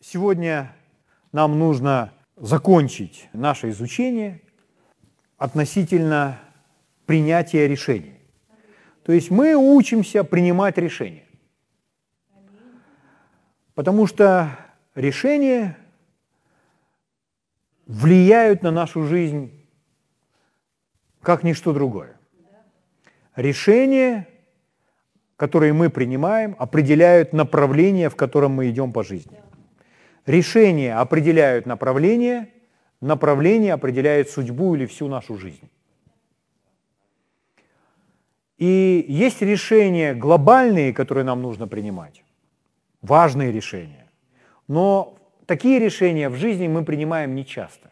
Сегодня 0.00 0.74
нам 1.32 1.58
нужно 1.58 2.12
закончить 2.36 3.28
наше 3.32 3.70
изучение 3.70 4.42
относительно 5.36 6.38
принятия 7.06 7.66
решений. 7.66 8.20
То 9.02 9.12
есть 9.12 9.30
мы 9.30 9.54
учимся 9.54 10.22
принимать 10.22 10.78
решения. 10.78 11.24
Потому 13.74 14.06
что 14.06 14.50
решения 14.94 15.76
влияют 17.86 18.62
на 18.62 18.70
нашу 18.70 19.04
жизнь 19.04 19.66
как 21.22 21.42
ничто 21.42 21.72
другое. 21.72 22.16
Решения, 23.34 24.28
которые 25.36 25.72
мы 25.72 25.90
принимаем, 25.90 26.54
определяют 26.58 27.32
направление, 27.32 28.10
в 28.10 28.16
котором 28.16 28.52
мы 28.52 28.70
идем 28.70 28.92
по 28.92 29.02
жизни. 29.02 29.38
Решения 30.28 30.94
определяют 30.94 31.64
направление, 31.64 32.50
направление 33.00 33.72
определяет 33.72 34.28
судьбу 34.28 34.74
или 34.74 34.84
всю 34.84 35.08
нашу 35.08 35.38
жизнь. 35.38 35.70
И 38.58 39.06
есть 39.08 39.40
решения 39.40 40.12
глобальные, 40.12 40.92
которые 40.92 41.24
нам 41.24 41.40
нужно 41.40 41.66
принимать, 41.66 42.22
важные 43.00 43.50
решения. 43.50 44.10
Но 44.66 45.16
такие 45.46 45.78
решения 45.78 46.28
в 46.28 46.34
жизни 46.36 46.68
мы 46.68 46.84
принимаем 46.84 47.34
нечасто. 47.34 47.90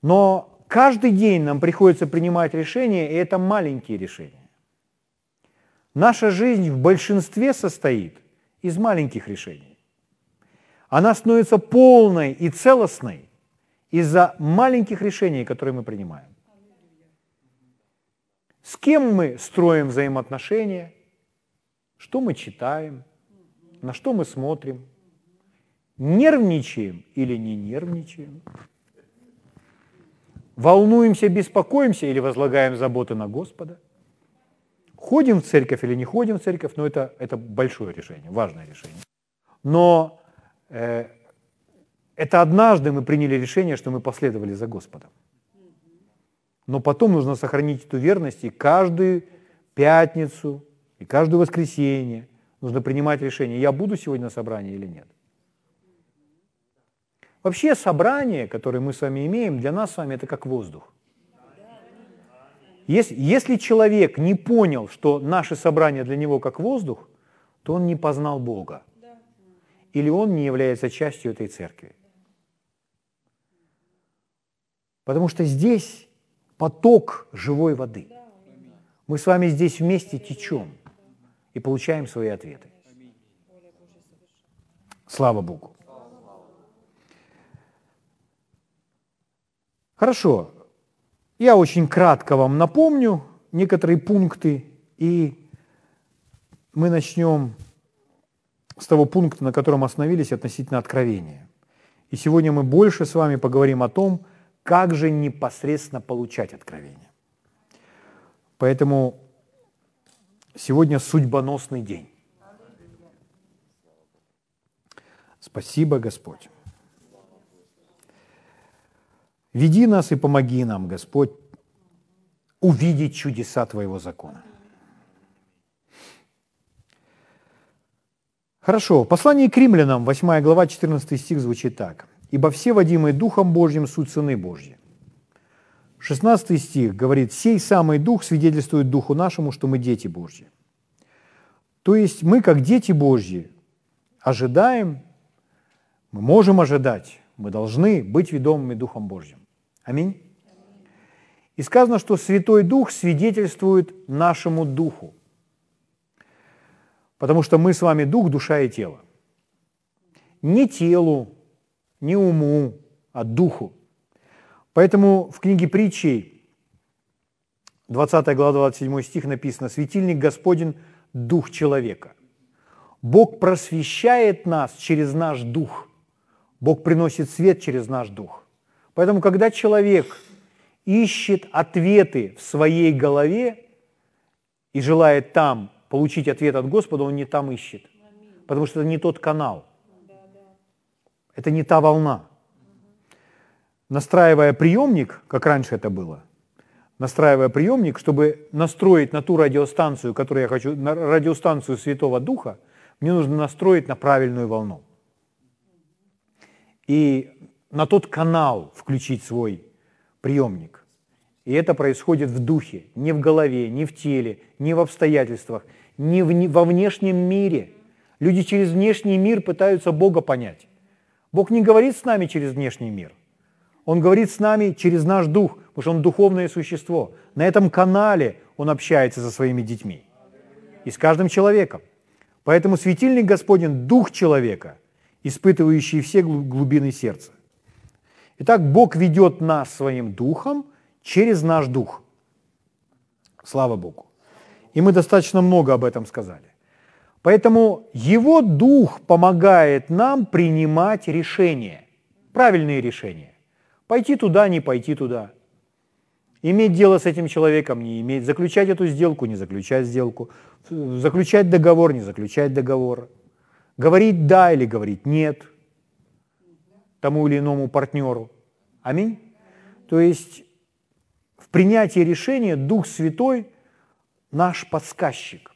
Но 0.00 0.60
каждый 0.68 1.10
день 1.10 1.42
нам 1.42 1.58
приходится 1.58 2.06
принимать 2.06 2.54
решения, 2.54 3.10
и 3.10 3.14
это 3.14 3.36
маленькие 3.38 3.98
решения. 3.98 4.48
Наша 5.92 6.30
жизнь 6.30 6.70
в 6.70 6.78
большинстве 6.78 7.52
состоит 7.52 8.16
из 8.62 8.78
маленьких 8.78 9.26
решений. 9.26 9.67
Она 10.88 11.14
становится 11.14 11.58
полной 11.58 12.32
и 12.32 12.48
целостной 12.48 13.28
из-за 13.90 14.34
маленьких 14.38 15.02
решений, 15.02 15.44
которые 15.44 15.74
мы 15.74 15.82
принимаем. 15.82 16.34
С 18.62 18.76
кем 18.76 19.14
мы 19.14 19.38
строим 19.38 19.88
взаимоотношения, 19.88 20.92
что 21.96 22.20
мы 22.20 22.34
читаем, 22.34 23.04
на 23.82 23.92
что 23.92 24.12
мы 24.12 24.24
смотрим, 24.24 24.86
нервничаем 25.96 27.04
или 27.14 27.36
не 27.36 27.56
нервничаем, 27.56 28.42
волнуемся, 30.56 31.28
беспокоимся 31.28 32.06
или 32.06 32.18
возлагаем 32.18 32.76
заботы 32.76 33.14
на 33.14 33.28
Господа, 33.28 33.78
ходим 34.96 35.40
в 35.40 35.44
церковь 35.44 35.84
или 35.84 35.94
не 35.94 36.04
ходим 36.04 36.38
в 36.38 36.42
церковь, 36.42 36.72
но 36.76 36.86
это, 36.86 37.14
это 37.18 37.36
большое 37.36 37.94
решение, 37.94 38.30
важное 38.30 38.66
решение. 38.66 38.98
Но 39.62 40.20
это 40.68 42.42
однажды 42.42 42.92
мы 42.92 43.02
приняли 43.02 43.36
решение, 43.36 43.76
что 43.76 43.90
мы 43.90 44.00
последовали 44.00 44.52
за 44.52 44.66
Господом. 44.66 45.10
Но 46.66 46.80
потом 46.80 47.12
нужно 47.12 47.34
сохранить 47.34 47.86
эту 47.86 47.96
верность 47.96 48.44
и 48.44 48.50
каждую 48.50 49.22
пятницу, 49.74 50.64
и 50.98 51.04
каждое 51.04 51.36
воскресенье 51.36 52.28
нужно 52.60 52.82
принимать 52.82 53.22
решение, 53.22 53.60
я 53.60 53.72
буду 53.72 53.96
сегодня 53.96 54.24
на 54.24 54.30
собрании 54.30 54.74
или 54.74 54.86
нет. 54.86 55.06
Вообще 57.42 57.74
собрание, 57.74 58.48
которое 58.48 58.80
мы 58.80 58.92
с 58.92 59.00
вами 59.00 59.26
имеем, 59.26 59.60
для 59.60 59.72
нас 59.72 59.92
с 59.92 59.96
вами 59.96 60.16
это 60.16 60.26
как 60.26 60.44
воздух. 60.44 60.92
Если, 62.88 63.14
если 63.14 63.56
человек 63.56 64.18
не 64.18 64.34
понял, 64.34 64.88
что 64.88 65.18
наше 65.18 65.56
собрание 65.56 66.04
для 66.04 66.16
него 66.16 66.40
как 66.40 66.58
воздух, 66.58 67.08
то 67.62 67.74
он 67.74 67.86
не 67.86 67.96
познал 67.96 68.40
Бога 68.40 68.82
или 69.92 70.08
он 70.08 70.34
не 70.34 70.44
является 70.44 70.90
частью 70.90 71.32
этой 71.32 71.48
церкви. 71.48 71.94
Потому 75.04 75.28
что 75.28 75.44
здесь 75.44 76.06
поток 76.56 77.28
живой 77.32 77.74
воды. 77.74 78.08
Мы 79.06 79.16
с 79.16 79.26
вами 79.26 79.48
здесь 79.48 79.80
вместе 79.80 80.18
течем 80.18 80.76
и 81.54 81.60
получаем 81.60 82.06
свои 82.06 82.28
ответы. 82.28 82.68
Слава 85.06 85.40
Богу. 85.40 85.74
Хорошо. 89.96 90.52
Я 91.38 91.56
очень 91.56 91.88
кратко 91.88 92.36
вам 92.36 92.58
напомню 92.58 93.24
некоторые 93.52 93.98
пункты, 93.98 94.64
и 94.96 95.50
мы 96.74 96.90
начнем 96.90 97.54
с 98.78 98.86
того 98.86 99.04
пункта, 99.04 99.44
на 99.44 99.52
котором 99.52 99.84
остановились 99.84 100.32
относительно 100.32 100.78
откровения. 100.78 101.48
И 102.10 102.16
сегодня 102.16 102.52
мы 102.52 102.62
больше 102.62 103.04
с 103.04 103.14
вами 103.14 103.36
поговорим 103.36 103.82
о 103.82 103.88
том, 103.88 104.24
как 104.62 104.94
же 104.94 105.10
непосредственно 105.10 106.00
получать 106.00 106.54
откровение. 106.54 107.10
Поэтому 108.58 109.18
сегодня 110.54 110.98
судьбоносный 110.98 111.82
день. 111.82 112.10
Спасибо, 115.40 115.98
Господь. 115.98 116.50
Веди 119.52 119.86
нас 119.86 120.12
и 120.12 120.16
помоги 120.16 120.64
нам, 120.64 120.88
Господь, 120.88 121.30
увидеть 122.60 123.14
чудеса 123.14 123.66
Твоего 123.66 123.98
закона. 123.98 124.42
Хорошо. 128.68 129.04
Послание 129.04 129.48
к 129.48 129.56
римлянам, 129.56 130.04
8 130.04 130.42
глава, 130.42 130.66
14 130.66 131.18
стих 131.18 131.40
звучит 131.40 131.76
так. 131.76 132.06
«Ибо 132.30 132.50
все, 132.50 132.74
водимые 132.74 133.14
Духом 133.14 133.54
Божьим, 133.54 133.86
суть 133.86 134.10
сыны 134.10 134.36
Божьи». 134.36 134.76
16 135.98 136.60
стих 136.60 136.94
говорит, 136.94 137.32
«Сей 137.32 137.58
самый 137.60 137.98
Дух 137.98 138.22
свидетельствует 138.22 138.90
Духу 138.90 139.14
нашему, 139.14 139.52
что 139.52 139.68
мы 139.68 139.78
дети 139.78 140.06
Божьи». 140.06 140.50
То 141.82 141.96
есть 141.96 142.22
мы, 142.22 142.42
как 142.42 142.60
дети 142.60 142.92
Божьи, 142.92 143.50
ожидаем, 144.20 145.00
мы 146.12 146.20
можем 146.20 146.60
ожидать, 146.60 147.20
мы 147.38 147.50
должны 147.50 148.04
быть 148.04 148.32
ведомыми 148.32 148.74
Духом 148.74 149.08
Божьим. 149.08 149.38
Аминь. 149.82 150.20
И 151.56 151.62
сказано, 151.62 151.98
что 151.98 152.18
Святой 152.18 152.64
Дух 152.64 152.90
свидетельствует 152.90 154.06
нашему 154.08 154.66
Духу. 154.66 155.14
Потому 157.18 157.42
что 157.42 157.58
мы 157.58 157.74
с 157.74 157.82
вами 157.82 158.04
дух, 158.04 158.30
душа 158.30 158.60
и 158.60 158.68
тело. 158.68 159.00
Не 160.40 160.68
телу, 160.68 161.34
не 162.00 162.16
уму, 162.16 162.74
а 163.12 163.24
духу. 163.24 163.72
Поэтому 164.72 165.30
в 165.30 165.40
книге 165.40 165.66
притчей, 165.66 166.44
20 167.88 168.36
глава, 168.36 168.52
27 168.52 169.02
стих 169.02 169.24
написано, 169.24 169.68
«Светильник 169.68 170.18
Господень– 170.18 170.76
дух 171.12 171.50
человека». 171.50 172.12
Бог 173.02 173.40
просвещает 173.40 174.46
нас 174.46 174.74
через 174.76 175.14
наш 175.14 175.42
дух. 175.42 175.88
Бог 176.60 176.82
приносит 176.84 177.30
свет 177.30 177.60
через 177.60 177.88
наш 177.88 178.08
дух. 178.08 178.44
Поэтому, 178.94 179.20
когда 179.20 179.50
человек 179.50 180.16
ищет 180.84 181.48
ответы 181.52 182.36
в 182.38 182.42
своей 182.42 182.92
голове 182.92 183.66
и 184.72 184.80
желает 184.80 185.32
там 185.32 185.70
получить 185.88 186.28
ответ 186.28 186.54
от 186.54 186.68
Господа, 186.68 187.04
он 187.04 187.16
не 187.16 187.24
там 187.24 187.50
ищет. 187.50 187.86
Потому 188.46 188.66
что 188.66 188.80
это 188.80 188.88
не 188.88 188.98
тот 188.98 189.18
канал. 189.18 189.66
Это 191.34 191.50
не 191.50 191.62
та 191.62 191.80
волна. 191.80 192.26
Настраивая 193.88 194.52
приемник, 194.52 195.22
как 195.28 195.46
раньше 195.46 195.76
это 195.76 195.88
было, 195.88 196.24
настраивая 196.98 197.48
приемник, 197.48 197.98
чтобы 197.98 198.48
настроить 198.52 199.12
на 199.12 199.22
ту 199.22 199.36
радиостанцию, 199.36 200.14
которую 200.14 200.42
я 200.42 200.48
хочу, 200.48 200.76
на 200.76 200.94
радиостанцию 200.94 201.78
Святого 201.78 202.20
Духа, 202.20 202.58
мне 203.00 203.12
нужно 203.12 203.36
настроить 203.36 203.88
на 203.88 203.96
правильную 203.96 204.48
волну. 204.48 204.82
И 206.86 207.50
на 207.70 207.86
тот 207.86 208.06
канал 208.06 208.72
включить 208.74 209.22
свой 209.22 209.64
приемник. 210.20 210.84
И 211.44 211.52
это 211.52 211.72
происходит 211.72 212.30
в 212.30 212.40
духе, 212.40 212.86
не 212.94 213.12
в 213.12 213.20
голове, 213.20 213.70
не 213.70 213.86
в 213.86 213.94
теле, 213.94 214.40
не 214.58 214.74
в 214.74 214.80
обстоятельствах, 214.80 215.64
не 215.98 216.22
во 216.22 216.64
внешнем 216.64 217.16
мире. 217.16 217.70
Люди 218.20 218.42
через 218.42 218.70
внешний 218.70 219.18
мир 219.18 219.42
пытаются 219.42 219.92
Бога 219.92 220.20
понять. 220.20 220.68
Бог 221.32 221.50
не 221.50 221.62
говорит 221.62 221.96
с 221.96 222.04
нами 222.04 222.26
через 222.26 222.52
внешний 222.52 222.90
мир. 222.90 223.12
Он 223.84 224.00
говорит 224.00 224.30
с 224.30 224.38
нами 224.38 224.72
через 224.72 225.04
наш 225.04 225.26
дух, 225.26 225.58
потому 225.74 225.82
что 225.82 225.90
Он 225.90 226.02
духовное 226.02 226.48
существо. 226.48 227.12
На 227.34 227.46
этом 227.46 227.70
канале 227.70 228.36
Он 228.56 228.70
общается 228.70 229.20
со 229.20 229.30
своими 229.30 229.62
детьми. 229.62 230.04
И 230.84 230.90
с 230.90 230.98
каждым 230.98 231.28
человеком. 231.28 231.80
Поэтому 232.44 232.76
светильник 232.76 233.26
Господень– 233.26 233.86
дух 233.86 234.10
человека, 234.10 234.78
испытывающий 235.22 236.00
все 236.00 236.22
глубины 236.22 236.92
сердца. 236.92 237.32
Итак, 238.38 238.72
Бог 238.72 238.96
ведет 238.96 239.40
нас 239.40 239.74
своим 239.74 240.12
духом 240.12 240.66
через 241.02 241.42
наш 241.42 241.66
дух. 241.66 242.02
Слава 243.44 243.76
Богу. 243.76 244.07
И 244.74 244.80
мы 244.80 244.92
достаточно 244.92 245.42
много 245.42 245.74
об 245.74 245.84
этом 245.84 246.06
сказали. 246.06 246.54
Поэтому 247.22 247.88
Его 247.92 248.42
Дух 248.42 249.00
помогает 249.00 249.90
нам 249.90 250.26
принимать 250.26 251.08
решения, 251.08 251.84
правильные 252.32 252.80
решения. 252.80 253.34
Пойти 253.86 254.16
туда, 254.16 254.48
не 254.48 254.60
пойти 254.60 254.94
туда. 254.94 255.32
Иметь 256.42 256.72
дело 256.72 256.98
с 256.98 257.06
этим 257.06 257.26
человеком, 257.26 257.82
не 257.82 258.00
иметь. 258.00 258.24
Заключать 258.24 258.68
эту 258.68 258.86
сделку, 258.86 259.26
не 259.26 259.34
заключать 259.34 259.86
сделку. 259.86 260.30
Заключать 260.70 261.50
договор, 261.50 261.92
не 261.92 262.00
заключать 262.00 262.52
договор. 262.52 263.08
Говорить 263.76 264.26
«да» 264.26 264.52
или 264.52 264.64
говорить 264.64 265.06
«нет» 265.06 265.42
тому 267.00 267.26
или 267.28 267.38
иному 267.38 267.68
партнеру. 267.68 268.30
Аминь. 268.82 269.18
То 269.88 270.00
есть 270.00 270.44
в 271.36 271.48
принятии 271.48 272.00
решения 272.00 272.56
Дух 272.56 272.86
Святой 272.86 273.48
наш 274.30 274.68
подсказчик, 274.68 275.52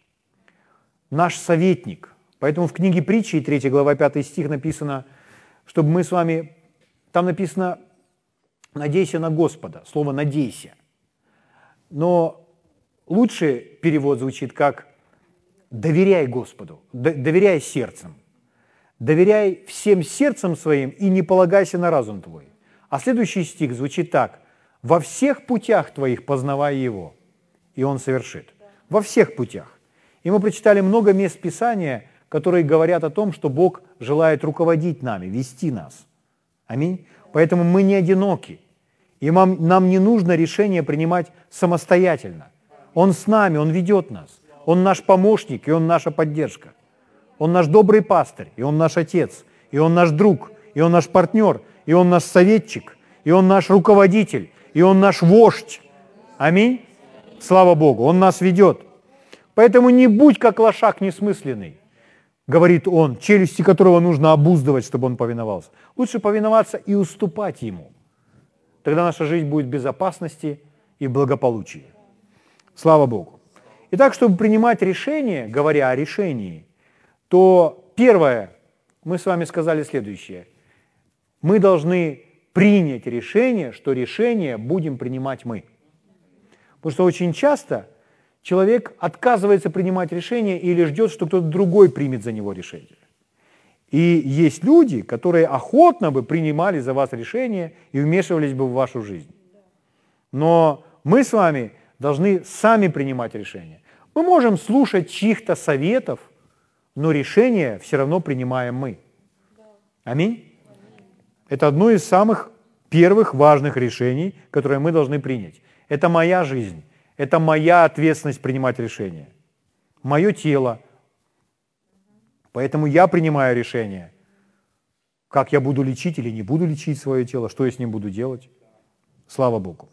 наш 1.10 1.36
советник. 1.36 2.14
Поэтому 2.38 2.66
в 2.66 2.72
книге 2.72 3.02
притчи, 3.02 3.40
3 3.40 3.70
глава 3.70 3.94
5 3.94 4.26
стих 4.26 4.48
написано, 4.48 5.04
чтобы 5.64 5.90
мы 5.90 6.04
с 6.04 6.10
вами, 6.10 6.56
там 7.12 7.26
написано 7.26 7.78
«надейся 8.74 9.18
на 9.18 9.30
Господа», 9.30 9.84
слово 9.86 10.12
«надейся». 10.12 10.74
Но 11.90 12.48
лучший 13.06 13.60
перевод 13.60 14.18
звучит 14.18 14.52
как 14.52 14.88
«доверяй 15.70 16.26
Господу», 16.26 16.80
«доверяй 16.92 17.60
сердцем». 17.60 18.16
«Доверяй 18.98 19.64
всем 19.66 20.04
сердцем 20.04 20.56
своим 20.56 20.90
и 20.90 21.08
не 21.08 21.22
полагайся 21.22 21.76
на 21.76 21.90
разум 21.90 22.22
твой». 22.22 22.48
А 22.88 23.00
следующий 23.00 23.42
стих 23.42 23.74
звучит 23.74 24.12
так. 24.12 24.40
«Во 24.80 25.00
всех 25.00 25.46
путях 25.46 25.92
твоих 25.92 26.24
познавай 26.24 26.76
Его, 26.76 27.14
и 27.74 27.82
Он 27.82 27.98
совершит». 27.98 28.54
Во 28.92 29.00
всех 29.00 29.36
путях. 29.36 29.78
И 30.22 30.30
мы 30.30 30.38
прочитали 30.38 30.82
много 30.82 31.14
мест 31.14 31.40
Писания, 31.40 32.10
которые 32.28 32.62
говорят 32.62 33.04
о 33.04 33.10
том, 33.10 33.32
что 33.32 33.48
Бог 33.48 33.80
желает 34.00 34.44
руководить 34.44 35.02
нами, 35.02 35.26
вести 35.26 35.70
нас. 35.70 36.06
Аминь. 36.66 37.06
Поэтому 37.32 37.64
мы 37.64 37.82
не 37.82 37.94
одиноки. 37.94 38.60
И 39.18 39.30
нам, 39.30 39.66
нам 39.66 39.88
не 39.88 39.98
нужно 39.98 40.36
решение 40.36 40.82
принимать 40.82 41.32
самостоятельно. 41.48 42.50
Он 42.92 43.14
с 43.14 43.26
нами, 43.26 43.56
Он 43.56 43.70
ведет 43.70 44.10
нас. 44.10 44.28
Он 44.66 44.82
наш 44.82 45.02
помощник, 45.02 45.68
и 45.68 45.72
Он 45.72 45.86
наша 45.86 46.10
поддержка. 46.10 46.74
Он 47.38 47.50
наш 47.50 47.68
добрый 47.68 48.02
пастырь, 48.02 48.52
и 48.56 48.62
Он 48.62 48.76
наш 48.76 48.98
отец, 48.98 49.46
и 49.70 49.78
Он 49.78 49.94
наш 49.94 50.10
друг, 50.10 50.52
и 50.74 50.82
Он 50.82 50.92
наш 50.92 51.08
партнер, 51.08 51.62
и 51.86 51.94
Он 51.94 52.10
наш 52.10 52.24
советчик, 52.24 52.98
и 53.24 53.30
Он 53.30 53.48
наш 53.48 53.70
руководитель, 53.70 54.50
и 54.74 54.82
Он 54.82 55.00
наш 55.00 55.22
вождь. 55.22 55.80
Аминь. 56.36 56.84
Слава 57.42 57.74
Богу, 57.74 58.04
Он 58.04 58.20
нас 58.20 58.40
ведет. 58.40 58.80
Поэтому 59.54 59.90
не 59.90 60.06
будь 60.06 60.38
как 60.38 60.60
лошак 60.60 61.00
несмысленный, 61.00 61.78
говорит 62.46 62.88
он, 62.88 63.18
челюсти 63.18 63.62
которого 63.62 64.00
нужно 64.00 64.32
обуздывать, 64.32 64.84
чтобы 64.84 65.06
он 65.06 65.16
повиновался. 65.16 65.70
Лучше 65.96 66.20
повиноваться 66.20 66.78
и 66.78 66.94
уступать 66.94 67.62
ему. 67.62 67.92
Тогда 68.82 69.04
наша 69.04 69.26
жизнь 69.26 69.46
будет 69.46 69.66
в 69.66 69.68
безопасности 69.68 70.60
и 70.98 71.06
благополучии. 71.06 71.84
Слава 72.74 73.06
Богу. 73.06 73.40
Итак, 73.90 74.14
чтобы 74.14 74.36
принимать 74.36 74.80
решение, 74.80 75.46
говоря 75.48 75.90
о 75.90 75.96
решении, 75.96 76.64
то 77.28 77.92
первое, 77.94 78.56
мы 79.04 79.18
с 79.18 79.26
вами 79.26 79.44
сказали 79.44 79.82
следующее. 79.82 80.46
Мы 81.42 81.58
должны 81.58 82.22
принять 82.52 83.06
решение, 83.06 83.72
что 83.72 83.92
решение 83.92 84.56
будем 84.56 84.96
принимать 84.96 85.44
мы. 85.44 85.64
Потому 86.82 86.92
что 86.92 87.04
очень 87.04 87.32
часто 87.32 87.88
человек 88.42 88.92
отказывается 88.98 89.70
принимать 89.70 90.12
решение 90.12 90.60
или 90.60 90.84
ждет, 90.84 91.10
что 91.10 91.26
кто-то 91.26 91.46
другой 91.46 91.90
примет 91.90 92.22
за 92.22 92.32
него 92.32 92.52
решение. 92.52 92.98
И 93.90 94.22
есть 94.24 94.64
люди, 94.64 95.00
которые 95.00 95.46
охотно 95.46 96.10
бы 96.10 96.22
принимали 96.22 96.80
за 96.80 96.92
вас 96.92 97.12
решение 97.12 97.72
и 97.92 98.00
вмешивались 98.00 98.52
бы 98.52 98.66
в 98.66 98.72
вашу 98.72 99.02
жизнь. 99.02 99.34
Но 100.32 100.84
мы 101.04 101.24
с 101.24 101.32
вами 101.32 101.72
должны 101.98 102.42
сами 102.44 102.88
принимать 102.88 103.34
решения. 103.34 103.80
Мы 104.14 104.22
можем 104.22 104.58
слушать 104.58 105.08
чьих-то 105.08 105.54
советов– 105.54 106.20
но 106.94 107.10
решение 107.10 107.78
все 107.78 107.96
равно 107.96 108.20
принимаем 108.20 108.74
мы. 108.74 108.98
Аминь. 110.04 110.58
Это 111.48 111.68
одно 111.68 111.90
из 111.90 112.04
самых 112.04 112.50
первых 112.88 113.34
важных 113.34 113.76
решений, 113.76 114.34
которые 114.50 114.78
мы 114.78 114.92
должны 114.92 115.20
принять. 115.20 115.60
Это 115.92 116.08
моя 116.08 116.42
жизнь, 116.42 116.82
это 117.18 117.38
моя 117.38 117.84
ответственность 117.84 118.40
принимать 118.40 118.78
решения. 118.78 119.28
Мое 120.02 120.32
тело. 120.32 120.80
Поэтому 122.52 122.86
я 122.86 123.06
принимаю 123.06 123.54
решение, 123.54 124.10
как 125.28 125.52
я 125.52 125.60
буду 125.60 125.82
лечить 125.82 126.18
или 126.18 126.30
не 126.30 126.40
буду 126.40 126.64
лечить 126.64 126.98
свое 126.98 127.26
тело, 127.26 127.50
что 127.50 127.66
я 127.66 127.70
с 127.70 127.78
ним 127.78 127.90
буду 127.90 128.08
делать. 128.08 128.48
Слава 129.28 129.58
Богу. 129.58 129.90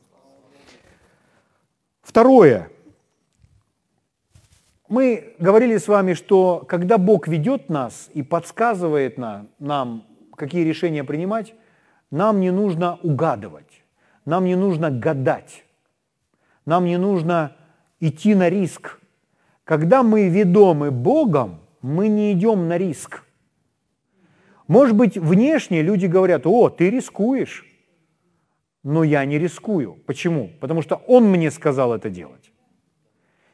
Второе– 2.02 2.70
мы 4.88 5.36
говорили 5.38 5.78
с 5.78 5.90
вами, 5.90 6.14
что 6.14 6.64
когда 6.66 6.98
Бог 6.98 7.28
ведет 7.28 7.68
нас 7.68 8.10
и 8.14 8.24
подсказывает 8.24 9.18
нам, 9.18 10.06
какие 10.34 10.64
решения 10.64 11.04
принимать, 11.04 11.56
нам 12.10 12.40
не 12.40 12.52
нужно 12.52 12.98
угадывать, 13.04 13.84
нам 14.24 14.46
не 14.46 14.56
нужно 14.56 14.90
гадать, 14.90 15.66
нам 16.70 16.86
не 16.86 16.98
нужно 16.98 17.56
идти 18.00 18.36
на 18.36 18.48
риск. 18.48 19.00
Когда 19.64 20.04
мы 20.04 20.30
ведомы 20.30 20.92
Богом, 20.92 21.62
мы 21.82 22.08
не 22.08 22.32
идем 22.34 22.68
на 22.68 22.78
риск. 22.78 23.24
Может 24.68 24.96
быть, 24.96 25.18
внешне 25.18 25.82
люди 25.82 26.06
говорят, 26.06 26.46
о, 26.46 26.70
ты 26.70 26.92
рискуешь, 26.92 27.66
но 28.84 29.04
я 29.04 29.26
не 29.26 29.40
рискую. 29.40 29.96
Почему? 30.06 30.52
Потому 30.60 30.84
что 30.84 30.96
Он 31.08 31.26
мне 31.32 31.50
сказал 31.50 31.92
это 31.92 32.12
делать. 32.12 32.52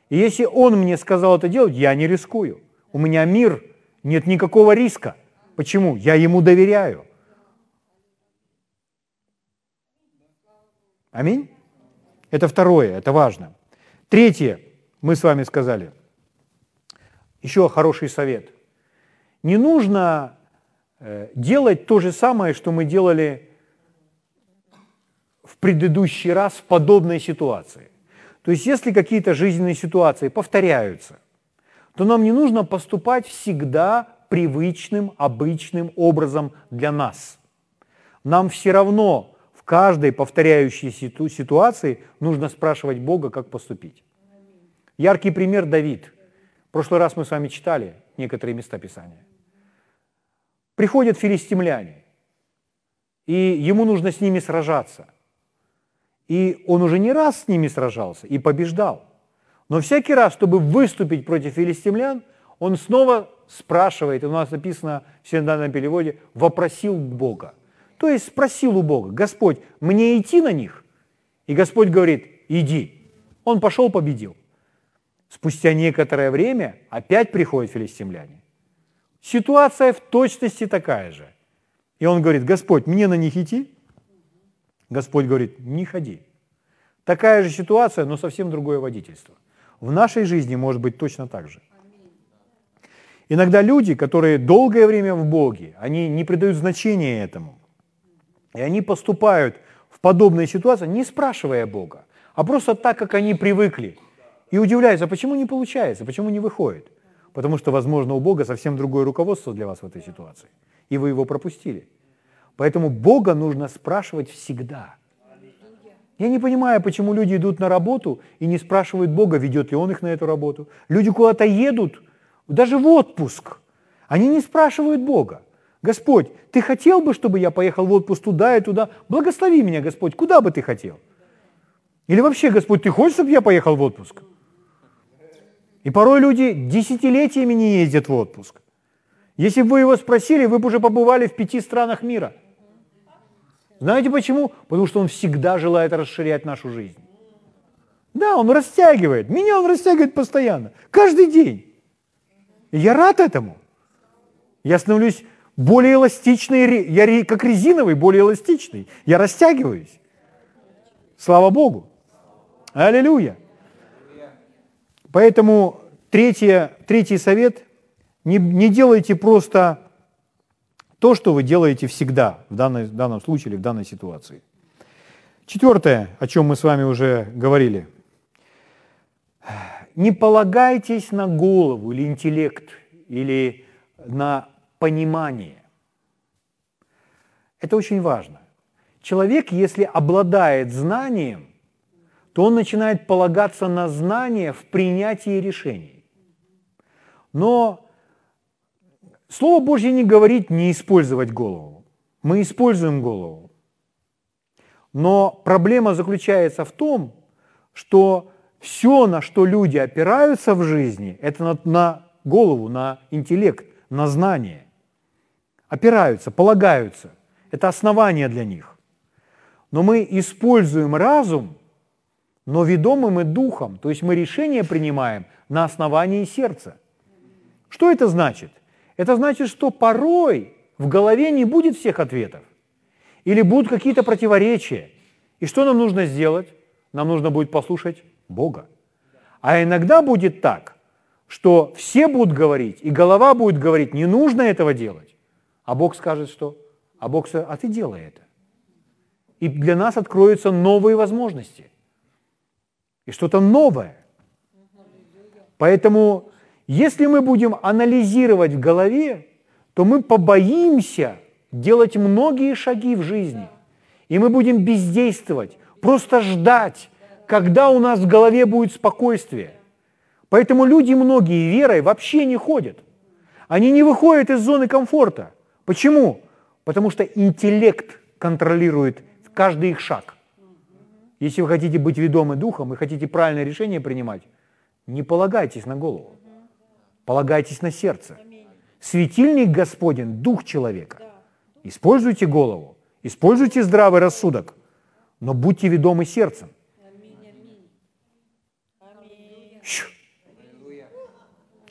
И 0.10 0.18
если 0.18 0.46
он 0.46 0.78
мне 0.78 0.98
сказал 0.98 1.38
это 1.38 1.48
делать, 1.48 1.74
я 1.74 1.96
не 1.96 2.08
рискую. 2.08 2.62
У 2.92 3.00
меня 3.00 3.26
мир, 3.26 3.64
нет 4.04 4.28
никакого 4.28 4.74
риска. 4.74 5.16
Почему? 5.56 5.96
Я 5.96 6.16
ему 6.16 6.42
доверяю. 6.42 7.06
Аминь? 11.12 11.55
Это 12.36 12.50
второе, 12.50 12.98
это 12.98 13.14
важно. 13.14 13.54
Третье, 14.10 14.60
мы 15.02 15.16
с 15.16 15.24
вами 15.24 15.44
сказали, 15.44 15.94
еще 17.42 17.70
хороший 17.70 18.10
совет. 18.10 18.50
Не 19.42 19.56
нужно 19.56 20.36
э, 21.00 21.30
делать 21.34 21.86
то 21.86 22.02
же 22.02 22.12
самое, 22.12 22.54
что 22.54 22.74
мы 22.74 22.84
делали 22.84 23.52
в 25.46 25.56
предыдущий 25.60 26.34
раз 26.34 26.56
в 26.56 26.64
подобной 26.64 27.22
ситуации. 27.22 27.90
То 28.42 28.52
есть 28.52 28.66
если 28.66 28.92
какие-то 28.92 29.34
жизненные 29.34 29.76
ситуации 29.76 30.28
повторяются, 30.28 31.20
то 31.96 32.04
нам 32.04 32.22
не 32.22 32.34
нужно 32.34 32.66
поступать 32.66 33.26
всегда 33.26 34.10
привычным, 34.28 35.14
обычным 35.16 35.94
образом 35.96 36.52
для 36.70 36.92
нас. 36.92 37.40
Нам 38.26 38.50
все 38.50 38.74
равно 38.74 39.35
каждой 39.66 40.12
повторяющейся 40.12 41.12
ситуации 41.30 42.04
нужно 42.20 42.50
спрашивать 42.50 43.00
Бога, 43.00 43.30
как 43.30 43.50
поступить. 43.50 44.04
Яркий 44.98 45.32
пример 45.32 45.66
Давид. 45.66 46.14
В 46.70 46.72
прошлый 46.72 47.00
раз 47.00 47.18
мы 47.18 47.26
с 47.26 47.32
вами 47.32 47.48
читали 47.48 47.96
некоторые 48.18 48.56
места 48.56 48.78
Писания. 48.78 49.26
Приходят 50.76 51.18
филистимляне, 51.18 52.04
и 53.26 53.34
ему 53.34 53.86
нужно 53.86 54.12
с 54.12 54.22
ними 54.22 54.40
сражаться. 54.40 55.08
И 56.28 56.64
он 56.68 56.82
уже 56.82 57.00
не 57.00 57.14
раз 57.14 57.44
с 57.44 57.48
ними 57.48 57.68
сражался 57.68 58.28
и 58.28 58.38
побеждал. 58.40 59.06
Но 59.70 59.82
всякий 59.82 60.14
раз, 60.14 60.34
чтобы 60.34 60.60
выступить 60.60 61.26
против 61.26 61.54
филистимлян, 61.54 62.24
он 62.60 62.78
снова 62.78 63.30
спрашивает, 63.48 64.24
у 64.24 64.32
нас 64.32 64.52
написано 64.52 65.04
в 65.24 65.30
синодальном 65.30 65.72
переводе, 65.72 66.20
вопросил 66.34 66.96
Бога. 66.96 67.54
То 67.98 68.10
есть 68.10 68.28
спросил 68.28 68.78
у 68.78 68.84
Бога, 68.84 69.12
Господь, 69.12 69.60
мне 69.80 70.20
идти 70.20 70.42
на 70.42 70.52
них? 70.52 70.84
И 71.48 71.54
Господь 71.54 71.90
говорит, 71.90 72.26
иди. 72.48 73.12
Он 73.44 73.60
пошел, 73.60 73.90
победил. 73.90 74.36
Спустя 75.30 75.74
некоторое 75.74 76.32
время 76.32 76.78
опять 76.90 77.32
приходят 77.32 77.72
филистимляне. 77.72 78.42
Ситуация 79.22 79.94
в 79.94 80.00
точности 80.00 80.68
такая 80.68 81.12
же. 81.12 81.28
И 82.00 82.06
он 82.06 82.22
говорит, 82.22 82.44
Господь, 82.44 82.88
мне 82.88 83.08
на 83.08 83.16
них 83.16 83.38
идти? 83.38 83.74
Господь 84.90 85.26
говорит, 85.26 85.60
не 85.60 85.86
ходи. 85.86 86.22
Такая 87.04 87.44
же 87.44 87.50
ситуация, 87.50 88.06
но 88.06 88.18
совсем 88.18 88.50
другое 88.50 88.80
водительство. 88.80 89.36
В 89.80 89.92
нашей 89.92 90.26
жизни 90.26 90.56
может 90.56 90.82
быть 90.82 90.98
точно 90.98 91.28
так 91.28 91.48
же. 91.50 91.62
Иногда 93.30 93.62
люди, 93.62 93.96
которые 93.96 94.38
долгое 94.38 94.86
время 94.86 95.16
в 95.16 95.26
Боге, 95.26 95.76
они 95.80 96.10
не 96.10 96.24
придают 96.24 96.58
значения 96.58 97.24
этому. 97.24 97.58
И 98.58 98.62
они 98.62 98.82
поступают 98.82 99.58
в 99.90 100.00
подобные 100.00 100.48
ситуации, 100.48 100.88
не 100.88 101.04
спрашивая 101.04 101.66
Бога, 101.66 102.06
а 102.34 102.44
просто 102.44 102.76
так, 102.76 102.98
как 102.98 103.14
они 103.14 103.34
привыкли. 103.34 103.98
И 104.52 104.58
удивляются, 104.58 105.08
почему 105.08 105.36
не 105.36 105.46
получается, 105.46 106.06
почему 106.06 106.30
не 106.30 106.40
выходит. 106.40 106.92
потому 107.34 107.58
что, 107.58 107.72
возможно, 107.72 108.14
у 108.14 108.20
Бога 108.20 108.46
совсем 108.46 108.78
другое 108.78 109.04
руководство 109.04 109.54
для 109.54 109.68
вас 109.68 109.82
в 109.82 109.86
этой 109.86 110.02
ситуации, 110.02 110.48
и 110.90 110.98
вы 110.98 111.10
его 111.10 111.26
пропустили. 111.26 111.88
Поэтому 112.56 112.90
Бога 112.90 113.36
нужно 113.36 113.68
спрашивать 113.68 114.30
всегда. 114.30 114.96
Я 116.18 116.30
не 116.30 116.40
понимаю, 116.40 116.82
почему 116.82 117.14
люди 117.14 117.36
идут 117.36 117.60
на 117.60 117.68
работу 117.68 118.22
и 118.40 118.46
не 118.46 118.58
спрашивают 118.58 119.12
Бога, 119.12 119.38
ведет 119.38 119.72
ли 119.72 119.78
Он 119.78 119.92
их 119.92 120.02
на 120.02 120.08
эту 120.08 120.26
работу. 120.26 120.70
Люди 120.88 121.12
куда-то 121.12 121.44
едут, 121.44 122.02
даже 122.48 122.78
в 122.78 122.88
отпуск. 122.88 123.58
Они 124.08 124.30
не 124.30 124.40
спрашивают 124.40 125.02
Бога. 125.02 125.42
Господь, 125.86 126.32
ты 126.52 126.62
хотел 126.62 127.00
бы, 127.00 127.14
чтобы 127.14 127.40
я 127.40 127.52
поехал 127.52 127.86
в 127.86 127.94
отпуск 127.94 128.24
туда 128.24 128.58
и 128.58 128.62
туда? 128.62 128.90
Благослови 129.08 129.62
меня, 129.62 129.82
Господь, 129.82 130.16
куда 130.16 130.42
бы 130.42 130.50
ты 130.50 130.64
хотел? 130.64 131.00
Или 132.08 132.22
вообще, 132.22 132.50
Господь, 132.50 132.82
ты 132.82 132.90
хочешь, 132.90 133.14
чтобы 133.14 133.30
я 133.30 133.42
поехал 133.42 133.76
в 133.76 133.82
отпуск? 133.84 134.24
И 135.84 135.92
порой 135.92 136.20
люди 136.20 136.54
десятилетиями 136.54 137.54
не 137.54 137.78
ездят 137.82 138.10
в 138.10 138.14
отпуск. 138.14 138.62
Если 139.38 139.62
бы 139.62 139.70
вы 139.70 139.80
его 139.82 139.96
спросили, 139.96 140.48
вы 140.48 140.58
бы 140.58 140.68
уже 140.68 140.80
побывали 140.80 141.28
в 141.28 141.36
пяти 141.36 141.62
странах 141.62 142.02
мира. 142.02 142.34
Знаете 143.80 144.10
почему? 144.10 144.52
Потому 144.68 144.88
что 144.88 145.00
он 145.02 145.08
всегда 145.08 145.60
желает 145.60 145.94
расширять 145.94 146.46
нашу 146.46 146.70
жизнь. 146.70 146.98
Да, 148.16 148.38
он 148.38 148.50
растягивает. 148.50 149.30
Меня 149.30 149.60
он 149.60 149.70
растягивает 149.70 150.16
постоянно. 150.16 150.72
Каждый 150.90 151.28
день. 151.28 151.76
И 152.72 152.80
я 152.80 152.96
рад 152.96 153.20
этому. 153.20 153.58
Я 154.64 154.80
становлюсь 154.80 155.24
более 155.58 155.94
эластичный, 155.94 156.88
я 156.88 157.26
как 157.26 157.44
резиновый, 157.44 157.96
более 157.96 158.22
эластичный. 158.22 158.88
Я 159.06 159.18
растягиваюсь. 159.18 160.00
Слава 161.18 161.50
Богу. 161.50 161.88
Аллилуйя. 162.74 163.38
Поэтому 165.12 165.82
третье, 166.10 166.78
третий 166.88 167.18
совет– 167.18 167.64
не, 168.26 168.38
не 168.40 168.70
делайте 168.70 169.16
просто 169.16 169.80
то, 171.00 171.14
что 171.14 171.34
вы 171.34 171.44
делаете 171.44 171.88
всегда 171.88 172.44
в, 172.50 172.56
данной, 172.56 172.86
в 172.86 172.96
данном 172.96 173.22
случае 173.22 173.52
или 173.52 173.58
в 173.58 173.62
данной 173.62 173.86
ситуации. 173.86 174.42
Четвертое, 175.46 176.10
о 176.20 176.28
чем 176.28 176.48
мы 176.48 176.56
с 176.56 176.64
вами 176.64 176.82
уже 176.82 177.32
говорили. 177.36 177.88
Не 179.96 180.12
полагайтесь 180.12 181.12
на 181.12 181.28
голову 181.28 181.92
или 181.92 182.08
интеллект, 182.08 182.70
или 183.08 183.66
на 184.04 184.50
понимание. 184.86 185.64
Это 187.60 187.76
очень 187.76 188.02
важно. 188.02 188.40
Человек, 189.02 189.52
если 189.52 189.84
обладает 189.84 190.72
знанием, 190.72 191.48
то 192.34 192.44
он 192.44 192.54
начинает 192.54 193.08
полагаться 193.08 193.68
на 193.68 193.88
знания 193.88 194.54
в 194.54 194.64
принятии 194.66 195.42
решений. 195.42 196.06
Но 197.34 197.90
Слово 199.28 199.66
Божье 199.66 199.92
не 199.92 200.04
говорит 200.04 200.52
не 200.52 200.70
использовать 200.70 201.32
голову. 201.32 201.84
Мы 202.22 202.42
используем 202.42 203.02
голову. 203.02 203.52
Но 204.94 205.32
проблема 205.46 205.96
заключается 205.96 206.64
в 206.64 206.72
том, 206.72 207.12
что 207.74 208.32
все, 208.60 209.08
на 209.08 209.22
что 209.22 209.48
люди 209.48 209.80
опираются 209.80 210.54
в 210.54 210.62
жизни, 210.62 211.18
это 211.22 211.44
на, 211.44 211.58
на 211.64 212.12
голову, 212.24 212.70
на 212.70 213.00
интеллект, 213.10 213.66
на 213.90 214.08
знание. 214.08 214.65
Опираются, 215.68 216.32
полагаются. 216.32 217.12
Это 217.52 217.68
основание 217.68 218.28
для 218.28 218.46
них. 218.46 218.78
Но 219.72 219.84
мы 219.84 220.08
используем 220.10 220.96
разум– 220.96 221.58
но 222.46 222.64
ведомы 222.64 223.10
мы 223.10 223.24
духом, 223.24 223.78
то 223.78 223.90
есть 223.90 224.04
мы 224.04 224.16
решения 224.16 224.64
принимаем 224.64 225.26
на 225.50 225.64
основании 225.64 226.26
сердца. 226.26 226.78
Что 227.70 227.92
это 227.92 228.08
значит? 228.08 228.52
Это 228.98 229.16
значит, 229.16 229.50
что 229.50 229.72
порой 229.72 230.54
в 230.78 230.88
голове 230.88 231.32
не 231.32 231.44
будет 231.46 231.76
всех 231.76 232.00
ответов. 232.00 232.42
Или 233.24 233.42
будут 233.42 233.70
какие-то 233.70 234.04
противоречия. 234.04 234.92
И 235.40 235.48
что 235.48 235.66
нам 235.66 235.78
нужно 235.78 236.06
сделать? 236.06 236.54
Нам 236.94 237.08
нужно 237.08 237.32
будет 237.32 237.52
послушать 237.52 238.04
Бога. 238.30 238.68
А 239.42 239.62
иногда 239.64 240.02
будет 240.02 240.42
так, 240.42 240.76
что 241.28 241.74
все 241.76 242.08
будут 242.08 242.36
говорить, 242.36 242.80
и 242.82 242.92
голова 242.92 243.34
будет 243.34 243.60
говорить, 243.60 243.94
не 243.94 244.06
нужно 244.06 244.44
этого 244.44 244.74
делать. 244.74 245.15
А 245.66 245.76
Бог 245.76 245.96
скажет, 245.96 246.30
что? 246.30 246.58
А 247.00 247.10
Бог 247.10 247.28
скажет, 247.28 247.48
а 247.50 247.58
ты 247.58 247.68
делай 247.68 248.02
это. 248.02 248.22
И 249.40 249.50
для 249.50 249.76
нас 249.76 249.98
откроются 249.98 250.52
новые 250.52 250.96
возможности 250.96 251.70
и 253.06 253.12
что-то 253.12 253.40
новое. 253.40 253.98
Поэтому, 255.58 256.30
если 256.68 257.06
мы 257.06 257.22
будем 257.22 257.56
анализировать 257.62 258.54
в 258.54 258.60
голове, 258.60 259.28
то 259.74 259.86
мы 259.86 260.02
побоимся 260.02 261.18
делать 261.52 261.96
многие 261.96 262.56
шаги 262.56 262.96
в 262.96 263.02
жизни. 263.02 263.50
И 264.10 264.20
мы 264.20 264.30
будем 264.30 264.64
бездействовать, 264.64 265.58
просто 265.82 266.22
ждать, 266.22 266.90
когда 267.28 267.70
у 267.70 267.80
нас 267.80 268.00
в 268.00 268.08
голове 268.08 268.46
будет 268.46 268.74
спокойствие. 268.74 269.54
Поэтому 270.30 270.66
люди 270.66 270.94
многие 270.94 271.50
верой 271.50 271.82
вообще 271.82 272.26
не 272.26 272.38
ходят. 272.38 272.80
Они 273.48 273.72
не 273.72 273.84
выходят 273.84 274.30
из 274.30 274.42
зоны 274.42 274.68
комфорта. 274.68 275.35
Почему? 275.66 276.22
Потому 276.64 276.90
что 276.90 277.04
интеллект 277.04 278.00
контролирует 278.18 279.04
каждый 279.34 279.72
их 279.72 279.80
шаг. 279.80 280.16
Если 281.20 281.42
вы 281.42 281.48
хотите 281.48 281.80
быть 281.80 281.98
ведомы 281.98 282.36
духом 282.36 282.74
и 282.74 282.76
хотите 282.76 283.08
правильное 283.08 283.44
решение 283.44 283.80
принимать, 283.80 284.22
не 284.88 285.04
полагайтесь 285.04 285.66
на 285.66 285.76
голову, 285.76 286.16
полагайтесь 287.06 287.62
на 287.62 287.72
сердце. 287.72 288.18
Светильник 288.80 289.50
Господень– 289.50 290.14
дух 290.22 290.44
человека. 290.44 291.00
Используйте 291.64 292.28
голову, 292.28 292.78
используйте 293.02 293.64
здравый 293.64 294.00
рассудок, 294.00 294.54
но 295.20 295.34
будьте 295.34 295.68
ведомы 295.68 296.06
сердцем. 296.06 296.50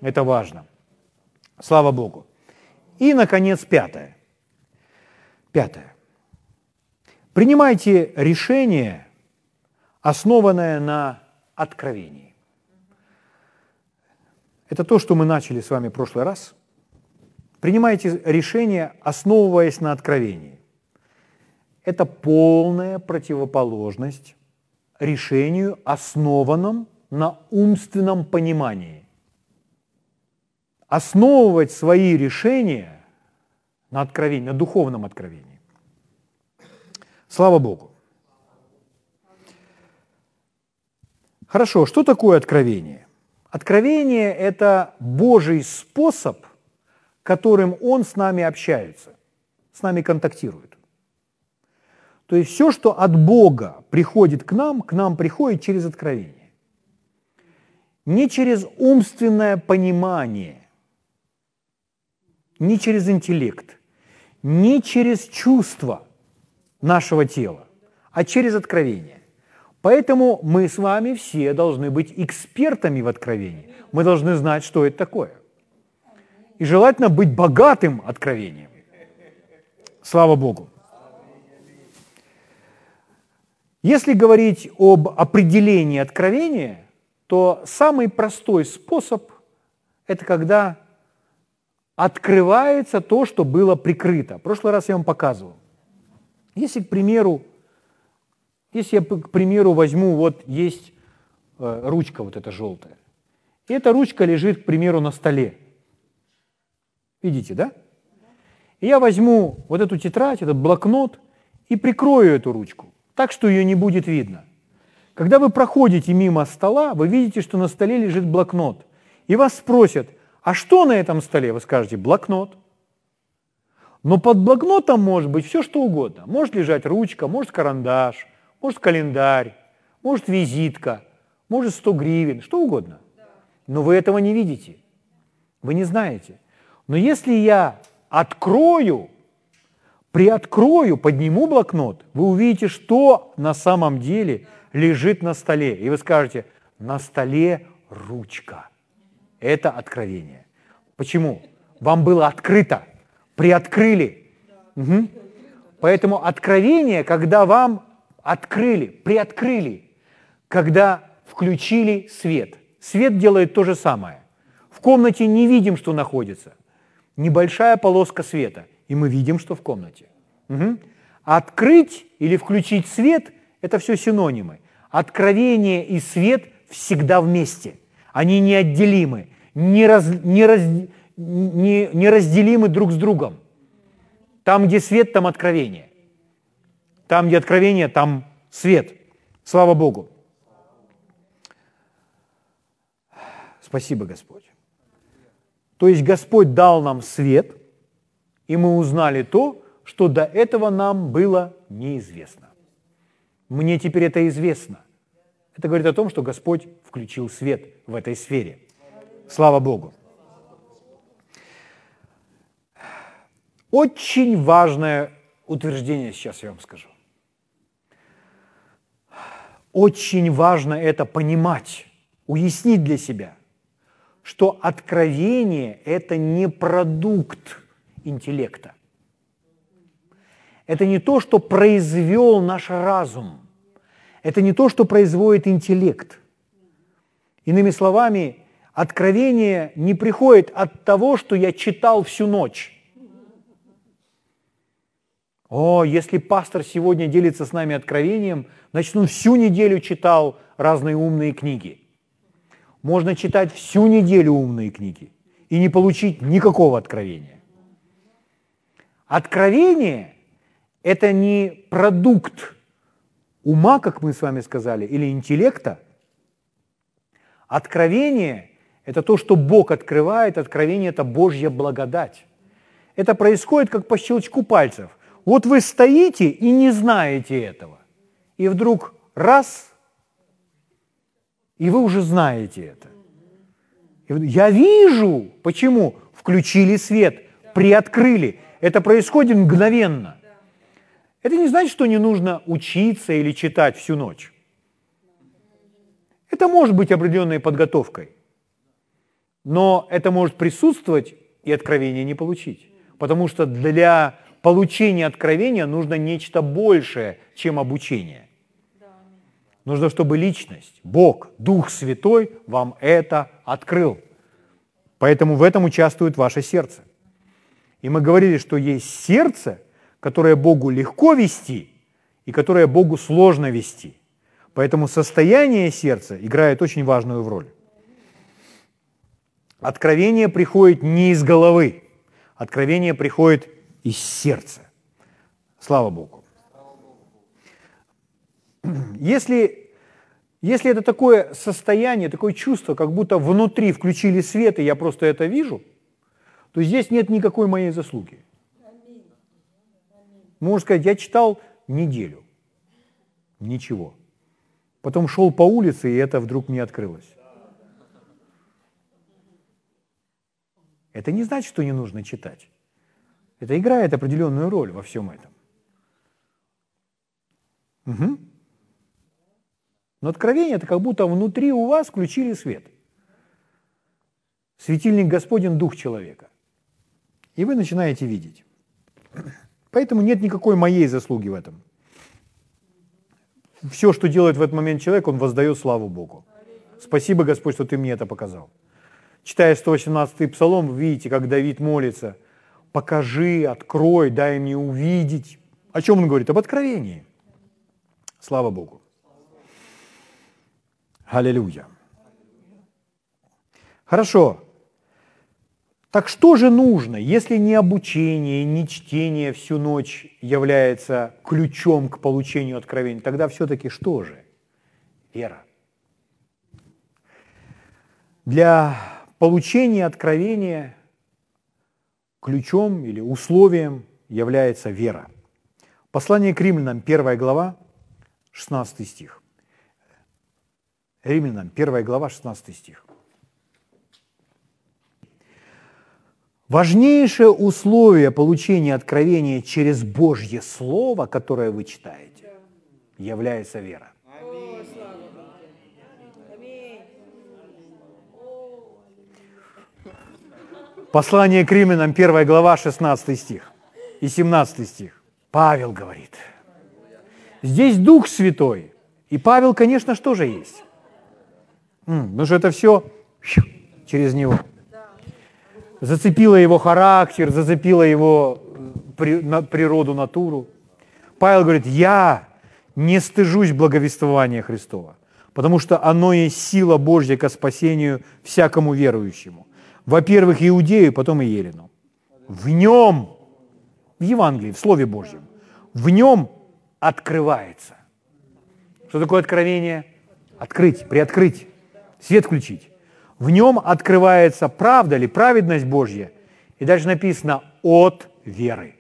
Это 0.01 0.25
важно. 0.25 0.67
Слава 1.61 1.93
Богу. 1.93 2.27
И, 3.05 3.13
наконец, 3.13 3.67
пятое. 3.67 4.17
Пятое. 5.53 5.95
Принимайте 7.35 8.15
решение 8.17 9.07
основанное 10.01 10.81
на 10.81 11.23
откровении. 11.55 12.35
Это 14.71 14.85
то, 14.85 14.99
что 14.99 15.15
мы 15.15 15.27
начали 15.27 15.61
с 15.61 15.69
вами 15.69 15.89
в 15.89 15.93
прошлый 15.93 16.25
раз. 16.25 16.55
Принимайте 17.61 18.23
решение, 18.25 18.95
основываясь 19.03 19.83
на 19.83 19.93
откровении. 19.93 20.59
Это 21.85 22.07
полная 22.07 22.99
противоположность 22.99 24.35
решению, 24.99 25.79
основанном 25.85 26.89
на 27.11 27.39
умственном 27.51 28.25
понимании. 28.25 29.07
Основывать 30.89 31.71
свои 31.71 32.17
решения 32.17 32.94
на 33.95 34.01
откровении, 34.01 34.47
на 34.49 34.55
духовном 34.55 35.05
откровении. 35.05 35.61
Слава 37.29 37.61
Богу. 37.61 37.93
Хорошо, 41.47 41.87
что 41.87 42.03
такое 42.03 42.39
откровение? 42.39 43.07
Откровение– 43.51 44.35
это 44.49 44.95
Божий 44.99 45.63
способ, 45.63 46.45
которым 47.23 47.77
Он 47.81 48.03
с 48.03 48.17
нами 48.17 48.43
общается, 48.43 49.11
с 49.73 49.83
нами 49.83 50.03
контактирует. 50.03 50.77
То 52.27 52.35
есть 52.35 52.51
все, 52.51 52.73
что 52.73 52.99
от 52.99 53.15
Бога 53.15 53.85
приходит 53.91 54.43
к 54.43 54.51
нам, 54.51 54.83
к 54.83 54.93
нам 54.93 55.17
приходит 55.17 55.63
через 55.63 55.87
откровение. 55.87 56.51
Не 58.07 58.29
через 58.29 58.67
умственное 58.77 59.57
понимание, 59.57 60.69
не 62.59 62.77
через 62.81 63.09
интеллект, 63.09 63.79
не 64.45 64.83
через 64.83 65.27
чувство 65.27 66.07
нашего 66.83 67.25
тела, 67.25 67.67
а 68.13 68.25
через 68.25 68.55
откровение. 68.55 69.23
Поэтому 69.81 70.39
мы 70.43 70.69
с 70.69 70.77
вами 70.77 71.15
все 71.15 71.55
должны 71.55 71.91
быть 71.91 72.13
экспертами 72.15 73.01
в 73.01 73.09
откровении. 73.09 73.75
Мы 73.91 74.05
должны 74.05 74.37
знать, 74.37 74.63
что 74.63 74.85
это 74.85 74.99
такое. 74.99 75.33
И 76.59 76.65
желательно 76.67 77.09
быть 77.09 77.35
богатым 77.35 78.03
откровением. 78.07 78.69
Слава 80.03 80.37
Богу. 80.37 80.69
Если 83.83 84.13
говорить 84.13 84.71
об 84.79 85.09
определении 85.09 85.99
откровения, 85.99 86.85
то 87.27 87.63
самый 87.65 88.11
простой 88.11 88.67
способ– 88.67 89.31
это 90.07 90.25
когда 90.27 90.84
открывается 91.97 93.01
то, 93.01 93.25
что 93.25 93.45
было 93.45 93.77
прикрыто. 93.77 94.39
В 94.39 94.43
прошлый 94.43 94.73
раз 94.73 94.89
я 94.89 94.97
вам 94.97 95.05
показывал. 95.05 95.55
Если, 96.55 96.81
к 96.81 96.89
примеру, 96.89 97.43
если 98.73 98.97
я, 98.97 99.03
к 99.03 99.31
примеру, 99.31 99.73
возьму, 99.73 100.17
вот 100.17 100.43
есть 100.47 100.93
э, 101.59 101.81
ручка 101.85 102.23
вот 102.23 102.37
эта 102.37 102.51
желтая, 102.51 102.97
И 103.69 103.75
эта 103.75 103.93
ручка 103.93 104.25
лежит, 104.25 104.63
к 104.63 104.65
примеру, 104.65 105.01
на 105.01 105.11
столе. 105.11 105.57
Видите, 107.23 107.55
да? 107.55 107.73
И 108.81 108.87
я 108.87 109.01
возьму 109.01 109.65
вот 109.69 109.81
эту 109.81 109.97
тетрадь, 109.97 110.43
этот 110.43 110.57
блокнот 110.57 111.19
и 111.69 111.77
прикрою 111.77 112.35
эту 112.35 112.53
ручку, 112.53 112.93
так 113.15 113.33
что 113.33 113.49
ее 113.49 113.65
не 113.65 113.75
будет 113.75 114.07
видно. 114.07 114.45
Когда 115.15 115.39
вы 115.39 115.49
проходите 115.49 116.13
мимо 116.13 116.45
стола, 116.45 116.93
вы 116.93 117.07
видите, 117.07 117.41
что 117.41 117.57
на 117.57 117.69
столе 117.69 117.99
лежит 117.99 118.27
блокнот. 118.27 118.85
И 119.29 119.37
вас 119.37 119.55
спросят, 119.55 120.09
а 120.45 120.53
что 120.53 120.85
на 120.85 120.93
этом 120.93 121.23
столе? 121.23 121.55
Вы 121.55 121.61
скажете, 121.61 121.97
блокнот. 121.97 122.59
Но 124.03 124.19
под 124.19 124.39
блокнотом 124.39 125.01
может 125.01 125.31
быть 125.31 125.47
все, 125.47 125.63
что 125.63 125.81
угодно. 125.81 126.25
Может 126.27 126.55
лежать 126.55 126.85
ручка, 126.85 127.27
может 127.27 127.51
карандаш, 127.51 128.27
может 128.61 128.79
календарь, 128.79 129.57
может 130.03 130.29
визитка, 130.29 131.03
может 131.49 131.75
100 131.75 131.93
гривен, 131.95 132.43
что 132.43 132.61
угодно. 132.61 133.01
Но 133.67 133.83
вы 133.83 133.95
этого 133.95 134.19
не 134.19 134.35
видите. 134.35 134.77
Вы 135.63 135.73
не 135.73 135.85
знаете. 135.85 136.39
Но 136.89 136.97
если 136.97 137.33
я 137.33 137.81
открою, 138.11 139.09
приоткрою, 140.13 140.99
подниму 140.99 141.47
блокнот, 141.47 142.05
вы 142.13 142.27
увидите, 142.27 142.69
что 142.69 143.33
на 143.39 143.55
самом 143.55 143.99
деле 143.99 144.47
лежит 144.75 145.23
на 145.23 145.33
столе. 145.33 145.75
И 145.75 145.89
вы 145.89 145.97
скажете, 145.97 146.45
на 146.79 146.99
столе 146.99 147.67
ручка. 147.89 148.69
Это 149.45 149.69
откровение. 149.69 150.47
Почему? 150.97 151.43
Вам 151.79 152.03
было 152.03 152.29
открыто, 152.29 152.85
приоткрыли. 153.35 154.31
Угу. 154.75 155.09
Поэтому 155.81 156.25
откровение, 156.25 157.05
когда 157.05 157.45
вам 157.45 157.85
открыли, 158.23 158.87
приоткрыли, 158.87 159.91
когда 160.49 161.11
включили 161.27 162.09
свет. 162.11 162.55
Свет 162.81 163.19
делает 163.19 163.53
то 163.53 163.65
же 163.65 163.75
самое. 163.75 164.23
В 164.71 164.81
комнате 164.81 165.27
не 165.27 165.47
видим, 165.47 165.77
что 165.77 165.93
находится. 165.93 166.55
Небольшая 167.19 167.77
полоска 167.77 168.23
света, 168.23 168.65
и 168.89 168.95
мы 168.95 169.11
видим, 169.11 169.39
что 169.39 169.55
в 169.55 169.61
комнате. 169.61 170.07
Угу. 170.49 170.79
Открыть 171.25 172.07
или 172.19 172.39
включить 172.39 172.87
свет– 172.87 173.31
это 173.61 173.79
все 173.79 173.99
синонимы. 173.99 174.61
Откровение 174.89 175.85
и 175.87 176.01
свет 176.01 176.45
всегда 176.71 177.21
вместе. 177.21 177.75
Они 178.15 178.41
неотделимы, 178.41 179.29
не, 179.55 179.87
раз, 179.87 180.07
не, 180.23 180.47
раз, 180.47 180.61
не, 181.17 181.89
неразделимы 181.93 182.69
друг 182.69 182.93
с 182.93 182.97
другом. 182.97 183.39
Там, 184.43 184.67
где 184.67 184.81
свет, 184.81 185.13
там 185.13 185.27
откровение. 185.27 185.91
Там, 187.07 187.29
где 187.29 187.39
откровение, 187.39 187.89
там 187.89 188.25
свет. 188.51 188.93
Слава 189.45 189.75
Богу. 189.75 190.11
Спасибо, 193.61 194.07
Господь. 194.07 194.45
То 195.79 195.89
есть 195.89 196.03
Господь 196.03 196.55
дал 196.55 196.83
нам 196.83 197.03
свет, 197.03 197.57
и 198.47 198.57
мы 198.57 198.77
узнали 198.77 199.23
то, 199.23 199.65
что 199.83 200.09
до 200.09 200.25
этого 200.25 200.71
нам 200.71 201.11
было 201.11 201.57
неизвестно. 201.69 202.51
Мне 203.49 203.79
теперь 203.79 204.05
это 204.05 204.27
известно. 204.29 204.81
Это 205.57 205.69
говорит 205.69 205.87
о 205.87 205.93
том, 205.93 206.09
что 206.09 206.23
Господь 206.23 206.67
включил 206.85 207.29
свет 207.29 207.67
в 207.87 207.95
этой 207.95 208.17
сфере. 208.17 208.59
Слава 209.29 209.61
Богу. 209.61 209.93
Очень 213.71 214.41
важное 214.41 215.11
утверждение 215.47 216.13
сейчас 216.13 216.43
я 216.43 216.51
вам 216.51 216.61
скажу. 216.61 216.89
Очень 219.73 220.31
важно 220.31 220.75
это 220.75 221.05
понимать, 221.05 221.87
уяснить 222.29 222.85
для 222.85 222.97
себя, 222.97 223.37
что 224.23 224.59
откровение– 224.63 225.81
это 225.85 226.17
не 226.17 226.49
продукт 226.49 227.59
интеллекта. 228.05 228.75
Это 230.67 230.87
не 230.87 231.01
то, 231.01 231.19
что 231.19 231.41
произвел 231.41 232.41
наш 232.41 232.71
разум. 232.71 233.41
Это 234.23 234.41
не 234.41 234.53
то, 234.53 234.69
что 234.69 234.85
производит 234.85 235.49
интеллект. 235.49 236.21
Иными 237.45 237.71
словами, 237.71 238.44
откровение 238.75 239.73
не 239.77 239.95
приходит 239.95 240.51
от 240.55 240.85
того, 240.85 241.17
что 241.17 241.37
я 241.37 241.53
читал 241.53 242.03
всю 242.03 242.27
ночь. 242.27 242.73
О, 245.49 245.85
если 245.85 246.19
пастор 246.19 246.65
сегодня 246.65 247.07
делится 247.07 247.47
с 247.47 247.53
нами 247.53 247.77
откровением, 247.77 248.47
значит, 248.73 248.97
он 248.97 249.07
всю 249.07 249.37
неделю 249.37 249.79
читал 249.79 250.41
разные 250.57 250.97
умные 250.97 251.33
книги. 251.33 251.81
Можно 252.83 253.15
читать 253.15 253.53
всю 253.55 253.87
неделю 253.87 254.33
умные 254.33 254.71
книги 254.71 255.13
и 255.49 255.59
не 255.59 255.69
получить 255.69 256.21
никакого 256.21 256.77
откровения. 256.77 257.41
Откровение– 259.07 260.15
это 260.83 261.13
не 261.13 261.67
продукт 261.71 262.55
ума, 263.45 263.79
как 263.79 264.03
мы 264.03 264.13
с 264.13 264.21
вами 264.21 264.41
сказали, 264.41 264.85
или 264.85 265.09
интеллекта. 265.09 265.79
Откровение– 267.47 268.51
это 268.85 269.03
то, 269.03 269.17
что 269.17 269.37
Бог 269.37 269.71
открывает, 269.71 270.39
откровение– 270.39 270.91
это 270.91 271.05
Божья 271.05 271.51
благодать. 271.51 272.27
Это 272.97 273.15
происходит 273.15 273.71
как 273.71 273.89
по 273.89 273.99
щелчку 273.99 274.43
пальцев– 274.43 274.91
вот 275.25 275.47
вы 275.47 275.61
стоите 275.61 276.29
и 276.29 276.51
не 276.51 276.71
знаете 276.71 277.43
этого. 277.43 277.79
И 278.37 278.49
вдруг 278.49 278.95
раз, 279.15 279.73
и 281.59 281.71
вы 281.71 281.81
уже 281.81 282.03
знаете 282.03 282.77
это. 282.77 282.89
Я 284.09 284.51
вижу, 284.51 285.31
почему 285.43 285.97
включили 286.13 286.77
свет, 286.77 287.25
приоткрыли. 287.55 288.41
Это 288.61 288.81
происходит 288.81 289.37
мгновенно. 289.37 290.19
Это 291.23 291.37
не 291.37 291.49
значит, 291.49 291.73
что 291.73 291.87
не 291.87 291.99
нужно 291.99 292.43
учиться 292.45 293.15
или 293.15 293.33
читать 293.33 293.79
всю 293.79 293.97
ночь. 293.97 294.33
Это 296.31 296.49
может 296.49 296.75
быть 296.75 296.93
определенной 296.93 297.41
подготовкой. 297.41 298.11
Но 299.45 299.87
это 299.91 300.11
может 300.11 300.37
присутствовать 300.37 301.15
и 301.43 301.53
откровение 301.53 302.05
не 302.05 302.15
получить. 302.15 302.71
Потому 302.99 303.29
что 303.29 303.47
для 303.47 304.19
получения 304.43 305.07
откровения 305.07 305.67
нужно 305.67 305.95
нечто 305.95 306.43
большее, 306.43 307.19
чем 307.35 307.59
обучение. 307.59 308.29
Нужно, 309.65 309.89
чтобы 309.89 310.19
личность, 310.19 310.81
Бог, 310.83 311.31
Дух 311.39 311.71
Святой 311.71 312.33
вам 312.47 312.77
это 312.81 313.31
открыл. 313.45 313.99
Поэтому 314.99 315.37
в 315.37 315.43
этом 315.43 315.65
участвует 315.65 316.17
ваше 316.17 316.43
сердце. 316.43 316.83
И 317.81 317.89
мы 317.89 318.01
говорили, 318.01 318.39
что 318.39 318.57
есть 318.57 318.89
сердце, 318.89 319.61
которое 320.01 320.37
Богу 320.37 320.71
легко 320.71 321.15
вести 321.15 321.71
и 322.27 322.33
которое 322.33 322.67
Богу 322.67 322.97
сложно 322.97 323.51
вести. 323.51 323.97
Поэтому 324.53 324.87
состояние 324.87 325.71
сердца 325.71 326.17
играет 326.19 326.63
очень 326.63 326.85
важную 326.85 327.27
роль. 327.27 327.49
Откровение 329.61 330.29
приходит 330.29 330.83
не 330.83 331.11
из 331.13 331.23
головы, 331.23 331.85
откровение 332.37 332.95
приходит 332.95 333.49
из 333.83 333.97
сердца. 333.97 334.61
Слава 335.59 335.91
Богу. 335.91 336.25
Если, 338.99 339.71
если 340.43 340.71
это 340.71 340.83
такое 340.83 341.33
состояние, 341.35 342.09
такое 342.09 342.33
чувство, 342.33 342.75
как 342.75 342.93
будто 342.93 343.19
внутри 343.19 343.73
включили 343.73 344.21
свет, 344.21 344.59
и 344.59 344.63
я 344.63 344.75
просто 344.75 345.07
это 345.07 345.27
вижу, 345.27 345.63
то 346.53 346.63
здесь 346.63 346.91
нет 346.91 347.09
никакой 347.11 347.47
моей 347.47 347.71
заслуги. 347.71 348.25
Можно 350.41 350.61
сказать, 350.61 350.85
я 350.85 350.95
читал 350.95 351.41
неделю. 351.69 352.23
Ничего. 353.41 353.95
Потом 354.81 355.09
шел 355.09 355.31
по 355.31 355.43
улице, 355.43 355.91
и 355.91 355.97
это 355.97 356.21
вдруг 356.21 356.49
мне 356.49 356.63
открылось. 356.63 357.15
Это 360.95 361.13
не 361.13 361.25
значит, 361.25 361.49
что 361.49 361.63
не 361.63 361.73
нужно 361.73 362.03
читать. 362.03 362.49
Это 363.41 363.59
играет 363.59 363.93
определенную 363.93 364.49
роль 364.49 364.71
во 364.73 364.81
всем 364.81 365.11
этом. 365.11 365.31
Угу. 367.87 368.19
Но 370.01 370.09
откровение– 370.09 370.57
это 370.57 370.67
как 370.67 370.81
будто 370.81 371.07
внутри 371.07 371.53
у 371.53 371.67
вас 371.67 371.89
включили 371.89 372.33
свет. 372.35 372.65
Светильник 374.57 375.09
Господень– 375.09 375.59
дух 375.59 375.77
человека. 375.77 376.29
И 377.37 377.45
вы 377.45 377.57
начинаете 377.57 378.07
видеть. 378.07 378.45
Поэтому 379.71 380.03
нет 380.03 380.23
никакой 380.23 380.55
моей 380.55 380.87
заслуги 380.87 381.29
в 381.29 381.35
этом. 381.35 381.63
Все, 383.71 383.93
что 383.93 384.09
делает 384.09 384.37
в 384.37 384.43
этот 384.43 384.55
момент 384.55 384.81
человек, 384.81 385.09
он 385.09 385.19
воздает 385.19 385.59
славу 385.59 385.89
Богу. 385.89 386.25
Спасибо, 386.81 387.25
Господь, 387.25 387.55
что 387.55 387.65
ты 387.65 387.77
мне 387.79 387.91
это 387.91 388.07
показал. 388.07 388.51
Читая 389.25 389.57
118-й 389.57 390.29
псалом, 390.29 390.69
вы 390.69 390.81
видите, 390.81 391.11
как 391.11 391.29
Давид 391.29 391.59
молится– 391.59 392.17
покажи, 392.75 393.45
открой, 393.45 394.11
дай 394.11 394.41
мне 394.41 394.57
увидеть. 394.57 395.39
О 395.73 395.81
чем 395.81 395.99
он 395.99 396.09
говорит? 396.09 396.29
Об 396.29 396.39
откровении. 396.39 397.07
Слава 398.19 398.51
Богу. 398.51 398.83
Аллилуйя. 401.07 401.67
Хорошо. 403.85 404.43
Так 405.93 406.09
что 406.09 406.35
же 406.35 406.51
нужно, 406.51 406.97
если 406.97 407.37
не 407.37 407.55
обучение, 407.55 408.45
не 408.45 408.67
чтение 408.67 409.33
всю 409.33 409.59
ночь 409.59 410.09
является 410.21 411.15
ключом 411.25 411.89
к 411.89 412.01
получению 412.01 412.59
откровения? 412.59 413.01
Тогда 413.01 413.29
все-таки 413.29 413.69
что 413.69 414.03
же? 414.03 414.25
Вера. 415.13 415.45
Для 418.25 418.77
получения 419.19 419.87
откровения 419.87 420.77
ключом 422.21 422.85
или 422.85 423.01
условием 423.01 423.85
является 424.09 424.71
вера. 424.71 425.11
Послание 425.91 426.35
к 426.35 426.41
римлянам, 426.41 426.83
1 426.85 427.19
глава, 427.19 427.57
16 428.33 428.89
стих. 428.89 429.23
Римлянам, 431.03 431.51
1 431.55 431.85
глава, 431.85 432.09
16 432.09 432.57
стих. 432.57 432.85
Важнейшее 436.49 437.31
условие 437.31 438.11
получения 438.11 438.75
откровения 438.75 439.41
через 439.41 439.83
Божье 439.83 440.43
Слово, 440.43 441.07
которое 441.07 441.51
вы 441.51 441.65
читаете, 441.65 442.31
является 442.99 443.61
вера. 443.61 443.94
Послание 450.95 451.45
к 451.45 451.51
Римлянам, 451.51 451.91
1 451.91 452.25
глава, 452.25 452.57
16 452.57 453.19
стих 453.19 453.51
и 454.01 454.07
17 454.07 454.69
стих. 454.69 455.03
Павел 455.33 455.73
говорит. 455.73 456.15
Здесь 457.43 457.79
Дух 457.79 458.07
Святой. 458.07 458.73
И 459.11 459.19
Павел, 459.19 459.55
конечно, 459.55 459.97
что 459.97 460.15
же 460.15 460.27
есть? 460.27 460.63
Ну 461.87 462.25
что 462.27 462.37
это 462.37 462.53
все 462.53 462.85
через 463.87 464.15
него. 464.15 464.39
Зацепило 465.81 466.37
его 466.37 466.59
характер, 466.59 467.33
зацепило 467.33 467.83
его 467.83 468.41
э, 468.97 469.43
природу, 469.51 469.95
натуру. 469.95 470.47
Павел 471.19 471.43
говорит, 471.43 471.67
я 471.67 472.29
не 472.77 473.01
стыжусь 473.01 473.51
благовествования 473.51 474.43
Христова, 474.43 474.95
потому 475.33 475.59
что 475.59 475.83
оно 475.83 476.13
есть 476.13 476.41
сила 476.41 476.79
Божья 476.79 477.17
ко 477.17 477.29
спасению 477.29 478.03
всякому 478.23 478.75
верующему. 478.75 479.49
Во-первых, 479.87 480.39
Иудею, 480.41 480.93
потом 480.93 481.21
и 481.23 481.27
Елену. 481.27 481.71
В 482.27 482.49
нем, 482.49 483.17
в 483.99 484.03
Евангелии, 484.03 484.53
в 484.53 484.59
Слове 484.59 484.87
Божьем, 484.87 485.27
в 485.75 485.89
нем 485.91 486.31
открывается. 486.81 487.75
Что 488.89 489.01
такое 489.01 489.21
откровение? 489.21 489.85
Открыть, 490.39 490.89
приоткрыть, 490.89 491.47
свет 492.01 492.25
включить. 492.27 492.71
В 493.19 493.31
нем 493.31 493.61
открывается 493.63 494.49
правда 494.49 494.97
или 494.97 495.07
праведность 495.07 495.67
Божья. 495.67 496.13
И 496.59 496.65
дальше 496.65 496.87
написано 496.87 497.43
от 497.63 498.09
веры. 498.25 498.77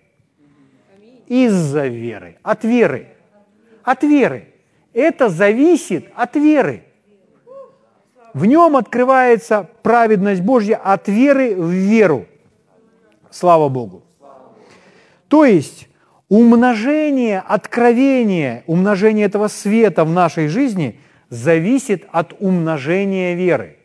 Из-за 1.27 1.87
веры. 1.87 2.39
От 2.43 2.65
веры. 2.65 3.09
От 3.83 4.03
веры. 4.03 4.49
Это 4.93 5.29
зависит 5.29 6.11
от 6.15 6.37
веры. 6.37 6.85
В 8.35 8.47
нем 8.47 8.77
открывается 8.77 9.71
праведность 9.83 10.43
Божья 10.43 10.75
от 10.77 11.07
веры 11.07 11.55
в 11.55 11.71
веру. 11.71 12.27
Слава 13.31 13.69
Богу. 13.69 14.03
То 15.29 15.45
есть 15.45 15.89
умножение 16.29 17.39
откровения, 17.39 18.65
умножение 18.67 19.27
этого 19.27 19.47
света 19.47 20.05
в 20.05 20.11
нашей 20.11 20.49
жизни 20.49 20.99
зависит 21.31 22.07
от 22.11 22.35
умножения 22.41 23.35
веры. 23.35 23.77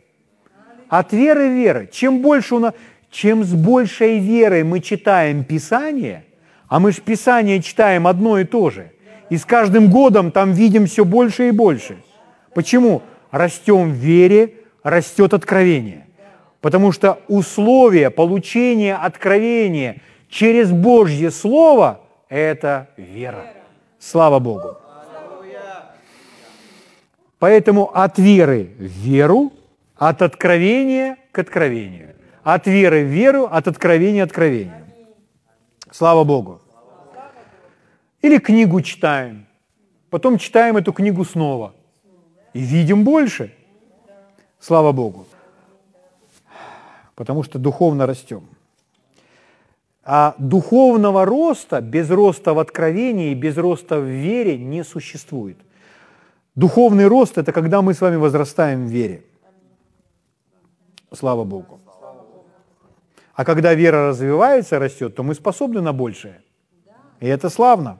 От 0.89 1.13
веры 1.13 1.49
в 1.49 1.53
веры. 1.53 1.89
Чем 1.91 2.21
больше 2.21 2.55
у 2.55 2.59
нас, 2.59 2.73
чем 3.11 3.43
с 3.43 3.53
большей 3.53 4.17
верой 4.17 4.63
мы 4.63 4.79
читаем 4.79 5.43
Писание, 5.43 6.25
а 6.67 6.79
мы 6.79 6.91
же 6.91 7.01
Писание 7.01 7.61
читаем 7.61 8.07
одно 8.07 8.39
и 8.39 8.45
то 8.45 8.71
же, 8.71 8.91
и 9.29 9.37
с 9.37 9.45
каждым 9.45 9.91
годом 9.91 10.31
там 10.31 10.53
видим 10.53 10.87
все 10.87 11.05
больше 11.05 11.49
и 11.49 11.51
больше. 11.51 11.97
Почему? 12.55 13.03
Растем 13.31 13.91
в 13.91 13.93
вере, 13.93 14.55
растет 14.83 15.33
откровение. 15.33 16.07
Потому 16.61 16.91
что 16.91 17.19
условие 17.27 18.09
получения 18.09 18.95
откровения 18.95 20.01
через 20.29 20.71
Божье 20.71 21.31
Слово– 21.31 22.01
это 22.29 22.89
вера. 22.97 23.53
Слава 23.99 24.39
Богу. 24.39 24.77
Поэтому 27.37 27.89
от 27.95 28.17
веры 28.19 28.71
в 28.77 28.83
веру, 28.83 29.53
от 29.95 30.21
откровения 30.21 31.17
к 31.31 31.39
откровению. 31.39 32.15
От 32.43 32.67
веры 32.67 33.05
в 33.05 33.07
веру, 33.07 33.45
от 33.45 33.67
откровения 33.67 34.25
к 34.25 34.29
откровению. 34.29 34.85
Слава 35.91 36.23
Богу. 36.23 36.61
Или 38.21 38.37
книгу 38.37 38.81
читаем, 38.81 39.47
потом 40.09 40.37
читаем 40.37 40.75
эту 40.75 40.91
книгу 40.91 41.23
снова 41.23 41.73
и 42.53 42.59
видим 42.59 43.03
больше. 43.03 43.53
Слава 44.59 44.91
Богу. 44.91 45.25
Потому 47.15 47.43
что 47.43 47.59
духовно 47.59 48.05
растем. 48.05 48.43
А 50.03 50.35
духовного 50.37 51.25
роста 51.25 51.81
без 51.81 52.09
роста 52.09 52.53
в 52.53 52.59
откровении, 52.59 53.33
без 53.35 53.57
роста 53.57 53.99
в 53.99 54.05
вере 54.05 54.57
не 54.57 54.83
существует. 54.83 55.57
Духовный 56.55 57.07
рост– 57.07 57.37
это 57.37 57.51
когда 57.51 57.81
мы 57.81 57.93
с 57.93 58.01
вами 58.01 58.15
возрастаем 58.15 58.87
в 58.87 58.89
вере. 58.89 59.23
Слава 61.13 61.43
Богу. 61.43 61.79
А 63.33 63.45
когда 63.45 63.73
вера 63.73 64.09
развивается, 64.09 64.79
растет, 64.79 65.15
то 65.15 65.23
мы 65.23 65.35
способны 65.35 65.81
на 65.81 65.93
большее. 65.93 66.41
И 67.21 67.27
это 67.27 67.49
славно. 67.49 67.99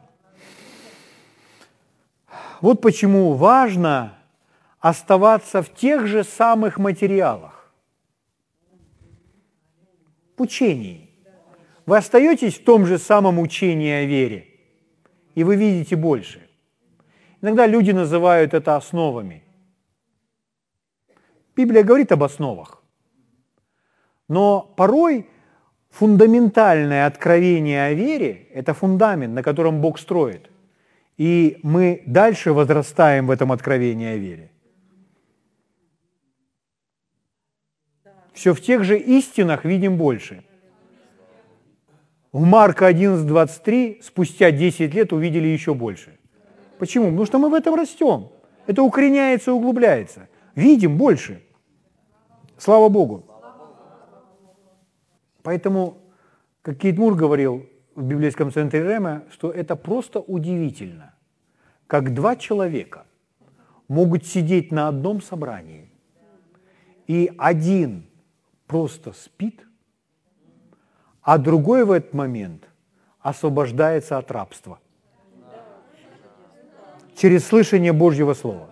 Вот 2.62 2.82
почему 2.82 3.34
важно 3.34 4.19
оставаться 4.80 5.62
в 5.62 5.74
тех 5.74 6.08
же 6.08 6.24
самых 6.24 6.78
материалах. 6.78 7.72
В 10.38 10.42
учении. 10.42 11.10
Вы 11.86 11.98
остаетесь 11.98 12.60
в 12.60 12.64
том 12.64 12.86
же 12.86 12.98
самом 12.98 13.40
учении 13.40 13.92
о 13.92 14.06
вере, 14.06 14.46
и 15.36 15.44
вы 15.44 15.56
видите 15.56 15.96
больше. 15.96 16.48
Иногда 17.42 17.68
люди 17.68 17.92
называют 17.92 18.54
это 18.54 18.76
основами. 18.76 19.44
Библия 21.56 21.84
говорит 21.84 22.12
об 22.12 22.24
основах. 22.24 22.84
Но 24.28 24.62
порой 24.78 25.28
фундаментальное 25.90 27.06
откровение 27.06 27.86
о 27.86 27.94
вере– 27.94 28.48
это 28.54 28.74
фундамент, 28.74 29.34
на 29.34 29.44
котором 29.44 29.82
Бог 29.82 30.00
строит. 30.00 30.50
И 31.18 31.60
мы 31.64 32.04
дальше 32.06 32.54
возрастаем 32.54 33.28
в 33.28 33.32
этом 33.32 33.52
откровении 33.52 34.08
о 34.08 34.18
вере. 34.18 34.52
Все 38.40 38.54
в 38.54 38.62
тех 38.62 38.86
же 38.86 38.98
истинах 38.98 39.66
видим 39.66 39.98
больше. 39.98 40.46
В 42.32 42.46
Марка 42.46 42.90
11.23 42.90 44.02
спустя 44.02 44.52
10 44.52 44.94
лет 44.94 45.12
увидели 45.12 45.48
еще 45.48 45.74
больше. 45.74 46.18
Почему? 46.78 47.08
Потому 47.08 47.26
что 47.26 47.38
мы 47.38 47.50
в 47.50 47.54
этом 47.54 47.76
растем. 47.76 48.30
Это 48.66 48.82
укореняется 48.82 49.52
и 49.52 49.54
углубляется. 49.54 50.30
Видим 50.56 50.98
больше. 50.98 51.44
Слава 52.58 52.88
Богу. 52.88 53.26
Поэтому, 55.44 55.98
как 56.62 56.78
Кейт 56.78 56.98
Мур 56.98 57.16
говорил 57.16 57.66
в 57.94 58.04
библейском 58.04 58.54
центре 58.54 58.82
Рема, 58.82 59.24
что 59.34 59.52
это 59.52 59.76
просто 59.76 60.22
удивительно, 60.22 61.14
как 61.88 62.14
два 62.14 62.38
человека 62.38 63.06
могут 63.90 64.26
сидеть 64.26 64.72
на 64.72 64.88
одном 64.88 65.22
собрании, 65.22 65.92
и 67.06 67.34
один 67.38 68.09
просто 68.70 69.14
спит, 69.14 69.66
а 71.24 71.40
другой 71.40 71.86
в 71.86 71.92
этот 71.92 72.14
момент 72.14 72.70
освобождается 73.20 74.20
от 74.20 74.30
рабства 74.30 74.80
через 77.16 77.46
слышание 77.46 77.94
Божьего 77.94 78.36
Слова. 78.36 78.70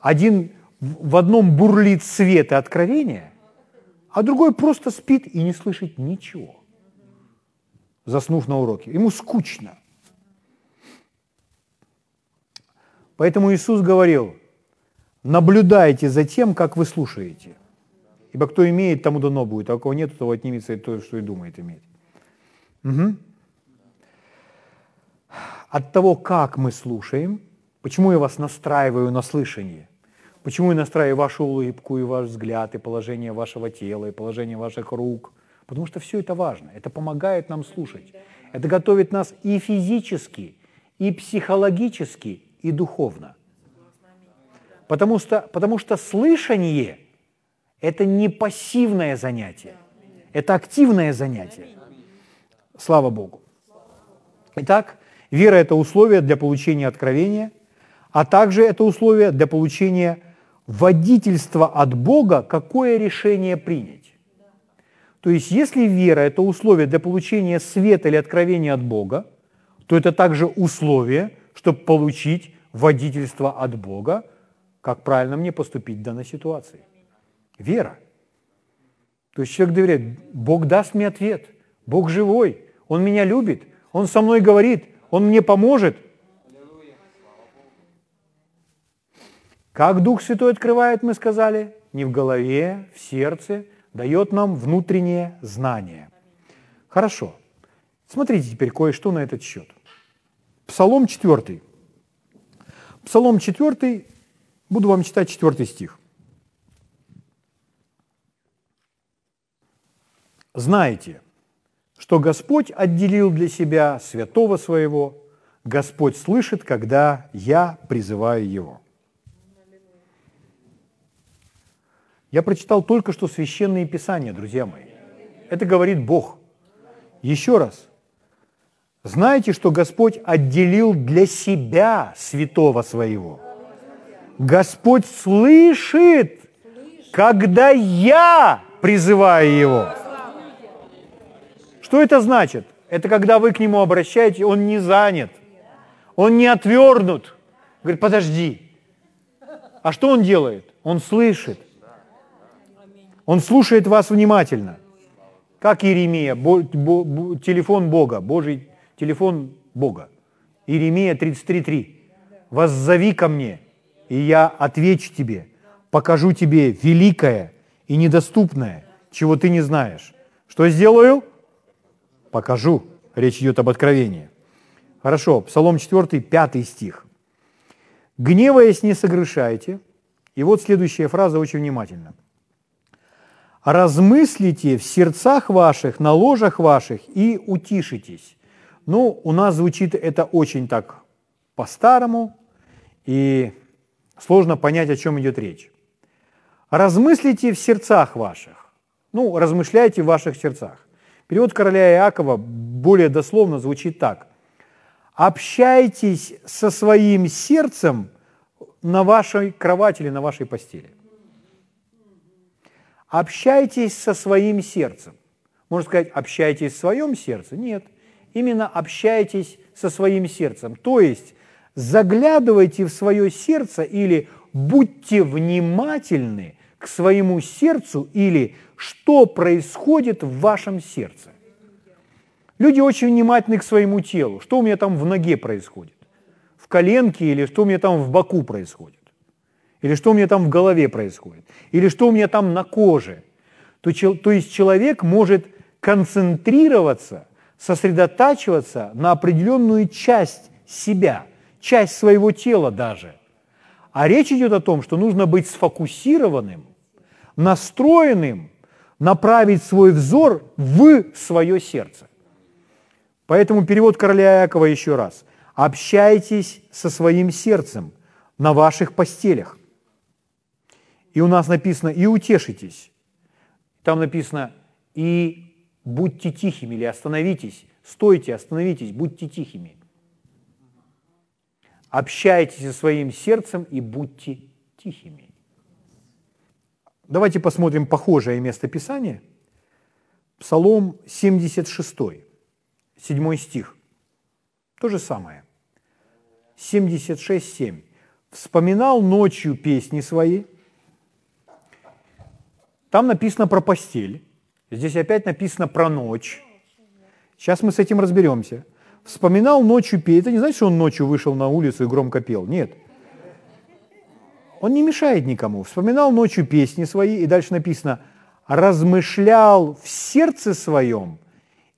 Один 0.00 0.52
в 0.80 1.16
одном 1.16 1.56
бурлит 1.56 2.04
свет 2.04 2.52
и 2.52 2.54
откровение, 2.54 3.32
а 4.10 4.22
другой 4.22 4.54
просто 4.54 4.90
спит 4.90 5.26
и 5.26 5.42
не 5.42 5.54
слышит 5.54 5.96
ничего, 5.96 6.62
заснув 8.04 8.48
на 8.48 8.58
уроке. 8.58 8.92
Ему 8.92 9.10
скучно. 9.10 9.78
Поэтому 13.16 13.54
Иисус 13.54 13.80
говорил, 13.80 14.36
наблюдайте 15.22 16.10
за 16.10 16.24
тем, 16.24 16.54
как 16.54 16.76
вы 16.76 16.84
слушаете– 16.84 17.56
Ибо 18.36 18.48
кто 18.48 18.68
имеет, 18.68 19.02
тому 19.02 19.18
дано 19.18 19.46
будет, 19.46 19.70
а 19.70 19.76
у 19.76 19.78
кого 19.78 19.94
нет, 19.94 20.18
того 20.18 20.32
отнимется 20.32 20.74
и 20.74 20.76
то, 20.76 21.00
что 21.00 21.16
и 21.16 21.22
думает 21.22 21.58
иметь. 21.58 21.82
Угу. 22.84 23.16
От 25.70 25.92
того, 25.92 26.16
как 26.16 26.58
мы 26.58 26.70
слушаем, 26.70 27.40
почему 27.80 28.12
я 28.12 28.18
вас 28.18 28.36
настраиваю 28.36 29.10
на 29.10 29.22
слышание? 29.22 29.88
Почему 30.42 30.72
я 30.72 30.76
настраиваю 30.76 31.16
вашу 31.16 31.44
улыбку, 31.44 31.96
и 31.96 32.02
ваш 32.02 32.28
взгляд, 32.28 32.74
и 32.74 32.78
положение 32.78 33.32
вашего 33.32 33.70
тела, 33.70 34.04
и 34.08 34.12
положение 34.12 34.58
ваших 34.58 34.92
рук? 34.92 35.32
Потому 35.64 35.86
что 35.86 35.98
все 35.98 36.20
это 36.20 36.34
важно. 36.34 36.70
Это 36.74 36.90
помогает 36.90 37.48
нам 37.48 37.64
слушать. 37.64 38.12
Это 38.52 38.68
готовит 38.68 39.12
нас 39.12 39.32
и 39.44 39.58
физически, 39.58 40.56
и 40.98 41.10
психологически, 41.10 42.42
и 42.60 42.70
духовно. 42.70 43.34
Потому 44.88 45.18
что, 45.18 45.48
потому 45.54 45.78
что 45.78 45.96
слышание– 45.96 46.98
это 47.80 48.04
не 48.04 48.28
пассивное 48.28 49.16
занятие, 49.16 49.74
это 50.32 50.54
активное 50.54 51.12
занятие. 51.12 51.68
Слава 52.78 53.10
Богу. 53.10 53.40
Итак, 54.56 54.96
вера– 55.30 55.54
это 55.56 55.74
условие 55.74 56.20
для 56.20 56.36
получения 56.36 56.88
откровения, 56.88 57.52
а 58.10 58.24
также 58.24 58.64
это 58.64 58.84
условие 58.84 59.30
для 59.30 59.46
получения 59.46 60.18
водительства 60.66 61.66
от 61.66 61.94
Бога, 61.94 62.42
какое 62.42 62.96
решение 62.98 63.56
принять. 63.56 64.14
То 65.20 65.30
есть, 65.30 65.50
если 65.50 65.86
вера– 65.86 66.20
это 66.30 66.42
условие 66.42 66.86
для 66.86 67.00
получения 67.00 67.60
света 67.60 68.08
или 68.08 68.16
откровения 68.16 68.72
от 68.72 68.82
Бога, 68.82 69.26
то 69.86 69.96
это 69.96 70.12
также 70.12 70.46
условие, 70.46 71.32
чтобы 71.54 71.78
получить 71.78 72.54
водительство 72.72 73.62
от 73.62 73.76
Бога, 73.76 74.24
как 74.80 75.02
правильно 75.02 75.36
мне 75.36 75.52
поступить 75.52 75.98
в 75.98 76.02
данной 76.02 76.24
ситуации. 76.24 76.80
Вера. 77.58 77.98
То 79.34 79.42
есть 79.42 79.52
человек 79.52 79.74
доверяет, 79.74 80.18
Бог 80.32 80.66
даст 80.66 80.94
мне 80.94 81.06
ответ, 81.06 81.50
Бог 81.84 82.08
живой, 82.08 82.64
Он 82.88 83.02
меня 83.02 83.24
любит, 83.24 83.64
Он 83.92 84.06
со 84.06 84.22
мной 84.22 84.40
говорит, 84.40 84.86
Он 85.10 85.26
мне 85.26 85.42
поможет. 85.42 85.96
Как 89.72 90.02
Дух 90.02 90.22
Святой 90.22 90.52
открывает, 90.52 91.02
мы 91.02 91.12
сказали, 91.12 91.74
не 91.92 92.06
в 92.06 92.10
голове, 92.10 92.88
в 92.94 92.98
сердце, 92.98 93.66
дает 93.92 94.32
нам 94.32 94.54
внутреннее 94.54 95.38
знание. 95.42 96.08
Хорошо. 96.88 97.36
Смотрите 98.06 98.50
теперь 98.50 98.70
кое-что 98.70 99.12
на 99.12 99.18
этот 99.18 99.42
счет. 99.42 99.68
Псалом 100.66 101.06
4. 101.06 101.60
Псалом 103.04 103.38
4, 103.38 104.06
буду 104.70 104.88
вам 104.88 105.02
читать 105.02 105.28
4 105.28 105.66
стих. 105.66 105.98
Знаете, 110.56 111.20
что 111.98 112.18
Господь 112.18 112.72
отделил 112.74 113.30
для 113.30 113.46
себя 113.46 114.00
святого 114.00 114.56
своего, 114.56 115.22
Господь 115.64 116.16
слышит, 116.16 116.64
когда 116.64 117.28
я 117.34 117.78
призываю 117.90 118.48
Его. 118.48 118.80
Я 122.30 122.42
прочитал 122.42 122.82
только 122.82 123.12
что 123.12 123.28
священные 123.28 123.86
писания, 123.86 124.32
друзья 124.32 124.64
мои. 124.64 124.84
Это 125.50 125.66
говорит 125.66 126.02
Бог. 126.02 126.38
Еще 127.20 127.58
раз. 127.58 127.86
Знаете, 129.04 129.52
что 129.52 129.70
Господь 129.70 130.18
отделил 130.24 130.94
для 130.94 131.26
себя 131.26 132.14
святого 132.16 132.80
своего? 132.80 133.40
Господь 134.38 135.04
слышит, 135.04 136.40
когда 137.12 137.68
я 137.68 138.62
призываю 138.80 139.52
его. 139.52 140.05
Что 141.86 142.02
это 142.02 142.20
значит? 142.20 142.66
Это 142.88 143.08
когда 143.08 143.38
вы 143.38 143.52
к 143.52 143.60
нему 143.60 143.80
обращаетесь, 143.80 144.42
он 144.42 144.66
не 144.66 144.80
занят, 144.80 145.30
он 146.16 146.36
не 146.36 146.48
отвернут. 146.48 147.36
Говорит, 147.84 148.00
подожди. 148.00 148.72
А 149.84 149.92
что 149.92 150.08
он 150.08 150.24
делает? 150.24 150.64
Он 150.82 150.98
слышит. 150.98 151.60
Он 153.24 153.38
слушает 153.38 153.86
вас 153.86 154.10
внимательно. 154.10 154.78
Как 155.60 155.84
Иеремия, 155.84 156.34
бо, 156.34 156.58
бо, 156.60 157.04
бо, 157.04 157.38
телефон 157.38 157.88
Бога, 157.88 158.20
Божий 158.20 158.68
телефон 158.98 159.52
Бога. 159.72 160.08
Иеремия 160.66 161.14
33.3. 161.14 161.94
«Воззови 162.50 163.12
ко 163.12 163.28
мне, 163.28 163.60
и 164.08 164.16
я 164.16 164.48
отвечу 164.48 165.14
тебе, 165.14 165.46
покажу 165.92 166.32
тебе 166.32 166.72
великое 166.72 167.52
и 167.86 167.96
недоступное, 167.96 168.84
чего 169.12 169.36
ты 169.36 169.50
не 169.50 169.60
знаешь. 169.60 170.12
Что 170.48 170.68
сделаю? 170.68 171.22
Покажу». 172.36 172.82
Речь 173.14 173.40
идет 173.40 173.58
об 173.58 173.68
откровении. 173.68 174.28
Хорошо, 175.02 175.40
Псалом 175.40 175.78
4, 175.78 176.20
5 176.20 176.66
стих. 176.68 177.06
«Гневаясь, 178.18 178.82
не 178.82 178.94
согрешайте». 178.94 179.80
И 180.34 180.42
вот 180.42 180.60
следующая 180.62 181.08
фраза 181.08 181.38
очень 181.38 181.60
внимательно– 181.60 182.14
размыслите 183.66 184.78
в 184.78 184.84
сердцах 184.84 185.50
ваших, 185.50 185.98
на 185.98 186.12
ложах 186.12 186.60
ваших 186.60 187.00
и 187.08 187.42
утишитесь. 187.46 188.36
Ну, 188.86 189.20
у 189.24 189.32
нас 189.32 189.56
звучит 189.56 189.96
это 189.96 190.22
очень 190.22 190.68
так 190.68 191.02
по-старому, 191.56 192.38
и 193.06 193.52
сложно 194.18 194.56
понять, 194.56 194.88
о 194.88 194.96
чем 194.96 195.18
идет 195.18 195.36
речь. 195.38 195.72
Размыслите 196.70 197.52
в 197.52 197.58
сердцах 197.58 198.14
ваших. 198.14 198.70
Ну, 199.12 199.36
размышляйте 199.36 200.02
в 200.02 200.06
ваших 200.06 200.36
сердцах. 200.36 200.85
Перевод 201.26 201.52
короля 201.52 201.94
Иакова 201.94 202.36
более 202.36 203.08
дословно 203.08 203.58
звучит 203.58 203.98
так. 203.98 204.28
Общайтесь 205.14 206.34
со 206.44 206.70
своим 206.70 207.26
сердцем 207.26 208.10
на 208.82 209.02
вашей 209.02 209.50
кровати 209.50 210.02
или 210.02 210.10
на 210.10 210.20
вашей 210.20 210.46
постели. 210.46 210.90
Общайтесь 213.08 213.96
со 213.96 214.14
своим 214.14 214.62
сердцем. 214.62 215.14
Можно 215.68 215.86
сказать, 215.88 216.10
общайтесь 216.10 216.74
в 216.74 216.78
своем 216.78 217.16
сердце? 217.16 217.56
Нет. 217.56 217.84
Именно 218.34 218.68
общайтесь 218.68 219.58
со 219.74 219.90
своим 219.90 220.28
сердцем. 220.28 220.76
То 220.76 221.00
есть 221.00 221.34
заглядывайте 221.74 222.84
в 222.84 222.90
свое 222.90 223.30
сердце 223.30 223.82
или 223.82 224.28
будьте 224.52 225.22
внимательны 225.22 226.56
к 226.78 226.86
своему 226.86 227.40
сердцу 227.40 228.08
или 228.12 228.54
что 228.76 229.26
происходит 229.26 230.22
в 230.22 230.40
вашем 230.40 230.80
сердце. 230.80 231.30
Люди 232.58 232.80
очень 232.80 233.08
внимательны 233.08 233.58
к 233.58 233.62
своему 233.62 234.00
телу. 234.00 234.40
Что 234.40 234.58
у 234.58 234.62
меня 234.62 234.76
там 234.76 234.96
в 234.96 235.04
ноге 235.04 235.36
происходит? 235.36 235.94
В 236.56 236.68
коленке 236.68 237.26
или 237.26 237.46
что 237.46 237.62
у 237.62 237.64
меня 237.64 237.78
там 237.78 238.02
в 238.02 238.10
боку 238.10 238.42
происходит? 238.42 238.98
Или 239.82 239.94
что 239.94 240.10
у 240.10 240.14
меня 240.14 240.26
там 240.26 240.46
в 240.46 240.48
голове 240.48 240.88
происходит? 240.88 241.44
Или 241.70 241.88
что 241.88 242.08
у 242.08 242.12
меня 242.12 242.28
там 242.28 242.54
на 242.54 242.64
коже? 242.64 243.22
То, 243.82 243.92
то 243.92 244.30
есть 244.32 244.52
человек 244.52 245.02
может 245.02 245.46
концентрироваться, 245.80 247.28
сосредотачиваться 247.58 248.90
на 248.94 249.12
определенную 249.12 249.88
часть 249.88 250.50
себя, 250.66 251.26
часть 251.60 251.96
своего 251.96 252.32
тела 252.32 252.70
даже. 252.70 253.14
А 253.92 254.08
речь 254.08 254.32
идет 254.32 254.52
о 254.52 254.60
том, 254.60 254.82
что 254.82 254.96
нужно 254.96 255.26
быть 255.26 255.48
сфокусированным, 255.48 256.66
настроенным, 257.36 258.50
направить 258.98 259.62
свой 259.62 259.92
взор 259.92 260.44
в 260.56 261.04
свое 261.14 261.60
сердце. 261.60 262.08
Поэтому 263.26 263.66
перевод 263.66 263.96
короля 263.96 264.42
Якова 264.42 264.66
еще 264.66 264.96
раз. 264.96 265.24
Общайтесь 265.54 266.62
со 266.70 266.90
своим 266.90 267.30
сердцем 267.30 267.92
на 268.38 268.52
ваших 268.52 268.92
постелях. 268.94 269.58
И 271.12 271.20
у 271.20 271.26
нас 271.26 271.48
написано 271.48 271.88
«и 271.88 272.06
утешитесь». 272.06 272.90
Там 273.82 274.00
написано 274.00 274.52
«и 274.94 275.66
будьте 275.84 276.30
тихими» 276.30 276.74
или 276.74 276.84
«остановитесь», 276.84 277.64
«стойте, 277.82 278.34
остановитесь, 278.34 278.92
будьте 278.92 279.28
тихими». 279.28 279.76
Общайтесь 281.88 282.60
со 282.60 282.72
своим 282.72 283.12
сердцем 283.12 283.62
и 283.70 283.80
будьте 283.80 284.40
тихими. 284.76 285.25
Давайте 287.08 287.40
посмотрим 287.40 287.86
похожее 287.86 288.40
место 288.40 288.68
Писания. 288.68 289.22
Псалом 290.38 290.98
76, 291.06 291.96
7 293.00 293.36
стих. 293.36 293.76
То 294.80 294.88
же 294.88 294.98
самое. 294.98 295.44
76, 296.56 297.54
7. 297.54 297.82
«Вспоминал 298.30 299.00
ночью 299.00 299.56
песни 299.56 300.00
свои, 300.00 300.44
там 302.90 303.06
написано 303.06 303.46
про 303.46 303.60
постель. 303.60 304.24
Здесь 304.70 304.96
опять 304.96 305.26
написано 305.26 305.68
про 305.68 305.88
ночь. 305.88 306.42
Сейчас 307.36 307.62
мы 307.62 307.72
с 307.72 307.78
этим 307.78 308.00
разберемся. 308.00 308.64
Вспоминал 309.04 309.62
ночью 309.62 310.00
петь. 310.00 310.22
Это 310.22 310.32
не 310.32 310.38
значит, 310.38 310.56
что 310.56 310.66
он 310.66 310.78
ночью 310.78 311.06
вышел 311.06 311.34
на 311.34 311.48
улицу 311.48 311.84
и 311.84 311.86
громко 311.86 312.20
пел. 312.20 312.46
Нет. 312.46 312.72
Он 314.60 314.72
не 314.72 314.82
мешает 314.82 315.26
никому. 315.26 315.62
Вспоминал 315.62 316.12
ночью 316.12 316.46
песни 316.46 316.84
свои, 316.84 317.18
и 317.18 317.26
дальше 317.26 317.52
написано, 317.52 318.00
размышлял 318.46 319.74
в 319.74 319.88
сердце 319.88 320.54
своем 320.54 321.18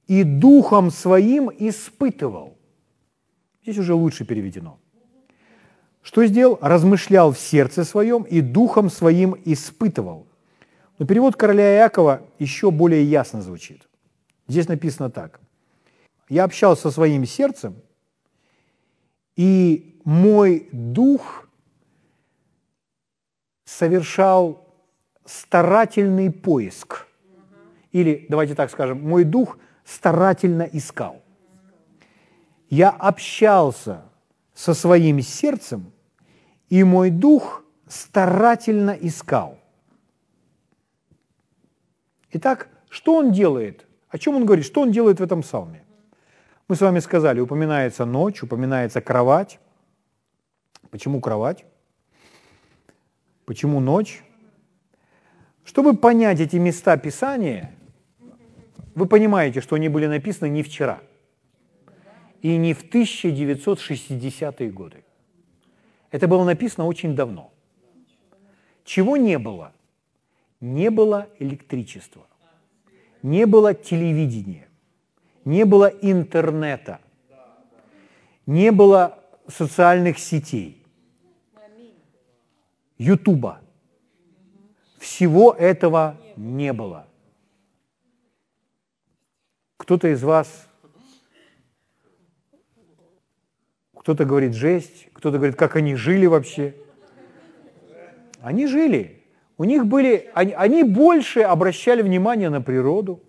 и 0.07 0.23
духом 0.23 0.91
своим 0.91 1.51
испытывал. 1.51 2.57
Здесь 3.63 3.79
уже 3.79 3.95
лучше 3.95 4.25
переведено. 4.25 4.79
Что 6.03 6.25
сделал? 6.27 6.59
Размышлял 6.63 7.33
в 7.33 7.39
сердце 7.39 7.85
своем 7.85 8.23
и 8.23 8.41
духом 8.41 8.89
своим 8.89 9.37
испытывал. 9.45 10.27
Но 10.99 11.07
перевод 11.07 11.37
короля 11.37 11.77
Иакова 11.77 12.23
еще 12.39 12.71
более 12.71 13.05
ясно 13.05 13.43
звучит. 13.43 13.89
Здесь 14.49 14.69
написано 14.69 15.11
так. 15.11 15.41
«Я 16.29 16.45
общался 16.45 16.83
со 16.83 16.91
своим 16.91 17.25
сердцем, 17.27 17.77
и 19.37 20.01
мой 20.05 20.69
дух 20.73 21.48
совершал 23.69 24.67
старательный 25.27 26.31
поиск. 26.31 27.07
Или, 27.93 28.25
давайте 28.31 28.55
так 28.55 28.71
скажем, 28.71 29.07
мой 29.07 29.25
дух 29.25 29.59
старательно 29.85 30.63
искал. 30.63 31.23
Я 32.71 32.89
общался 32.89 34.05
со 34.55 34.73
своим 34.73 35.21
сердцем, 35.21 35.93
и 36.71 36.83
мой 36.83 37.11
дух 37.11 37.63
старательно 37.87 38.93
искал. 38.93 39.59
Итак, 42.33 42.69
что 42.89 43.17
он 43.17 43.33
делает? 43.33 43.87
О 44.09 44.17
чем 44.17 44.37
он 44.37 44.47
говорит? 44.47 44.65
Что 44.65 44.81
он 44.81 44.93
делает 44.93 45.21
в 45.21 45.23
этом 45.23 45.43
псалме? 45.43 45.85
Мы 46.69 46.77
с 46.77 46.81
вами 46.81 47.01
сказали, 47.01 47.41
упоминается 47.41 48.07
ночь, 48.07 48.43
упоминается 48.43 49.03
кровать. 49.03 49.61
Почему 50.91 51.21
кровать? 51.21 51.67
Почему 53.49 53.81
ночь? 53.81 54.23
Чтобы 55.65 55.97
понять 55.97 56.39
эти 56.39 56.57
места 56.57 56.99
Писания, 56.99 57.75
вы 58.95 59.07
понимаете, 59.07 59.63
что 59.63 59.77
они 59.77 59.89
были 59.89 60.05
написаны 60.05 60.51
не 60.51 60.63
вчера 60.63 61.01
и 62.43 62.59
не 62.59 62.75
в 62.75 62.85
1960-е 62.85 64.71
годы. 64.71 65.03
Это 66.11 66.29
было 66.29 66.45
написано 66.45 66.87
очень 66.87 67.17
давно. 67.17 67.51
Чего 68.85 69.17
не 69.17 69.39
было? 69.39 69.73
Не 70.61 70.91
было 70.91 71.27
электричества, 71.39 72.27
не 73.23 73.47
было 73.47 73.73
телевидения, 73.73 74.69
не 75.47 75.65
было 75.65 75.87
интернета, 75.87 77.01
не 78.45 78.71
было 78.73 79.19
социальных 79.47 80.19
сетей, 80.19 80.78
Ютуба. 82.99 83.61
Всего 84.99 85.53
этого 85.53 86.17
не 86.37 86.73
было. 86.73 87.07
Кто-то 89.77 90.09
из 90.09 90.23
вас, 90.23 90.69
кто-то 93.97 94.25
говорит 94.25 94.55
жесть, 94.55 95.09
кто-то 95.13 95.39
говорит, 95.39 95.57
как 95.57 95.77
они 95.77 95.95
жили 95.95 96.27
вообще. 96.27 96.75
Они 98.41 98.67
жили. 98.67 99.23
У 99.57 99.65
них 99.65 99.87
были, 99.87 100.31
они, 100.35 100.53
они 100.53 100.83
больше 100.83 101.41
обращали 101.41 102.03
внимание 102.03 102.49
на 102.49 102.61
природу, 102.61 103.23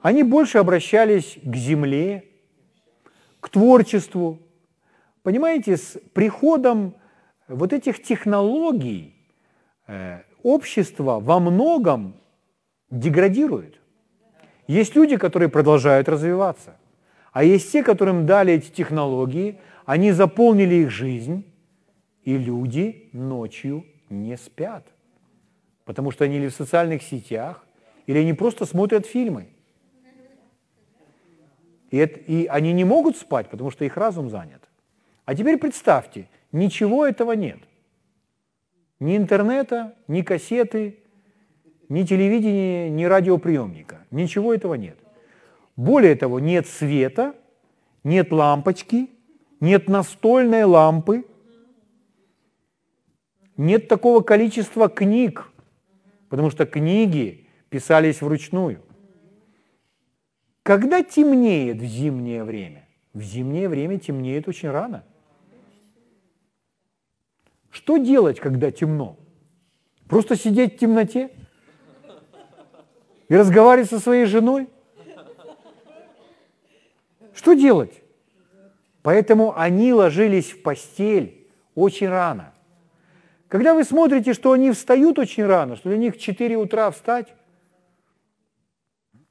они 0.00 0.22
больше 0.22 0.58
обращались 0.58 1.38
к 1.42 1.54
земле, 1.54 2.24
к 3.40 3.48
творчеству. 3.50 4.38
Понимаете, 5.22 5.76
с 5.76 5.98
приходом 6.14 6.94
вот 7.48 7.72
этих 7.72 8.02
технологий 8.02 9.14
э, 9.86 10.20
общество 10.42 11.18
во 11.20 11.40
многом 11.40 12.14
деградирует. 12.90 13.80
Есть 14.66 14.94
люди, 14.94 15.16
которые 15.16 15.48
продолжают 15.48 16.08
развиваться, 16.08 16.76
а 17.32 17.42
есть 17.42 17.72
те, 17.72 17.82
которым 17.82 18.26
дали 18.26 18.54
эти 18.54 18.70
технологии, 18.70 19.58
они 19.86 20.12
заполнили 20.12 20.74
их 20.74 20.90
жизнь, 20.90 21.44
и 22.24 22.36
люди 22.36 23.08
ночью 23.12 23.86
не 24.10 24.36
спят, 24.36 24.86
потому 25.84 26.10
что 26.10 26.24
они 26.24 26.36
или 26.36 26.48
в 26.48 26.54
социальных 26.54 27.02
сетях, 27.02 27.64
или 28.06 28.18
они 28.18 28.34
просто 28.34 28.66
смотрят 28.66 29.06
фильмы. 29.06 29.48
И, 31.90 31.96
это, 31.96 32.20
и 32.20 32.46
они 32.46 32.74
не 32.74 32.84
могут 32.84 33.16
спать, 33.16 33.48
потому 33.48 33.70
что 33.70 33.86
их 33.86 33.96
разум 33.96 34.28
занят. 34.28 34.62
А 35.24 35.34
теперь 35.34 35.56
представьте, 35.56 36.28
ничего 36.52 37.06
этого 37.06 37.32
нет. 37.32 37.58
Ни 39.00 39.16
интернета, 39.16 39.94
ни 40.08 40.22
кассеты, 40.22 40.98
ни 41.88 42.02
телевидения, 42.02 42.90
ни 42.90 43.04
радиоприемника. 43.04 44.06
Ничего 44.10 44.52
этого 44.54 44.74
нет. 44.74 44.98
Более 45.76 46.16
того, 46.16 46.40
нет 46.40 46.66
света, 46.66 47.34
нет 48.02 48.32
лампочки, 48.32 49.10
нет 49.60 49.88
настольной 49.88 50.64
лампы, 50.64 51.24
нет 53.56 53.88
такого 53.88 54.22
количества 54.22 54.88
книг, 54.88 55.50
потому 56.28 56.50
что 56.50 56.66
книги 56.66 57.46
писались 57.68 58.22
вручную. 58.22 58.82
Когда 60.62 61.02
темнеет 61.02 61.78
в 61.78 61.84
зимнее 61.84 62.44
время? 62.44 62.86
В 63.14 63.22
зимнее 63.22 63.68
время 63.68 63.98
темнеет 63.98 64.48
очень 64.48 64.70
рано. 64.70 65.04
Что 67.70 67.98
делать, 67.98 68.40
когда 68.40 68.70
темно? 68.70 69.16
Просто 70.08 70.36
сидеть 70.36 70.76
в 70.76 70.78
темноте 70.78 71.30
и 73.28 73.36
разговаривать 73.36 73.90
со 73.90 73.98
своей 73.98 74.24
женой? 74.24 74.68
Что 77.34 77.52
делать? 77.52 78.02
Поэтому 79.02 79.56
они 79.56 79.92
ложились 79.92 80.50
в 80.50 80.62
постель 80.62 81.46
очень 81.74 82.08
рано. 82.08 82.52
Когда 83.48 83.74
вы 83.74 83.84
смотрите, 83.84 84.34
что 84.34 84.52
они 84.52 84.72
встают 84.72 85.18
очень 85.18 85.44
рано, 85.44 85.76
что 85.76 85.88
для 85.88 85.98
них 85.98 86.18
4 86.18 86.56
утра 86.56 86.90
встать, 86.90 87.32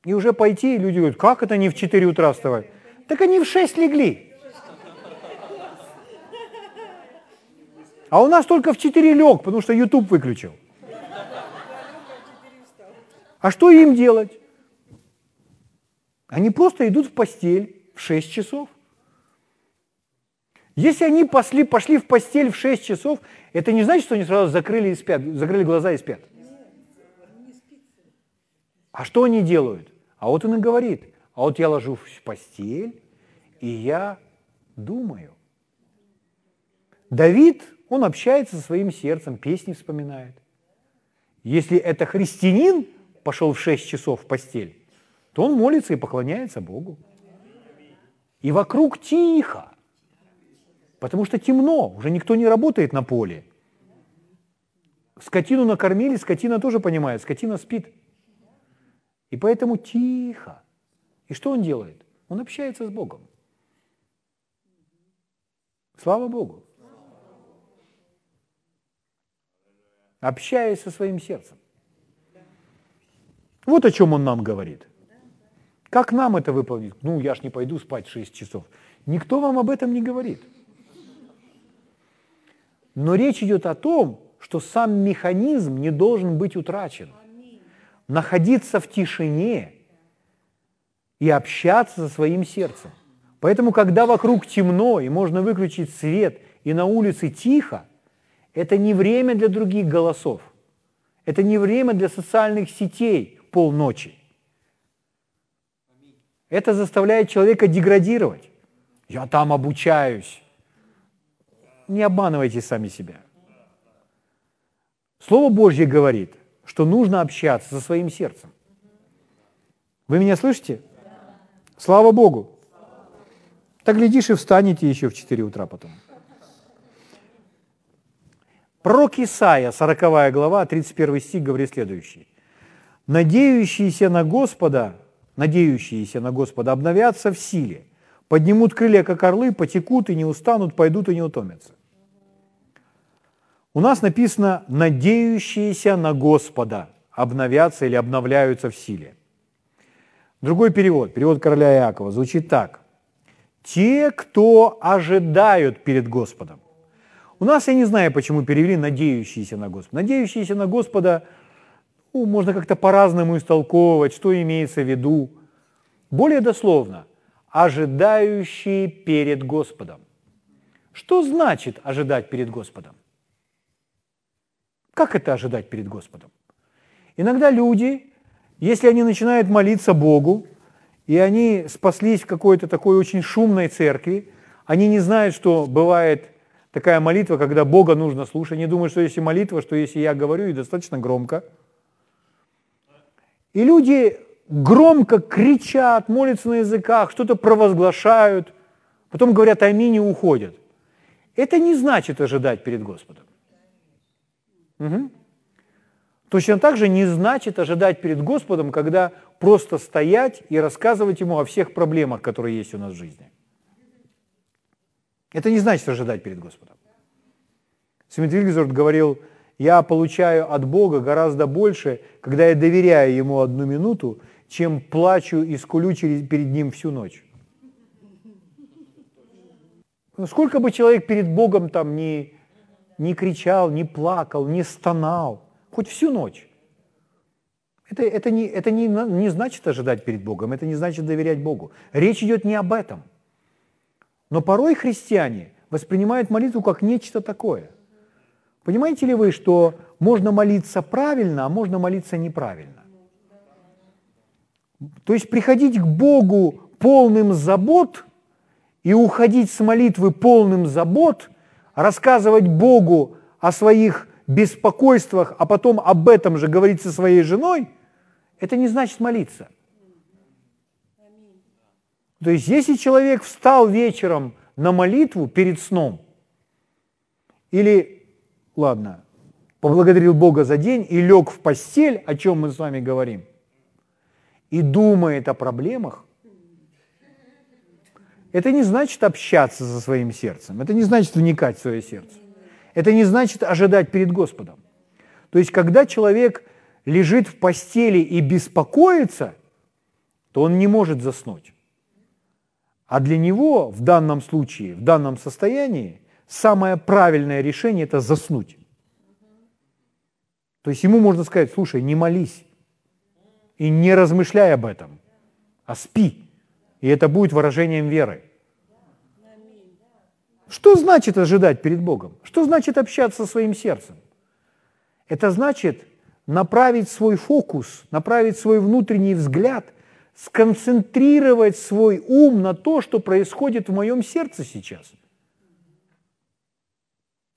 и 0.05 0.13
уже 0.13 0.31
пойти, 0.31 0.77
люди 0.77 0.99
говорят, 0.99 1.17
как 1.17 1.43
это 1.43 1.57
не 1.57 1.69
в 1.69 1.75
4 1.75 2.05
утра 2.05 2.31
вставать? 2.31 2.67
Так 3.07 3.21
они 3.21 3.39
в 3.39 3.45
6 3.45 3.77
легли. 3.77 4.26
А 8.09 8.21
у 8.21 8.27
нас 8.27 8.45
только 8.45 8.73
в 8.73 8.77
4 8.77 9.13
лег, 9.13 9.43
потому 9.43 9.61
что 9.61 9.73
YouTube 9.73 10.09
выключил. 10.09 10.53
А 13.39 13.51
что 13.51 13.69
им 13.69 13.95
делать? 13.95 14.31
Они 16.27 16.49
просто 16.49 16.87
идут 16.87 17.07
в 17.07 17.11
постель 17.11 17.81
в 17.95 18.01
6 18.01 18.31
часов. 18.31 18.69
Если 20.75 21.05
они 21.05 21.23
пошли, 21.23 21.63
пошли 21.63 21.97
в 21.97 22.05
постель 22.05 22.51
в 22.51 22.55
6 22.55 22.83
часов, 22.83 23.19
это 23.51 23.71
не 23.71 23.83
значит, 23.83 24.05
что 24.05 24.15
они 24.15 24.25
сразу 24.25 24.51
закрыли, 24.51 24.89
и 24.89 24.95
спят, 24.95 25.21
закрыли 25.21 25.63
глаза 25.63 25.91
и 25.91 25.97
спят. 25.97 26.19
А 28.91 29.05
что 29.05 29.23
они 29.23 29.41
делают? 29.41 29.91
А 30.17 30.27
вот 30.27 30.45
он 30.45 30.55
и 30.55 30.59
говорит, 30.59 31.03
а 31.33 31.41
вот 31.41 31.59
я 31.59 31.69
ложусь 31.69 31.99
в 31.99 32.21
постель, 32.23 33.01
и 33.59 33.67
я 33.67 34.17
думаю. 34.75 35.36
Давид, 37.09 37.63
он 37.89 38.03
общается 38.03 38.57
со 38.57 38.61
своим 38.61 38.91
сердцем, 38.91 39.37
песни 39.37 39.73
вспоминает. 39.73 40.35
Если 41.43 41.77
это 41.77 42.05
христианин 42.05 42.87
пошел 43.23 43.53
в 43.53 43.59
6 43.59 43.87
часов 43.87 44.21
в 44.21 44.25
постель, 44.25 44.85
то 45.33 45.43
он 45.43 45.53
молится 45.53 45.93
и 45.93 45.97
поклоняется 45.97 46.61
Богу. 46.61 46.97
И 48.41 48.51
вокруг 48.51 48.99
тихо, 48.99 49.71
потому 50.99 51.25
что 51.25 51.39
темно, 51.39 51.89
уже 51.89 52.09
никто 52.09 52.35
не 52.35 52.47
работает 52.47 52.93
на 52.93 53.03
поле. 53.03 53.45
Скотину 55.19 55.65
накормили, 55.65 56.15
скотина 56.17 56.59
тоже 56.59 56.79
понимает, 56.79 57.21
скотина 57.21 57.57
спит. 57.57 57.87
И 59.31 59.37
поэтому 59.37 59.77
тихо. 59.77 60.63
И 61.27 61.33
что 61.33 61.51
он 61.51 61.61
делает? 61.61 62.05
Он 62.29 62.39
общается 62.39 62.85
с 62.85 62.89
Богом. 62.89 63.27
Слава 65.97 66.27
Богу. 66.27 66.66
Общаясь 70.27 70.81
со 70.81 70.91
своим 70.91 71.21
сердцем. 71.21 71.55
Вот 73.65 73.85
о 73.85 73.91
чем 73.91 74.11
он 74.11 74.25
нам 74.25 74.43
говорит. 74.43 74.85
Как 75.89 76.11
нам 76.11 76.35
это 76.35 76.51
выполнить? 76.51 77.01
Ну, 77.01 77.21
я 77.21 77.33
ж 77.33 77.43
не 77.43 77.49
пойду 77.49 77.79
спать 77.79 78.09
6 78.09 78.33
часов. 78.33 78.65
Никто 79.05 79.39
вам 79.39 79.57
об 79.57 79.69
этом 79.69 79.93
не 79.93 80.01
говорит. 80.01 80.43
Но 82.93 83.15
речь 83.15 83.41
идет 83.41 83.65
о 83.65 83.73
том, 83.73 84.19
что 84.39 84.59
сам 84.59 84.95
механизм 84.95 85.77
не 85.77 85.91
должен 85.91 86.37
быть 86.37 86.57
утрачен. 86.57 87.13
Находиться 88.09 88.81
в 88.81 88.89
тишине 88.89 89.75
и 91.19 91.29
общаться 91.29 92.09
со 92.09 92.13
своим 92.13 92.43
сердцем. 92.43 92.91
Поэтому, 93.39 93.71
когда 93.71 94.05
вокруг 94.05 94.45
темно 94.45 94.99
и 94.99 95.07
можно 95.07 95.41
выключить 95.41 95.95
свет, 95.95 96.41
и 96.65 96.73
на 96.73 96.83
улице 96.83 97.29
тихо, 97.29 97.85
это 98.57 98.75
не 98.77 98.95
время 98.95 99.35
для 99.35 99.49
других 99.49 99.87
голосов. 99.87 100.41
Это 101.25 101.43
не 101.43 101.59
время 101.59 101.93
для 101.93 102.09
социальных 102.09 102.71
сетей 102.71 103.39
полночи. 103.51 104.15
Это 106.49 106.73
заставляет 106.73 107.29
человека 107.29 107.67
деградировать. 107.67 108.49
Я 109.09 109.27
там 109.27 109.53
обучаюсь. 109.53 110.41
не 111.87 112.01
обманывайте 112.01 112.61
сами 112.61 112.87
себя. 112.87 113.21
Слово 115.19 115.53
Божье 115.53 115.85
говорит, 115.85 116.33
что 116.65 116.85
нужно 116.85 117.21
общаться 117.21 117.69
со 117.75 117.79
своим 117.79 118.09
сердцем. 118.09 118.49
Вы 120.07 120.17
меня 120.19 120.35
слышите? 120.35 120.81
Слава 121.77 122.11
Богу. 122.11 122.59
Так 123.83 123.97
глядишь 123.97 124.31
и 124.31 124.33
встанете 124.33 124.89
еще 124.89 125.09
в 125.09 125.13
4 125.13 125.43
утра 125.43 125.67
потом. 125.67 125.91
Пророк 128.81 129.19
Исаия, 129.19 129.71
40 129.71 130.31
глава, 130.31 130.65
31 130.65 131.19
стих, 131.19 131.43
говорит 131.43 131.71
следующее. 131.73 132.25
«Надеющиеся 133.07 134.09
на 134.09 134.23
Господа, 134.23 134.95
надеющиеся 135.35 136.19
на 136.19 136.31
Господа 136.31 136.71
обновятся 136.71 137.31
в 137.31 137.39
силе, 137.39 137.85
поднимут 138.27 138.73
крылья, 138.73 139.03
как 139.03 139.23
орлы, 139.23 139.51
потекут 139.51 140.09
и 140.09 140.15
не 140.15 140.25
устанут, 140.25 140.75
пойдут 140.75 141.09
и 141.09 141.15
не 141.15 141.21
утомятся». 141.21 141.71
У 143.73 143.79
нас 143.79 144.01
написано 144.01 144.63
«надеющиеся 144.67 145.95
на 145.97 146.13
Господа 146.13 146.89
обновятся 147.11 147.85
или 147.85 147.95
обновляются 147.95 148.69
в 148.69 148.75
силе». 148.75 149.15
Другой 150.41 150.71
перевод, 150.71 151.13
перевод 151.13 151.41
короля 151.41 151.77
Иакова, 151.77 152.11
звучит 152.11 152.47
так. 152.47 152.81
«Те, 153.63 154.11
кто 154.11 154.77
ожидают 154.81 155.83
перед 155.83 156.07
Господом». 156.07 156.59
У 157.39 157.45
нас, 157.45 157.67
я 157.67 157.73
не 157.75 157.85
знаю, 157.85 158.11
почему 158.11 158.43
перевели 158.43 158.77
«надеющиеся 158.77 159.57
на 159.57 159.69
Господа». 159.69 160.01
Надеющиеся 160.01 160.55
на 160.55 160.65
Господа, 160.65 161.23
ну, 162.13 162.25
можно 162.25 162.53
как-то 162.53 162.75
по-разному 162.75 163.37
истолковывать, 163.37 164.13
что 164.13 164.33
имеется 164.41 164.81
в 164.81 164.89
виду. 164.89 165.29
Более 166.09 166.41
дословно, 166.41 167.05
ожидающие 167.49 168.87
перед 168.87 169.43
Господом. 169.43 170.01
Что 170.93 171.21
значит 171.21 171.79
ожидать 171.83 172.29
перед 172.29 172.49
Господом? 172.49 172.95
Как 174.95 175.15
это 175.15 175.33
ожидать 175.33 175.69
перед 175.69 175.87
Господом? 175.87 176.31
Иногда 177.17 177.51
люди, 177.51 178.13
если 178.57 178.87
они 178.87 179.03
начинают 179.03 179.47
молиться 179.47 179.93
Богу, 179.93 180.47
и 181.05 181.17
они 181.17 181.65
спаслись 181.69 182.21
в 182.21 182.25
какой-то 182.25 182.67
такой 182.67 182.97
очень 182.97 183.21
шумной 183.21 183.67
церкви, 183.67 184.31
они 184.65 184.87
не 184.87 184.99
знают, 184.99 185.35
что 185.35 185.67
бывает– 185.67 186.31
такая 186.77 186.99
молитва, 186.99 187.37
когда 187.37 187.65
Бога 187.65 187.95
нужно 187.95 188.25
слушать. 188.25 188.53
Они 188.53 188.67
думают, 188.67 188.91
что 188.91 189.01
если 189.01 189.19
молитва, 189.19 189.61
что 189.61 189.75
если 189.75 189.99
я 189.99 190.13
говорю 190.13 190.47
и 190.47 190.53
достаточно 190.53 190.99
громко. 190.99 191.43
И 193.53 193.63
люди 193.63 194.19
громко 194.47 195.19
кричат, 195.19 196.07
молятся 196.07 196.49
на 196.49 196.59
языках, 196.59 197.09
что-то 197.09 197.35
провозглашают, 197.35 198.53
потом 199.09 199.33
говорят 199.33 199.63
аминь 199.63 199.95
и 199.95 199.99
уходят. 199.99 200.55
Это 201.35 201.57
не 201.57 201.73
значит 201.75 202.21
ожидать 202.21 202.63
перед 202.63 202.83
Господом. 202.83 203.23
Угу. 204.79 205.09
Точно 206.29 206.59
так 206.59 206.77
же 206.77 206.87
не 206.87 207.07
значит 207.07 207.57
ожидать 207.57 208.01
перед 208.01 208.21
Господом, 208.21 208.71
когда 208.71 209.11
просто 209.39 209.79
стоять 209.79 210.43
и 210.49 210.59
рассказывать 210.59 211.21
Ему 211.21 211.39
о 211.39 211.43
всех 211.45 211.73
проблемах, 211.73 212.21
которые 212.21 212.55
есть 212.57 212.75
у 212.75 212.77
нас 212.77 212.93
в 212.93 212.95
жизни. 212.95 213.31
Это 215.31 215.51
не 215.51 215.59
значит 215.59 215.87
ожидать 215.89 216.23
перед 216.23 216.39
Господом. 216.39 216.77
Смит 218.07 218.31
Вильгзорд 218.31 218.71
говорил, 218.71 219.19
я 219.57 219.81
получаю 219.81 220.51
от 220.51 220.65
Бога 220.65 220.99
гораздо 221.01 221.47
больше, 221.47 222.01
когда 222.21 222.47
я 222.47 222.55
доверяю 222.55 223.13
Ему 223.13 223.39
одну 223.39 223.65
минуту, 223.65 224.21
чем 224.47 224.79
плачу 224.79 225.43
и 225.43 225.57
скулю 225.57 225.93
перед 225.93 226.47
Ним 226.47 226.71
всю 226.71 226.91
ночь. 226.91 227.23
Ну, 230.15 230.25
сколько 230.25 230.59
бы 230.59 230.71
человек 230.71 231.05
перед 231.05 231.27
Богом 231.29 231.69
там 231.69 231.95
не, 231.95 232.33
не 232.97 233.13
кричал, 233.13 233.69
не 233.69 233.83
плакал, 233.83 234.47
не 234.47 234.63
стонал, 234.63 235.43
хоть 235.69 235.87
всю 235.87 236.11
ночь. 236.11 236.47
Это, 237.89 238.03
это, 238.03 238.31
не, 238.31 238.45
это 238.45 238.71
не, 238.71 238.87
не 238.87 239.29
значит 239.29 239.67
ожидать 239.67 240.05
перед 240.05 240.23
Богом, 240.23 240.53
это 240.53 240.65
не 240.65 240.75
значит 240.75 241.05
доверять 241.05 241.39
Богу. 241.39 241.71
Речь 241.93 242.23
идет 242.23 242.45
не 242.45 242.55
об 242.55 242.71
этом– 242.71 243.03
но 244.29 244.41
порой 244.41 244.75
христиане 244.75 245.53
воспринимают 245.69 246.29
молитву 246.29 246.61
как 246.61 246.81
нечто 246.81 247.21
такое. 247.21 247.71
Понимаете 248.63 249.05
ли 249.05 249.13
вы, 249.13 249.31
что 249.31 249.75
можно 249.99 250.31
молиться 250.31 250.81
правильно, 250.81 251.45
а 251.45 251.49
можно 251.49 251.79
молиться 251.79 252.17
неправильно? 252.17 252.83
То 255.03 255.13
есть 255.13 255.29
приходить 255.29 255.79
к 255.79 255.85
Богу 255.85 256.69
полным 256.77 257.33
забот 257.33 258.05
и 258.83 258.93
уходить 258.93 259.49
с 259.51 259.59
молитвы 259.61 260.11
полным 260.11 260.67
забот, 260.67 261.29
рассказывать 261.73 262.47
Богу 262.47 263.17
о 263.39 263.51
своих 263.51 264.07
беспокойствах, 264.27 265.33
а 265.39 265.45
потом 265.45 265.79
об 265.79 266.09
этом 266.09 266.37
же 266.37 266.47
говорить 266.47 266.81
со 266.81 266.91
своей 266.91 267.23
женой, 267.23 267.69
это 268.39 268.57
не 268.57 268.67
значит 268.67 268.99
молиться. 268.99 269.47
То 272.23 272.31
есть, 272.31 272.47
если 272.47 272.75
человек 272.75 273.23
встал 273.23 273.67
вечером 273.67 274.33
на 274.55 274.71
молитву 274.71 275.27
перед 275.27 275.59
сном, 275.59 276.01
или, 277.51 278.07
ладно, 278.55 279.03
поблагодарил 279.59 280.13
Бога 280.13 280.43
за 280.43 280.57
день 280.57 280.85
и 280.89 280.99
лег 280.99 281.29
в 281.29 281.39
постель, 281.39 281.97
о 282.05 282.15
чем 282.15 282.41
мы 282.41 282.51
с 282.51 282.57
вами 282.57 282.79
говорим, 282.79 283.23
и 284.49 284.61
думает 284.61 285.27
о 285.27 285.33
проблемах, 285.33 286.05
это 288.31 288.51
не 288.51 288.63
значит 288.63 289.03
общаться 289.03 289.63
со 289.63 289.79
своим 289.79 290.11
сердцем, 290.11 290.61
это 290.61 290.73
не 290.73 290.83
значит 290.83 291.15
вникать 291.15 291.57
в 291.57 291.61
свое 291.61 291.81
сердце, 291.81 292.17
это 292.73 292.93
не 292.93 293.03
значит 293.03 293.43
ожидать 293.43 293.91
перед 293.91 294.11
Господом. 294.11 294.59
То 295.29 295.39
есть, 295.39 295.51
когда 295.51 295.85
человек 295.85 296.43
лежит 296.85 297.27
в 297.27 297.37
постели 297.37 297.99
и 297.99 298.21
беспокоится, 298.21 299.35
то 300.31 300.41
он 300.41 300.57
не 300.57 300.67
может 300.67 301.01
заснуть. 301.01 301.53
А 302.87 303.01
для 303.01 303.17
него 303.17 303.69
в 303.69 303.81
данном 303.81 304.21
случае, 304.21 304.75
в 304.75 304.81
данном 304.81 305.17
состоянии, 305.17 306.01
самое 306.25 306.77
правильное 306.77 307.41
решение– 307.41 307.83
это 307.85 307.99
заснуть. 307.99 308.57
То 310.61 310.71
есть 310.71 310.83
ему 310.83 310.99
можно 310.99 311.23
сказать, 311.23 311.51
слушай, 311.53 311.81
не 311.81 311.95
молись 311.95 312.45
и 313.57 313.69
не 313.69 313.93
размышляй 313.93 314.53
об 314.53 314.65
этом, 314.65 314.99
а 315.65 315.75
спи. 315.75 316.29
И 316.79 316.87
это 316.87 317.09
будет 317.09 317.33
выражением 317.33 317.89
веры. 317.89 318.23
Что 320.47 320.75
значит 320.75 321.17
ожидать 321.17 321.61
перед 321.61 321.81
Богом? 321.81 322.17
Что 322.23 322.45
значит 322.45 322.77
общаться 322.77 323.25
со 323.25 323.31
своим 323.31 323.53
сердцем? 323.53 323.97
Это 325.09 325.31
значит 325.31 325.85
направить 326.25 326.89
свой 326.89 327.17
фокус, 327.17 327.83
направить 327.91 328.37
свой 328.37 328.61
внутренний 328.61 329.13
взгляд– 329.13 329.65
сконцентрировать 330.17 331.55
свой 331.55 332.03
ум 332.07 332.41
на 332.41 332.55
то, 332.55 332.81
что 332.81 332.99
происходит 332.99 333.69
в 333.69 333.73
моем 333.73 334.01
сердце 334.01 334.43
сейчас. 334.43 334.91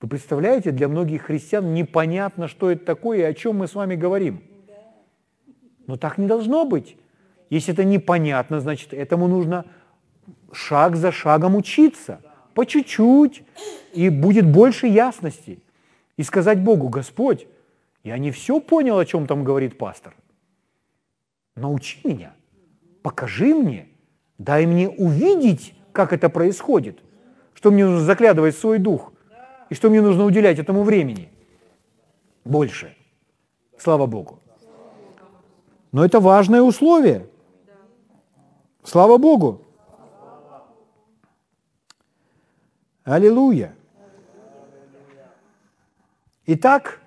Вы 0.01 0.09
представляете, 0.09 0.71
для 0.71 0.87
многих 0.87 1.23
христиан 1.23 1.75
непонятно, 1.75 2.47
что 2.47 2.71
это 2.71 2.83
такое 2.83 3.19
и 3.19 3.21
о 3.21 3.35
чем 3.35 3.57
мы 3.57 3.67
с 3.67 3.75
вами 3.75 3.95
говорим. 3.95 4.41
Но 5.85 5.95
так 5.95 6.17
не 6.17 6.25
должно 6.25 6.65
быть. 6.65 6.97
Если 7.51 7.71
это 7.71 7.83
непонятно, 7.83 8.59
значит, 8.61 8.95
этому 8.95 9.27
нужно 9.27 9.65
шаг 10.51 10.95
за 10.95 11.11
шагом 11.11 11.55
учиться, 11.55 12.19
по 12.55 12.65
чуть-чуть, 12.65 13.43
и 13.93 14.09
будет 14.09 14.51
больше 14.51 14.87
ясности. 14.87 15.59
И 16.17 16.23
сказать 16.23 16.63
Богу, 16.63 16.89
Господь, 16.89 17.45
я 18.03 18.17
не 18.17 18.31
все 18.31 18.59
понял, 18.59 18.97
о 18.97 19.05
чем 19.05 19.27
там 19.27 19.43
говорит 19.43 19.77
пастор. 19.77 20.15
Научи 21.55 21.99
меня 22.03 22.33
покажи 23.01 23.53
мне, 23.53 23.89
дай 24.37 24.65
мне 24.65 24.89
увидеть, 24.89 25.73
как 25.91 26.13
это 26.13 26.29
происходит, 26.29 26.99
что 27.53 27.71
мне 27.71 27.85
нужно 27.85 28.05
заглядывать 28.05 28.55
в 28.55 28.59
свой 28.59 28.79
дух, 28.79 29.13
и 29.69 29.75
что 29.75 29.89
мне 29.89 30.01
нужно 30.01 30.25
уделять 30.25 30.59
этому 30.59 30.83
времени 30.83 31.29
больше. 32.43 32.95
Слава 33.77 34.05
Богу. 34.05 34.39
Но 35.91 36.05
это 36.05 36.19
важное 36.19 36.61
условие. 36.61 37.27
Слава 38.83 39.17
Богу. 39.17 39.61
Аллилуйя. 43.03 43.75
Итак, 46.45 47.00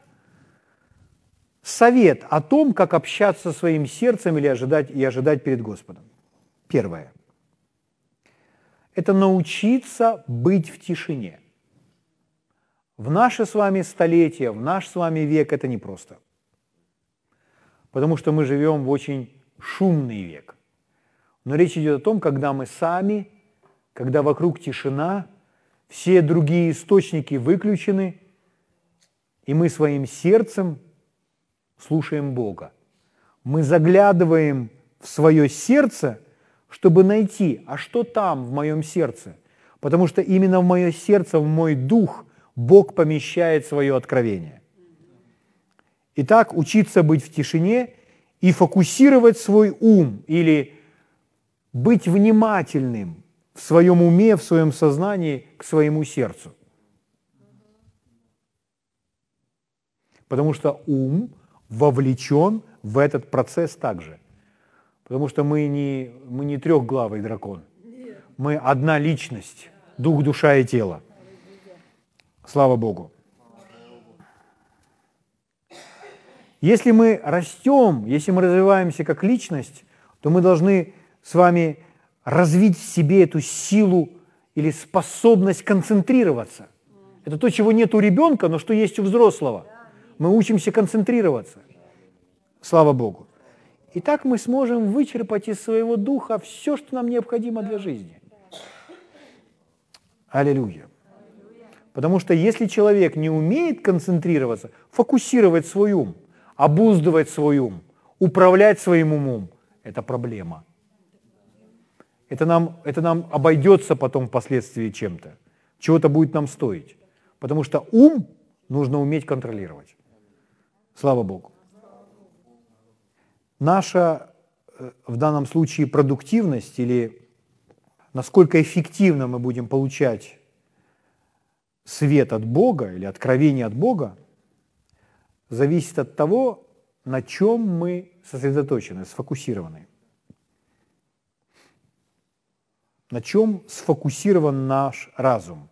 совет 1.64 2.24
о 2.28 2.40
том, 2.40 2.74
как 2.74 2.94
общаться 2.94 3.52
со 3.52 3.58
своим 3.58 3.86
сердцем 3.86 4.36
или 4.38 4.46
ожидать, 4.46 4.90
и 4.90 5.02
ожидать 5.02 5.42
перед 5.42 5.62
Господом. 5.62 6.04
Первое. 6.68 7.12
Это 8.94 9.12
научиться 9.12 10.24
быть 10.28 10.68
в 10.68 10.78
тишине. 10.78 11.40
В 12.96 13.10
наше 13.10 13.44
с 13.46 13.54
вами 13.54 13.82
столетие, 13.82 14.52
в 14.52 14.60
наш 14.60 14.86
с 14.86 14.94
вами 14.94 15.20
век 15.20 15.52
это 15.52 15.66
непросто. 15.66 16.18
Потому 17.90 18.16
что 18.16 18.30
мы 18.30 18.44
живем 18.44 18.84
в 18.84 18.90
очень 18.90 19.32
шумный 19.58 20.22
век. 20.22 20.56
Но 21.44 21.56
речь 21.56 21.76
идет 21.76 22.00
о 22.00 22.04
том, 22.04 22.20
когда 22.20 22.52
мы 22.52 22.66
сами, 22.66 23.30
когда 23.94 24.22
вокруг 24.22 24.60
тишина, 24.60 25.26
все 25.88 26.22
другие 26.22 26.70
источники 26.70 27.34
выключены, 27.34 28.20
и 29.44 29.54
мы 29.54 29.68
своим 29.68 30.06
сердцем 30.06 30.78
слушаем 31.78 32.34
Бога. 32.34 32.72
Мы 33.42 33.62
заглядываем 33.62 34.70
в 35.00 35.08
свое 35.08 35.48
сердце, 35.48 36.20
чтобы 36.68 37.04
найти, 37.04 37.62
а 37.66 37.76
что 37.76 38.02
там 38.02 38.44
в 38.44 38.52
моем 38.52 38.82
сердце? 38.82 39.36
Потому 39.80 40.06
что 40.06 40.22
именно 40.22 40.60
в 40.60 40.64
мое 40.64 40.92
сердце, 40.92 41.38
в 41.38 41.46
мой 41.46 41.74
дух 41.74 42.24
Бог 42.56 42.94
помещает 42.94 43.66
свое 43.66 43.94
откровение. 43.96 44.62
Итак, 46.16 46.56
учиться 46.56 47.02
быть 47.02 47.24
в 47.24 47.32
тишине 47.32 47.94
и 48.40 48.52
фокусировать 48.52 49.36
свой 49.36 49.76
ум 49.80 50.22
или 50.26 50.74
быть 51.72 52.06
внимательным 52.06 53.24
в 53.52 53.60
своем 53.60 54.02
уме, 54.02 54.36
в 54.36 54.42
своем 54.42 54.72
сознании 54.72 55.46
к 55.56 55.64
своему 55.64 56.04
сердцу. 56.04 56.54
Потому 60.28 60.52
что 60.52 60.82
ум 60.86 61.30
вовлечен 61.74 62.62
в 62.82 62.98
этот 62.98 63.30
процесс 63.30 63.76
также. 63.76 64.18
Потому 65.04 65.28
что 65.28 65.44
мы 65.44 65.66
не, 65.66 66.10
мы 66.28 66.44
не 66.44 66.58
трехглавый 66.58 67.20
дракон. 67.20 67.62
Мы 68.36 68.56
одна 68.56 68.98
личность, 68.98 69.70
дух, 69.98 70.22
душа 70.22 70.56
и 70.56 70.64
тело. 70.64 71.02
Слава 72.46 72.76
Богу. 72.76 73.10
Если 76.60 76.92
мы 76.92 77.20
растем, 77.22 78.06
если 78.06 78.32
мы 78.32 78.40
развиваемся 78.42 79.04
как 79.04 79.22
личность, 79.22 79.84
то 80.20 80.30
мы 80.30 80.40
должны 80.40 80.94
с 81.22 81.34
вами 81.34 81.78
развить 82.24 82.78
в 82.78 82.82
себе 82.82 83.24
эту 83.24 83.40
силу 83.40 84.08
или 84.54 84.70
способность 84.70 85.62
концентрироваться. 85.62 86.68
Это 87.26 87.38
то, 87.38 87.50
чего 87.50 87.72
нет 87.72 87.94
у 87.94 88.00
ребенка, 88.00 88.48
но 88.48 88.58
что 88.58 88.72
есть 88.72 88.98
у 88.98 89.02
взрослого. 89.02 89.66
Мы 90.18 90.36
учимся 90.36 90.70
концентрироваться. 90.72 91.58
Слава 92.60 92.92
Богу. 92.92 93.26
И 93.92 94.00
так 94.00 94.24
мы 94.24 94.38
сможем 94.38 94.92
вычерпать 94.92 95.48
из 95.48 95.60
своего 95.60 95.96
духа 95.96 96.38
все, 96.38 96.76
что 96.76 96.94
нам 96.94 97.08
необходимо 97.08 97.62
для 97.62 97.78
жизни. 97.78 98.20
Аллилуйя. 100.28 100.88
Потому 101.92 102.18
что 102.18 102.34
если 102.34 102.66
человек 102.66 103.14
не 103.14 103.30
умеет 103.30 103.82
концентрироваться, 103.82 104.70
фокусировать 104.90 105.66
свой 105.66 105.92
ум, 105.92 106.16
обуздывать 106.56 107.30
свой 107.30 107.58
ум, 107.58 107.82
управлять 108.18 108.80
своим 108.80 109.12
умом, 109.12 109.48
это 109.84 110.02
проблема. 110.02 110.64
Это 112.28 112.46
нам, 112.46 112.80
это 112.84 113.00
нам 113.00 113.28
обойдется 113.30 113.94
потом 113.94 114.26
впоследствии 114.26 114.90
чем-то. 114.90 115.36
Чего-то 115.78 116.08
будет 116.08 116.34
нам 116.34 116.48
стоить. 116.48 116.96
Потому 117.38 117.62
что 117.62 117.86
ум 117.92 118.26
нужно 118.68 119.00
уметь 119.00 119.24
контролировать. 119.26 119.94
Слава 120.94 121.22
Богу. 121.22 121.52
Наша 123.58 124.32
э, 124.78 124.92
в 125.06 125.16
данном 125.16 125.46
случае 125.46 125.86
продуктивность 125.86 126.78
или 126.78 127.28
насколько 128.12 128.62
эффективно 128.62 129.26
мы 129.26 129.38
будем 129.38 129.68
получать 129.68 130.38
свет 131.84 132.32
от 132.32 132.44
Бога 132.44 132.92
или 132.92 133.04
откровение 133.04 133.66
от 133.66 133.74
Бога, 133.74 134.16
зависит 135.48 135.98
от 135.98 136.16
того, 136.16 136.66
на 137.04 137.22
чем 137.22 137.60
мы 137.60 138.12
сосредоточены, 138.24 139.04
сфокусированы. 139.04 139.86
На 143.10 143.20
чем 143.20 143.62
сфокусирован 143.68 144.66
наш 144.66 145.10
разум. 145.16 145.68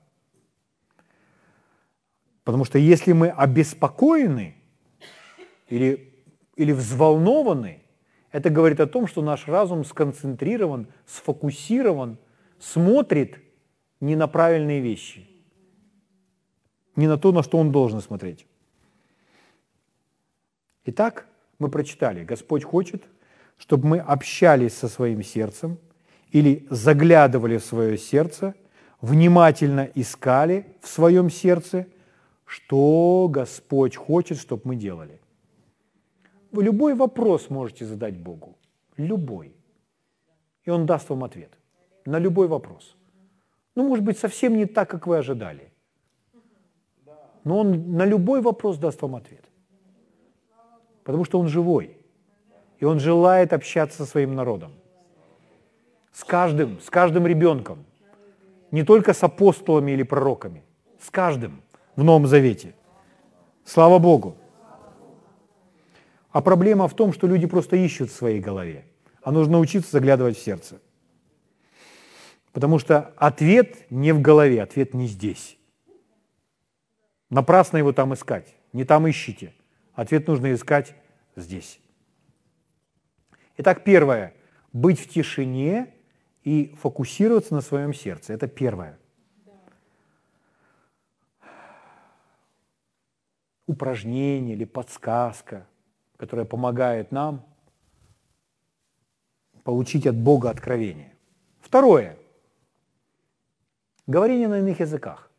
Потому 2.44 2.64
что 2.64 2.78
если 2.78 3.12
мы 3.12 3.30
обеспокоены 3.30 4.61
или, 5.72 6.12
или 6.56 6.72
взволнованы, 6.72 7.80
это 8.30 8.50
говорит 8.50 8.78
о 8.80 8.86
том, 8.86 9.06
что 9.06 9.22
наш 9.22 9.48
разум 9.48 9.86
сконцентрирован, 9.86 10.86
сфокусирован, 11.06 12.18
смотрит 12.58 13.38
не 13.98 14.14
на 14.14 14.26
правильные 14.26 14.80
вещи, 14.80 15.26
не 16.94 17.08
на 17.08 17.16
то, 17.16 17.32
на 17.32 17.42
что 17.42 17.56
он 17.56 17.72
должен 17.72 18.02
смотреть. 18.02 18.46
Итак, 20.84 21.26
мы 21.58 21.70
прочитали, 21.70 22.22
Господь 22.22 22.64
хочет, 22.64 23.04
чтобы 23.56 23.88
мы 23.88 23.98
общались 23.98 24.74
со 24.74 24.88
своим 24.88 25.22
сердцем 25.22 25.78
или 26.32 26.66
заглядывали 26.68 27.56
в 27.56 27.64
свое 27.64 27.96
сердце, 27.96 28.54
внимательно 29.00 29.88
искали 29.94 30.66
в 30.82 30.88
своем 30.88 31.30
сердце, 31.30 31.86
что 32.44 33.26
Господь 33.30 33.96
хочет, 33.96 34.38
чтобы 34.38 34.62
мы 34.64 34.76
делали. 34.76 35.21
Любой 36.52 36.94
вопрос 36.94 37.50
можете 37.50 37.84
задать 37.84 38.16
Богу. 38.16 38.56
Любой. 38.96 39.54
И 40.64 40.70
Он 40.70 40.86
даст 40.86 41.08
вам 41.10 41.24
ответ 41.24 41.50
на 42.06 42.18
любой 42.18 42.48
вопрос. 42.48 42.96
Ну, 43.74 43.88
может 43.88 44.04
быть, 44.04 44.18
совсем 44.18 44.56
не 44.56 44.66
так, 44.66 44.90
как 44.90 45.06
вы 45.06 45.18
ожидали. 45.18 45.72
Но 47.44 47.58
Он 47.58 47.96
на 47.96 48.06
любой 48.06 48.40
вопрос 48.40 48.78
даст 48.78 49.02
вам 49.02 49.14
ответ. 49.14 49.44
Потому 51.04 51.24
что 51.24 51.38
Он 51.38 51.48
живой. 51.48 51.96
И 52.80 52.84
Он 52.84 53.00
желает 53.00 53.52
общаться 53.52 54.04
со 54.04 54.06
своим 54.06 54.34
народом. 54.34 54.72
С 56.12 56.24
каждым, 56.24 56.80
с 56.80 56.90
каждым 56.90 57.26
ребенком. 57.26 57.84
Не 58.70 58.84
только 58.84 59.12
с 59.12 59.22
апостолами 59.22 59.92
или 59.92 60.02
пророками. 60.02 60.62
С 61.00 61.10
каждым 61.10 61.62
в 61.96 62.04
Новом 62.04 62.26
Завете. 62.26 62.74
Слава 63.64 63.98
Богу. 63.98 64.36
А 66.32 66.40
проблема 66.40 66.88
в 66.88 66.94
том, 66.94 67.12
что 67.12 67.26
люди 67.26 67.46
просто 67.46 67.76
ищут 67.76 68.10
в 68.10 68.14
своей 68.14 68.40
голове. 68.40 68.86
А 69.22 69.30
нужно 69.30 69.58
учиться 69.58 69.92
заглядывать 69.92 70.36
в 70.36 70.42
сердце. 70.42 70.80
Потому 72.52 72.78
что 72.78 73.12
ответ 73.16 73.90
не 73.90 74.12
в 74.12 74.20
голове, 74.20 74.62
ответ 74.62 74.94
не 74.94 75.06
здесь. 75.06 75.58
Напрасно 77.30 77.76
его 77.76 77.92
там 77.92 78.12
искать. 78.14 78.54
Не 78.72 78.84
там 78.84 79.08
ищите. 79.08 79.54
Ответ 79.94 80.26
нужно 80.26 80.52
искать 80.52 80.94
здесь. 81.36 81.80
Итак, 83.58 83.84
первое. 83.84 84.34
Быть 84.72 84.98
в 84.98 85.08
тишине 85.08 85.94
и 86.44 86.74
фокусироваться 86.80 87.54
на 87.54 87.60
своем 87.60 87.92
сердце. 87.92 88.32
Это 88.32 88.48
первое. 88.48 88.98
Упражнение 93.66 94.56
или 94.56 94.64
подсказка, 94.64 95.66
которая 96.22 96.46
помогает 96.46 97.10
нам 97.10 97.44
получить 99.64 100.06
от 100.06 100.14
Бога 100.14 100.50
откровение. 100.50 101.16
Второе. 101.60 102.16
Говорение 104.06 104.46
на 104.46 104.60
иных 104.60 104.78
языках. 104.78 105.32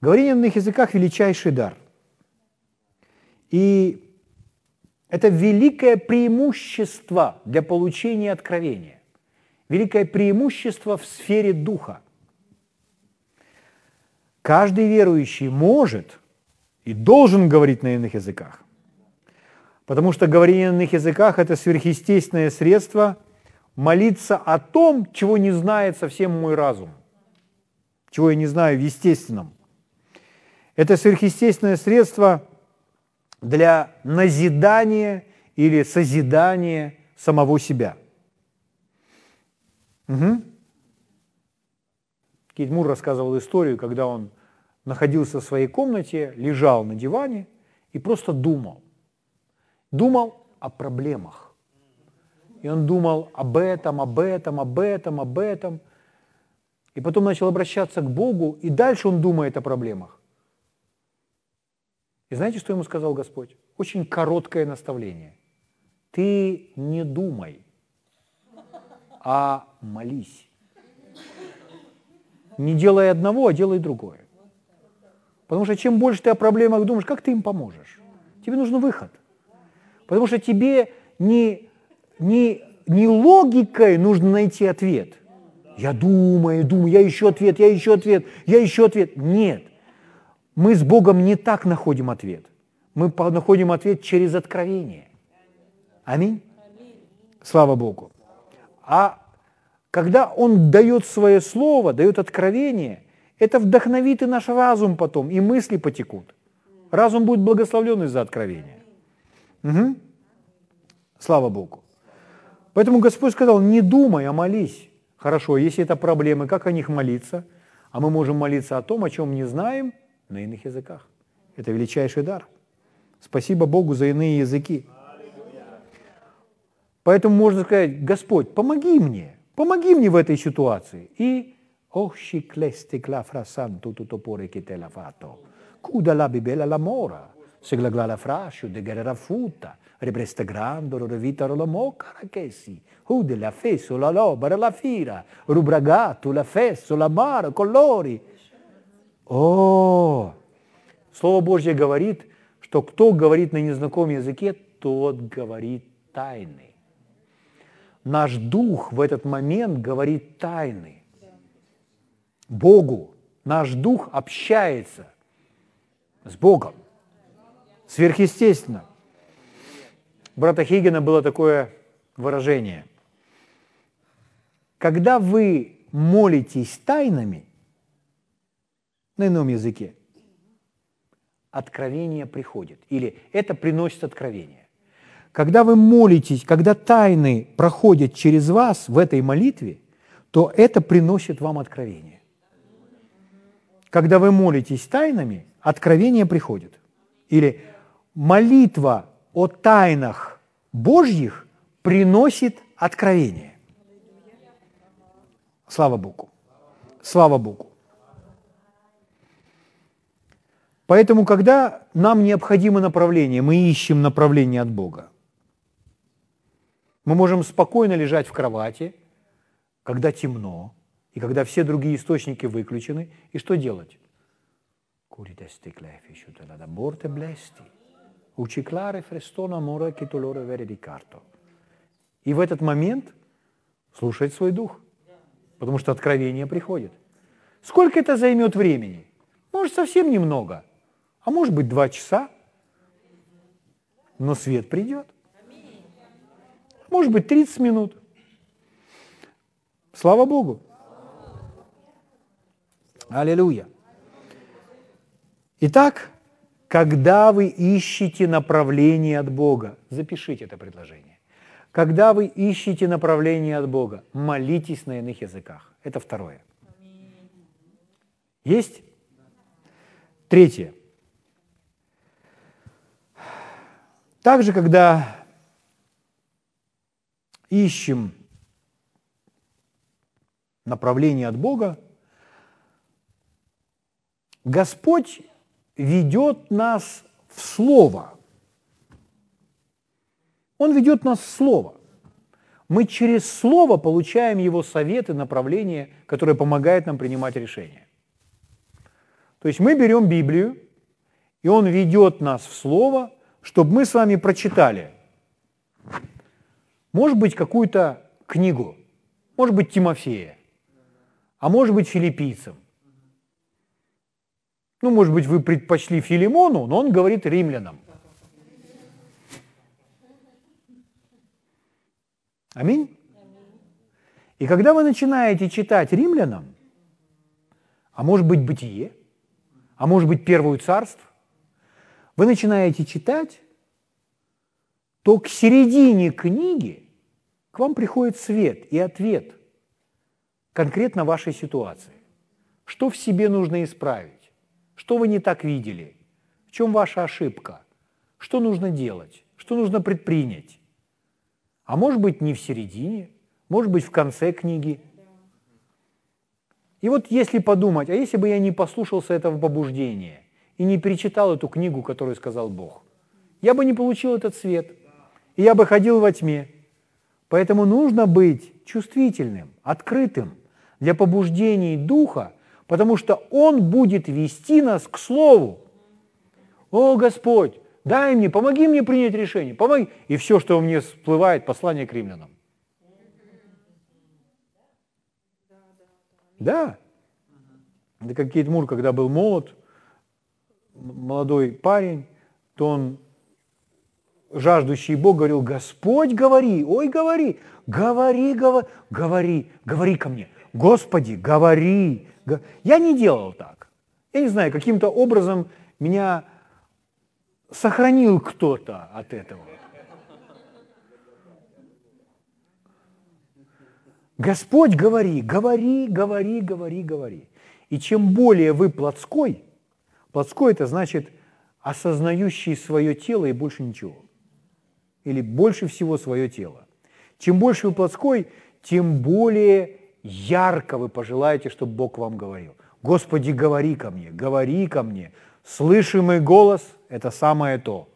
Говорение 0.00 0.36
на 0.36 0.44
иных 0.44 0.54
языках– 0.54 0.94
величайший 0.94 1.50
дар. 1.50 1.76
И 3.50 4.14
это 5.08 5.26
великое 5.26 5.96
преимущество 5.96 7.42
для 7.44 7.62
получения 7.62 8.30
откровения. 8.30 9.02
Великое 9.68 10.04
преимущество 10.04 10.96
в 10.96 11.04
сфере 11.04 11.52
духа. 11.52 12.02
Каждый 14.42 14.86
верующий 14.86 15.48
может 15.48 16.20
и 16.84 16.94
должен 16.94 17.48
говорить 17.48 17.82
на 17.82 17.96
иных 17.96 18.14
языках. 18.14 18.64
Потому 19.90 20.12
что 20.12 20.28
говорение 20.28 20.70
на 20.70 20.76
иных 20.76 20.92
языках– 20.92 21.38
это 21.40 21.56
сверхъестественное 21.56 22.50
средство 22.50 23.16
молиться 23.74 24.36
о 24.36 24.60
том, 24.60 25.10
чего 25.12 25.36
не 25.36 25.50
знает 25.50 25.98
совсем 25.98 26.30
мой 26.30 26.54
разум, 26.54 26.90
чего 28.08 28.30
я 28.30 28.36
не 28.36 28.46
знаю 28.46 28.78
в 28.78 28.80
естественном. 28.80 29.52
Это 30.76 30.96
сверхъестественное 30.96 31.76
средство 31.76 32.46
для 33.42 33.90
назидания 34.04 35.24
или 35.56 35.82
созидания 35.82 36.94
самого 37.16 37.58
себя. 37.58 37.96
Угу. 40.06 40.42
Кейт 42.54 42.70
Мур 42.70 42.86
рассказывал 42.86 43.36
историю, 43.36 43.76
когда 43.76 44.06
он 44.06 44.30
находился 44.84 45.40
в 45.40 45.44
своей 45.44 45.66
комнате, 45.66 46.32
лежал 46.36 46.84
на 46.84 46.94
диване 46.94 47.48
и 47.92 47.98
просто 47.98 48.32
думал. 48.32 48.84
Думал 49.90 50.46
о 50.58 50.70
проблемах. 50.70 51.54
И 52.62 52.68
он 52.68 52.86
думал 52.86 53.30
об 53.32 53.56
этом, 53.56 54.00
об 54.00 54.18
этом, 54.18 54.60
об 54.60 54.78
этом, 54.78 55.20
об 55.20 55.38
этом. 55.38 55.80
И 56.94 57.00
потом 57.00 57.24
начал 57.24 57.48
обращаться 57.48 58.02
к 58.02 58.10
Богу, 58.10 58.58
и 58.60 58.68
дальше 58.68 59.08
он 59.08 59.20
думает 59.20 59.56
о 59.56 59.60
проблемах. 59.60 60.20
И 62.28 62.34
знаете, 62.34 62.58
что 62.58 62.72
ему 62.72 62.84
сказал 62.84 63.14
Господь? 63.14 63.56
Очень 63.76 64.04
короткое 64.06 64.66
наставление. 64.66 65.36
Ты 66.10 66.70
не 66.76 67.04
думай, 67.04 67.64
а 69.20 69.66
молись. 69.80 70.48
Не 72.58 72.74
делай 72.74 73.10
одного, 73.10 73.46
а 73.46 73.52
делай 73.52 73.78
другое. 73.78 74.20
Потому 75.46 75.64
что 75.64 75.76
чем 75.76 75.98
больше 75.98 76.22
ты 76.22 76.30
о 76.30 76.34
проблемах 76.34 76.84
думаешь, 76.84 77.06
как 77.06 77.22
ты 77.22 77.32
им 77.32 77.42
поможешь? 77.42 78.00
Тебе 78.44 78.56
нужен 78.56 78.80
выход. 78.80 79.10
Потому 80.10 80.26
что 80.26 80.40
тебе 80.40 80.88
не, 81.20 81.68
не, 82.18 82.64
не 82.88 83.06
логикой 83.06 83.96
нужно 83.96 84.28
найти 84.28 84.66
ответ. 84.66 85.12
Я 85.78 85.92
думаю, 85.92 86.64
думаю, 86.64 86.90
я 86.90 87.06
ищу 87.06 87.28
ответ, 87.28 87.60
я 87.60 87.72
ищу 87.72 87.92
ответ, 87.92 88.26
я 88.44 88.64
ищу 88.64 88.86
ответ. 88.86 89.16
Нет. 89.16 89.62
Мы 90.56 90.74
с 90.74 90.82
Богом 90.82 91.24
не 91.24 91.36
так 91.36 91.64
находим 91.64 92.10
ответ. 92.10 92.46
Мы 92.96 93.12
находим 93.30 93.70
ответ 93.70 94.02
через 94.02 94.34
откровение. 94.34 95.06
Аминь. 96.04 96.42
Слава 97.40 97.76
Богу. 97.76 98.10
А 98.82 99.22
когда 99.92 100.26
Он 100.26 100.72
дает 100.72 101.06
свое 101.06 101.40
слово, 101.40 101.92
дает 101.92 102.18
откровение, 102.18 103.04
это 103.38 103.60
вдохновит 103.60 104.22
и 104.22 104.26
наш 104.26 104.48
разум 104.48 104.96
потом, 104.96 105.30
и 105.30 105.38
мысли 105.38 105.76
потекут. 105.76 106.34
Разум 106.90 107.26
будет 107.26 107.42
благословлен 107.42 108.02
из-за 108.02 108.22
откровения. 108.22 108.79
Угу. 109.62 109.96
Слава 111.18 111.48
Богу. 111.48 111.82
Поэтому 112.72 113.00
Господь 113.00 113.32
сказал, 113.32 113.60
не 113.60 113.80
думай, 113.80 114.26
а 114.26 114.32
молись. 114.32 114.88
Хорошо, 115.16 115.58
если 115.58 115.84
это 115.84 115.96
проблемы, 115.96 116.46
как 116.46 116.66
о 116.66 116.72
них 116.72 116.88
молиться? 116.88 117.44
А 117.90 118.00
мы 118.00 118.10
можем 118.10 118.36
молиться 118.36 118.78
о 118.78 118.82
том, 118.82 119.04
о 119.04 119.10
чем 119.10 119.34
не 119.34 119.44
знаем, 119.44 119.92
на 120.28 120.44
иных 120.44 120.64
языках. 120.64 121.08
Это 121.56 121.72
величайший 121.72 122.22
дар. 122.22 122.46
Спасибо 123.20 123.66
Богу 123.66 123.94
за 123.94 124.06
иные 124.06 124.38
языки. 124.38 124.86
Поэтому 127.02 127.34
можно 127.34 127.64
сказать, 127.64 128.04
Господь, 128.04 128.54
помоги 128.54 128.98
мне, 128.98 129.36
помоги 129.56 129.94
мне 129.94 130.08
в 130.08 130.16
этой 130.16 130.36
ситуации. 130.36 131.10
И 131.18 131.56
«Osci 131.92 132.46
clesti 132.46 133.00
clafra 133.00 133.42
santo 133.42 133.92
tutto 133.92 134.18
pore 134.18 134.48
che 134.48 134.62
te 134.62 134.76
l'ha 134.76 134.88
fatto. 134.88 135.42
Cuda 137.60 137.82
la 137.82 137.88
bibela 137.88 138.06
la 138.06 138.16
mora, 138.16 138.16
se 138.16 138.16
la 138.16 138.16
glala 138.16 138.16
frascio 138.16 138.68
de 138.68 138.82
guerra 138.82 139.14
futa, 139.14 139.76
represta 139.98 140.42
grandoro, 140.44 141.06
revitaro 141.06 141.54
la 141.54 141.66
mocara 141.66 142.20
che 142.28 142.50
si, 142.50 142.80
ude 143.06 143.36
la 143.36 143.50
fesso, 143.50 143.96
la 143.96 144.10
lobara, 144.10 144.56
la 144.56 144.70
fira, 144.70 145.24
rubragato, 145.46 146.32
la 146.32 146.44
fesso, 146.44 146.96
la 146.96 147.08
мара, 147.08 147.50
колори. 147.50 148.20
О, 149.26 150.34
Слово 151.12 151.40
Божье 151.40 151.72
говорит, 151.72 152.24
что 152.60 152.82
кто 152.82 153.12
говорит 153.12 153.52
на 153.52 153.58
незнакомом 153.58 154.10
языке, 154.10 154.54
тот 154.54 155.20
говорит 155.20 155.84
тайны. 156.12 156.74
Наш 158.02 158.36
дух 158.36 158.92
в 158.92 159.00
этот 159.00 159.24
момент 159.24 159.78
говорит 159.78 160.38
тайны. 160.38 161.04
Богу. 162.48 163.14
Наш 163.44 163.74
дух 163.74 164.08
общается 164.12 165.12
с 166.24 166.36
Богом. 166.36 166.74
Сверхъестественно. 167.90 168.84
У 170.36 170.40
брата 170.40 170.64
Хигена 170.64 171.00
было 171.00 171.22
такое 171.22 171.72
выражение. 172.16 172.84
Когда 174.78 175.18
вы 175.18 175.80
молитесь 175.90 176.78
тайнами 176.84 177.46
на 179.16 179.26
ином 179.26 179.48
языке, 179.48 179.96
откровение 181.50 182.26
приходит. 182.26 182.78
Или 182.90 183.18
это 183.32 183.54
приносит 183.56 184.04
откровение. 184.04 184.68
Когда 185.32 185.64
вы 185.64 185.74
молитесь, 185.74 186.44
когда 186.44 186.74
тайны 186.74 187.48
проходят 187.56 188.14
через 188.14 188.50
вас 188.50 188.88
в 188.88 188.98
этой 188.98 189.20
молитве, 189.20 189.80
то 190.30 190.52
это 190.56 190.80
приносит 190.80 191.40
вам 191.40 191.58
откровение. 191.58 192.20
Когда 193.90 194.20
вы 194.20 194.30
молитесь 194.30 194.86
тайнами, 194.86 195.44
откровение 195.60 196.24
приходит. 196.24 196.78
Или 197.28 197.64
молитва 198.20 199.06
о 199.32 199.46
тайнах 199.46 200.40
Божьих 200.72 201.48
приносит 201.80 202.58
откровение. 202.76 203.58
Слава 205.66 205.96
Богу. 205.96 206.28
Слава 207.00 207.38
Богу. 207.38 207.70
Поэтому, 210.86 211.24
когда 211.24 211.86
нам 211.94 212.22
необходимо 212.22 212.80
направление, 212.80 213.40
мы 213.40 213.56
ищем 213.56 214.02
направление 214.02 214.60
от 214.60 214.68
Бога. 214.68 215.08
Мы 217.06 217.14
можем 217.14 217.42
спокойно 217.42 217.94
лежать 217.94 218.26
в 218.26 218.32
кровати, 218.32 218.94
когда 219.82 220.12
темно, 220.12 220.74
и 221.14 221.20
когда 221.20 221.44
все 221.44 221.64
другие 221.64 221.96
источники 221.96 222.44
выключены, 222.44 223.10
и 223.32 223.38
что 223.38 223.56
делать? 223.56 223.98
И 232.24 232.34
в 232.34 232.40
этот 232.40 232.60
момент 232.60 233.14
слушать 233.92 234.32
свой 234.34 234.52
дух, 234.52 234.80
потому 235.58 235.78
что 235.78 235.92
откровение 235.92 236.46
приходит. 236.46 236.92
Сколько 237.62 238.00
это 238.00 238.16
займет 238.16 238.56
времени? 238.56 239.06
Может, 239.52 239.74
совсем 239.74 240.10
немного, 240.10 240.64
а 241.22 241.30
может 241.30 241.54
быть, 241.54 241.68
два 241.68 241.88
часа, 241.88 242.30
но 244.18 244.34
свет 244.34 244.68
придет. 244.68 245.06
Может 246.88 247.12
быть, 247.12 247.28
30 247.28 247.58
минут. 247.58 247.96
Слава 249.92 250.24
Богу. 250.24 250.60
Аллилуйя. 253.08 253.68
Итак, 255.60 256.10
когда 256.70 257.32
вы 257.32 257.48
ищете 257.48 258.28
направление 258.28 259.18
от 259.18 259.28
Бога, 259.28 259.76
запишите 259.88 260.44
это 260.44 260.56
предложение. 260.56 261.18
Когда 261.72 262.14
вы 262.14 262.26
ищете 262.26 262.86
направление 262.86 263.56
от 263.56 263.68
Бога, 263.68 264.04
молитесь 264.12 264.86
на 264.86 265.00
иных 265.00 265.20
языках. 265.20 265.74
Это 265.82 265.98
второе. 265.98 266.40
Есть? 268.44 268.82
Третье. 270.28 270.72
Также, 274.22 274.52
когда 274.52 275.26
ищем 277.48 278.12
направление 280.64 281.26
от 281.26 281.36
Бога, 281.36 281.80
Господь 284.44 285.20
ведет 285.80 286.50
нас 286.50 287.04
в 287.28 287.40
Слово. 287.40 288.14
Он 290.58 290.76
ведет 290.76 291.04
нас 291.04 291.18
в 291.20 291.26
Слово. 291.26 291.74
Мы 292.68 292.84
через 292.84 293.30
Слово 293.30 293.78
получаем 293.78 294.38
Его 294.38 294.62
советы, 294.62 295.14
направления, 295.14 295.88
которые 296.06 296.36
помогают 296.36 296.86
нам 296.86 296.98
принимать 296.98 297.34
решения. 297.36 297.86
То 299.40 299.48
есть 299.48 299.58
мы 299.58 299.74
берем 299.74 300.06
Библию, 300.06 300.58
и 301.42 301.48
Он 301.48 301.66
ведет 301.66 302.20
нас 302.20 302.42
в 302.42 302.54
Слово, 302.54 303.12
чтобы 303.40 303.72
мы 303.72 303.86
с 303.86 303.94
вами 303.94 304.16
прочитали, 304.16 304.90
может 306.92 307.16
быть, 307.16 307.34
какую-то 307.34 308.06
книгу, 308.26 308.76
может 309.36 309.54
быть, 309.54 309.70
Тимофея, 309.70 310.36
а 311.38 311.48
может 311.48 311.74
быть, 311.74 311.88
филиппийцам– 311.88 312.56
ну, 314.82 314.90
может 314.90 315.12
быть, 315.12 315.26
вы 315.26 315.40
предпочли 315.40 316.00
Филимону, 316.00 316.66
но 316.66 316.78
он 316.78 316.90
говорит 316.90 317.26
римлянам. 317.26 317.80
Аминь. 322.54 322.96
И 324.38 324.46
когда 324.46 324.72
вы 324.72 324.82
начинаете 324.82 325.50
читать 325.50 325.92
римлянам, 325.92 326.54
а 327.92 328.02
может 328.02 328.26
быть 328.26 328.40
бытие, 328.40 328.92
а 329.76 329.86
может 329.86 330.08
быть 330.08 330.24
первую 330.24 330.58
царство, 330.58 331.04
вы 332.16 332.26
начинаете 332.26 332.84
читать, 332.84 333.40
то 335.02 335.18
к 335.18 335.28
середине 335.28 336.10
книги 336.10 336.88
к 337.50 337.58
вам 337.58 337.74
приходит 337.74 338.16
свет 338.16 338.70
и 338.72 338.78
ответ 338.78 339.34
конкретно 340.52 341.04
вашей 341.04 341.32
ситуации. 341.32 341.92
Что 342.64 342.90
в 342.90 342.96
себе 342.96 343.28
нужно 343.28 343.62
исправить? 343.64 344.19
Что 344.80 344.96
вы 344.96 345.08
не 345.08 345.18
так 345.18 345.44
видели? 345.44 345.94
В 346.48 346.52
чем 346.52 346.72
ваша 346.72 347.04
ошибка? 347.04 347.60
Что 348.16 348.40
нужно 348.40 348.70
делать? 348.70 349.26
Что 349.36 349.54
нужно 349.54 349.82
предпринять? 349.82 350.58
А 351.66 351.76
может 351.76 352.00
быть, 352.00 352.22
не 352.22 352.32
в 352.32 352.40
середине, 352.40 353.10
может 353.50 353.70
быть, 353.70 353.84
в 353.84 353.90
конце 353.90 354.32
книги. 354.32 354.80
И 356.80 356.88
вот 356.88 357.08
если 357.10 357.40
подумать, 357.40 357.90
а 357.90 357.94
если 357.94 358.16
бы 358.16 358.30
я 358.30 358.38
не 358.38 358.52
послушался 358.52 359.12
этого 359.12 359.38
побуждения 359.38 360.22
и 360.56 360.64
не 360.64 360.78
перечитал 360.78 361.34
эту 361.34 361.48
книгу, 361.48 361.82
которую 361.82 362.16
сказал 362.16 362.48
Бог, 362.48 362.82
я 363.42 363.52
бы 363.52 363.66
не 363.66 363.74
получил 363.74 364.14
этот 364.14 364.34
свет, 364.34 364.72
и 365.36 365.42
я 365.42 365.54
бы 365.54 365.66
ходил 365.66 366.00
во 366.00 366.10
тьме. 366.10 366.48
Поэтому 367.28 367.66
нужно 367.66 368.06
быть 368.06 368.64
чувствительным, 368.64 369.50
открытым 369.62 370.36
для 370.80 370.94
побуждений 370.94 371.76
Духа, 371.76 372.32
потому 372.70 372.96
что 372.96 373.26
Он 373.30 373.68
будет 373.68 374.06
вести 374.06 374.62
нас 374.62 374.86
к 374.86 374.96
Слову. 374.96 375.58
О, 376.70 376.96
Господь, 376.96 377.58
дай 377.82 378.14
мне, 378.14 378.30
помоги 378.30 378.68
мне 378.68 378.84
принять 378.84 379.12
решение, 379.12 379.54
помоги. 379.54 379.88
И 380.06 380.16
все, 380.16 380.38
что 380.38 380.60
мне 380.60 380.78
всплывает, 380.78 381.44
послание 381.46 381.84
к 381.84 381.92
римлянам. 381.92 382.30
Да. 386.38 386.78
Это 387.98 388.14
как 388.14 388.32
Кейт 388.32 388.46
Мур, 388.46 388.68
когда 388.68 388.92
был 388.92 389.08
молод, 389.08 389.52
молодой 390.74 391.50
парень, 391.50 392.06
то 392.54 392.68
он, 392.68 392.98
жаждущий 394.30 394.94
Бог, 394.94 395.16
говорил, 395.16 395.42
Господь, 395.42 396.14
говори, 396.14 396.64
ой, 396.64 396.88
говори, 396.88 397.40
говори, 397.66 398.32
говори, 398.32 398.68
говори, 398.90 399.50
говори 399.64 399.96
ко 399.96 400.08
мне. 400.08 400.28
Господи, 400.52 401.14
говори. 401.14 402.06
Я 402.62 402.78
не 402.78 402.96
делал 402.96 403.32
так. 403.32 403.68
Я 404.12 404.22
не 404.22 404.28
знаю, 404.28 404.52
каким-то 404.52 404.88
образом 404.88 405.48
меня 405.78 406.24
сохранил 407.50 408.20
кто-то 408.20 408.84
от 408.92 409.12
этого. 409.12 409.40
Господь, 414.18 414.74
говори, 414.74 415.22
говори, 415.22 415.86
говори, 415.88 416.42
говори, 416.42 416.82
говори. 416.82 417.28
И 417.70 417.78
чем 417.78 418.12
более 418.12 418.52
вы 418.52 418.68
плотской, 418.68 419.42
плотской 420.12 420.52
это 420.52 420.66
значит 420.66 421.08
осознающий 421.60 422.54
свое 422.54 422.94
тело 422.94 423.24
и 423.26 423.32
больше 423.32 423.62
ничего. 423.62 423.96
Или 425.04 425.22
больше 425.22 425.68
всего 425.68 425.96
свое 425.96 426.28
тело. 426.28 426.66
Чем 427.18 427.38
больше 427.38 427.68
вы 427.68 427.74
плотской, 427.74 428.28
тем 428.62 429.00
более 429.00 429.79
ярко 430.02 430.78
вы 430.78 430.88
пожелаете, 430.88 431.50
чтобы 431.50 431.72
Бог 431.72 431.98
вам 431.98 432.16
говорил. 432.16 432.54
Господи, 432.82 433.30
говори 433.30 433.74
ко 433.74 433.90
мне, 433.90 434.10
говори 434.10 434.66
ко 434.66 434.82
мне. 434.82 435.12
Слышимый 435.44 436.20
голос– 436.20 436.62
это 436.88 437.10
самое 437.10 437.58
то. 437.58 437.88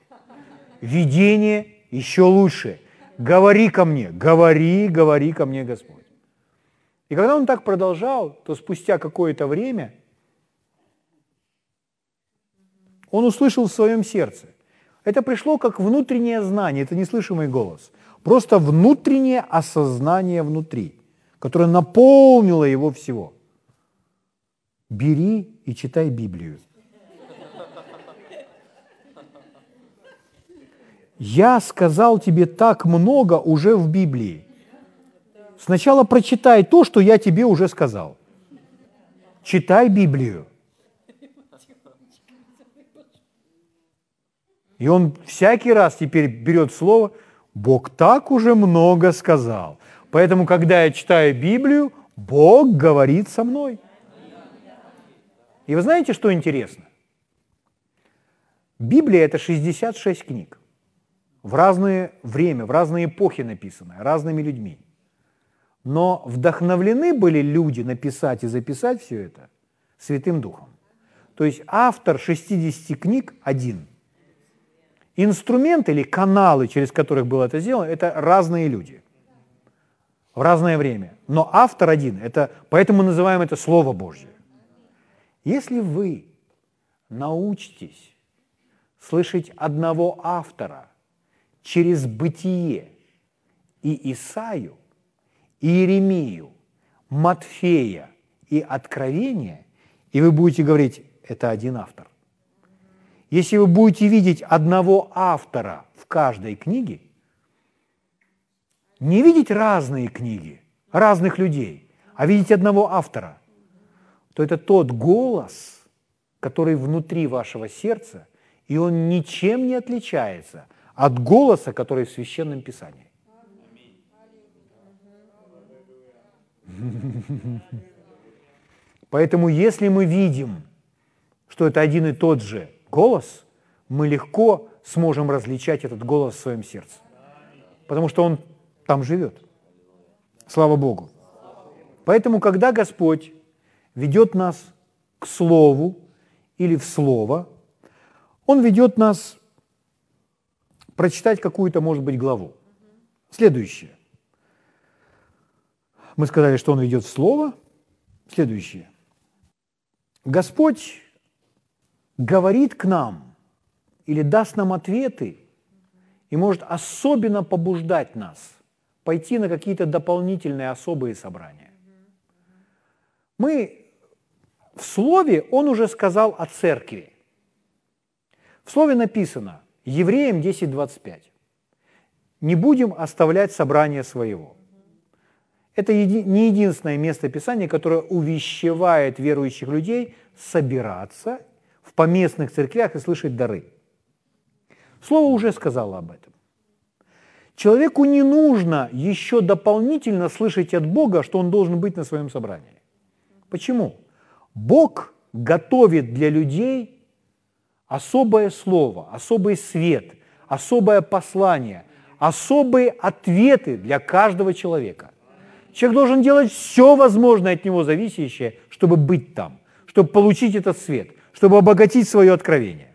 Видение 0.80 1.66
еще 1.90 2.22
лучше. 2.22 2.80
Говори 3.18 3.70
ко 3.70 3.84
мне, 3.84 4.10
говори, 4.10 4.88
говори 4.88 5.32
ко 5.32 5.46
мне, 5.46 5.64
Господь. 5.64 6.04
И 7.08 7.14
когда 7.14 7.36
он 7.36 7.46
так 7.46 7.62
продолжал, 7.62 8.30
то 8.44 8.54
спустя 8.54 8.98
какое-то 8.98 9.46
время 9.46 9.94
он 13.10 13.24
услышал 13.24 13.68
в 13.68 13.72
своем 13.72 14.02
сердце. 14.02 14.46
Это 15.04 15.22
пришло 15.22 15.58
как 15.58 15.78
внутреннее 15.78 16.42
знание, 16.42 16.82
это 16.82 16.96
неслышимый 16.96 17.46
голос. 17.46 17.92
Просто 18.22 18.58
внутреннее 18.58 19.40
осознание 19.40 20.42
внутри, 20.42 20.98
которое 21.44 21.66
наполнило 21.66 22.64
его 22.64 22.90
всего. 22.90 23.34
Бери 24.88 25.54
и 25.66 25.74
читай 25.74 26.08
Библию. 26.08 26.58
Я 31.18 31.60
сказал 31.60 32.18
тебе 32.18 32.46
так 32.46 32.86
много 32.86 33.34
уже 33.34 33.76
в 33.76 33.90
Библии. 33.90 34.46
Сначала 35.58 36.04
прочитай 36.04 36.64
то, 36.64 36.82
что 36.82 37.00
я 37.00 37.18
тебе 37.18 37.44
уже 37.44 37.68
сказал. 37.68 38.16
Читай 39.42 39.90
Библию. 39.90 40.46
И 44.78 44.88
он 44.88 45.14
всякий 45.26 45.74
раз 45.74 45.96
теперь 45.96 46.26
берет 46.26 46.72
слово, 46.72 47.12
Бог 47.52 47.90
так 47.90 48.30
уже 48.30 48.54
много 48.54 49.12
сказал. 49.12 49.78
Поэтому, 50.14 50.46
когда 50.46 50.84
я 50.84 50.92
читаю 50.92 51.34
Библию, 51.34 51.92
Бог 52.14 52.76
говорит 52.76 53.28
со 53.28 53.42
мной. 53.42 53.80
И 55.66 55.74
вы 55.74 55.82
знаете, 55.82 56.12
что 56.12 56.32
интересно? 56.32 56.84
Библия– 58.78 59.24
это 59.24 59.38
66 59.38 60.24
книг. 60.24 60.60
В 61.42 61.56
разное 61.56 62.12
время, 62.22 62.64
в 62.64 62.70
разные 62.70 63.06
эпохи 63.06 63.42
написанные, 63.42 64.02
разными 64.02 64.40
людьми. 64.40 64.78
Но 65.82 66.22
вдохновлены 66.26 67.12
были 67.12 67.40
люди 67.40 67.80
написать 67.80 68.44
и 68.44 68.46
записать 68.46 69.02
все 69.02 69.20
это 69.20 69.50
Святым 69.98 70.40
Духом. 70.40 70.68
То 71.34 71.42
есть 71.42 71.62
автор 71.66 72.20
60 72.20 72.96
книг 73.00 73.34
один. 73.42 73.88
Инструменты 75.16 75.90
или 75.90 76.04
каналы, 76.04 76.68
через 76.68 76.92
которых 76.92 77.26
было 77.26 77.46
это 77.46 77.58
сделано, 77.58 77.86
это 77.86 78.12
разные 78.14 78.68
люди 78.68 79.03
в 80.34 80.42
разное 80.42 80.78
время. 80.78 81.16
Но 81.28 81.48
автор 81.52 81.90
один, 81.90 82.20
это, 82.22 82.50
поэтому 82.70 82.98
мы 82.98 83.04
называем 83.04 83.40
это 83.40 83.56
Слово 83.56 83.92
Божье. 83.92 84.28
Если 85.44 85.80
вы 85.80 86.26
научитесь 87.08 88.14
слышать 88.98 89.50
одного 89.56 90.20
автора 90.22 90.90
через 91.62 92.06
бытие 92.06 92.92
и 93.82 94.12
Исаю, 94.12 94.76
и 95.60 95.68
Иеремию, 95.68 96.50
Матфея 97.10 98.10
и 98.48 98.60
Откровение, 98.60 99.66
и 100.12 100.20
вы 100.20 100.32
будете 100.32 100.62
говорить, 100.62 101.02
это 101.22 101.50
один 101.50 101.76
автор. 101.76 102.08
Если 103.30 103.56
вы 103.56 103.66
будете 103.66 104.08
видеть 104.08 104.42
одного 104.42 105.10
автора 105.14 105.86
в 105.96 106.06
каждой 106.06 106.54
книге, 106.54 107.00
не 109.04 109.22
видеть 109.22 109.50
разные 109.50 110.08
книги, 110.08 110.62
разных 110.90 111.38
людей, 111.38 111.90
а 112.14 112.26
видеть 112.26 112.50
одного 112.50 112.90
автора, 112.90 113.38
то 114.32 114.42
это 114.42 114.56
тот 114.56 114.90
голос, 114.90 115.82
который 116.40 116.74
внутри 116.74 117.26
вашего 117.26 117.68
сердца, 117.68 118.26
и 118.66 118.78
он 118.78 119.08
ничем 119.08 119.66
не 119.66 119.74
отличается 119.74 120.66
от 120.94 121.22
голоса, 121.22 121.72
который 121.72 122.04
в 122.04 122.10
Священном 122.10 122.62
Писании. 122.62 123.10
Поэтому 129.10 129.48
если 129.48 129.88
мы 129.88 130.06
видим, 130.06 130.62
что 131.46 131.66
это 131.66 131.80
один 131.80 132.06
и 132.06 132.12
тот 132.12 132.42
же 132.42 132.70
голос, 132.90 133.44
мы 133.88 134.08
легко 134.08 134.68
сможем 134.82 135.30
различать 135.30 135.84
этот 135.84 136.02
голос 136.02 136.34
в 136.34 136.40
своем 136.40 136.64
сердце. 136.64 136.96
Потому 137.86 138.08
что 138.08 138.24
он 138.24 138.38
там 138.86 139.02
живет. 139.02 139.42
Слава 140.46 140.76
Богу. 140.76 141.10
Поэтому, 142.04 142.40
когда 142.40 142.72
Господь 142.72 143.32
ведет 143.94 144.34
нас 144.34 144.62
к 145.18 145.26
Слову 145.26 145.98
или 146.58 146.76
в 146.76 146.84
Слово, 146.84 147.48
Он 148.46 148.62
ведет 148.62 148.98
нас 148.98 149.38
прочитать 150.96 151.40
какую-то, 151.40 151.80
может 151.80 152.02
быть, 152.04 152.18
главу. 152.18 152.52
Следующее– 153.30 153.90
мы 156.16 156.26
сказали, 156.26 156.56
что 156.56 156.72
Он 156.72 156.80
ведет 156.80 157.04
в 157.04 157.08
Слово. 157.08 157.54
Следующее. 158.28 158.88
Господь 160.24 161.02
говорит 162.16 162.74
к 162.74 162.84
нам 162.84 163.34
или 164.06 164.22
даст 164.22 164.56
нам 164.56 164.72
ответы 164.72 165.38
и 166.30 166.36
может 166.36 166.62
особенно 166.62 167.42
побуждать 167.42 168.16
нас 168.16 168.54
пойти 169.04 169.38
на 169.38 169.48
какие-то 169.48 169.86
дополнительные 169.86 170.70
особые 170.70 171.14
собрания. 171.14 171.70
Мы 173.38 173.84
в 174.74 174.82
Слове, 174.82 175.42
Он 175.50 175.68
уже 175.68 175.88
сказал 175.88 176.34
о 176.38 176.46
церкви. 176.46 177.12
В 178.64 178.70
Слове 178.70 178.94
написано, 178.94 179.60
Евреям 179.84 180.40
10.25, 180.40 181.20
«Не 182.40 182.54
будем 182.56 182.94
оставлять 182.96 183.52
собрание 183.52 184.02
своего». 184.02 184.56
Это 185.76 185.92
не 185.92 186.48
единственное 186.48 186.96
место 186.96 187.28
Писания, 187.28 187.68
которое 187.68 188.00
увещевает 188.00 189.18
верующих 189.18 189.68
людей 189.68 190.14
собираться 190.36 191.40
в 191.82 191.92
поместных 191.94 192.52
церквях 192.52 192.94
и 192.94 193.00
слышать 193.00 193.36
дары. 193.36 193.72
Слово 195.02 195.26
уже 195.34 195.52
сказало 195.52 195.98
об 195.98 196.12
этом. 196.12 196.33
Человеку 197.56 198.04
не 198.04 198.22
нужно 198.22 198.88
еще 198.92 199.40
дополнительно 199.40 200.28
слышать 200.28 200.74
от 200.74 200.86
Бога, 200.86 201.22
что 201.22 201.38
он 201.38 201.50
должен 201.50 201.78
быть 201.78 201.96
на 201.96 202.04
своем 202.04 202.28
собрании. 202.28 202.82
Почему? 203.48 204.00
Бог 204.54 205.14
готовит 205.32 206.14
для 206.14 206.30
людей 206.30 207.06
особое 207.86 208.50
слово, 208.50 209.08
особый 209.12 209.56
свет, 209.56 210.14
особое 210.48 211.00
послание, 211.00 211.84
особые 212.18 212.90
ответы 212.90 213.76
для 213.76 214.00
каждого 214.00 214.52
человека. 214.52 215.10
Человек 215.72 215.94
должен 215.94 216.22
делать 216.22 216.52
все 216.52 216.96
возможное 216.96 217.54
от 217.54 217.64
него 217.64 217.84
зависящее, 217.84 218.58
чтобы 218.68 218.96
быть 218.96 219.34
там, 219.34 219.60
чтобы 219.86 220.08
получить 220.08 220.54
этот 220.54 220.78
свет, 220.78 221.10
чтобы 221.32 221.58
обогатить 221.58 222.08
свое 222.08 222.32
откровение. 222.32 222.88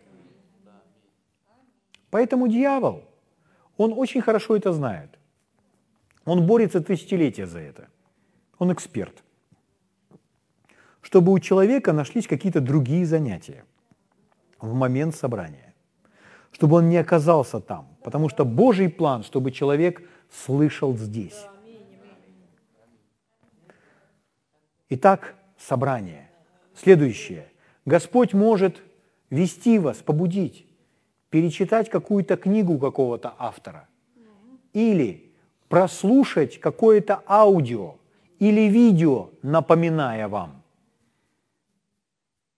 Поэтому 2.10 2.48
дьявол, 2.48 3.04
он 3.84 3.94
очень 3.94 4.22
хорошо 4.22 4.56
это 4.56 4.74
знает. 4.74 5.18
Он 6.26 6.46
борется 6.46 6.82
тысячелетия 6.82 7.48
за 7.48 7.60
это. 7.60 7.88
Он 8.60 8.72
эксперт. 8.72 9.24
чтобы 11.02 11.32
у 11.32 11.40
человека 11.40 11.94
нашлись 11.94 12.28
какие-то 12.28 12.62
другие 12.62 13.06
занятия 13.06 13.64
в 14.60 14.74
момент 14.74 15.16
собрания, 15.16 15.74
чтобы 16.52 16.78
он 16.78 16.90
не 16.90 16.98
оказался 16.98 17.60
там, 17.60 17.88
потому 18.04 18.30
что 18.30 18.46
Божий 18.46 18.90
план, 18.90 19.24
чтобы 19.24 19.52
человек 19.52 20.08
слышал 20.30 20.96
здесь. 20.98 21.48
Итак, 24.90 25.36
собрание. 25.58 26.30
Следующее. 26.76 27.52
Господь 27.86 28.34
может 28.34 28.84
вести 29.30 29.80
вас, 29.80 29.98
побудить, 29.98 30.66
перечитать 31.30 31.90
какую-то 31.90 32.38
книгу 32.38 32.78
какого-то 32.80 33.34
автора 33.38 33.88
или 34.74 35.32
прослушать 35.68 36.60
какое-то 36.60 37.24
аудио 37.28 37.96
или 38.40 38.70
видео, 38.70 39.30
напоминая 39.42 40.28
вам. 40.28 40.64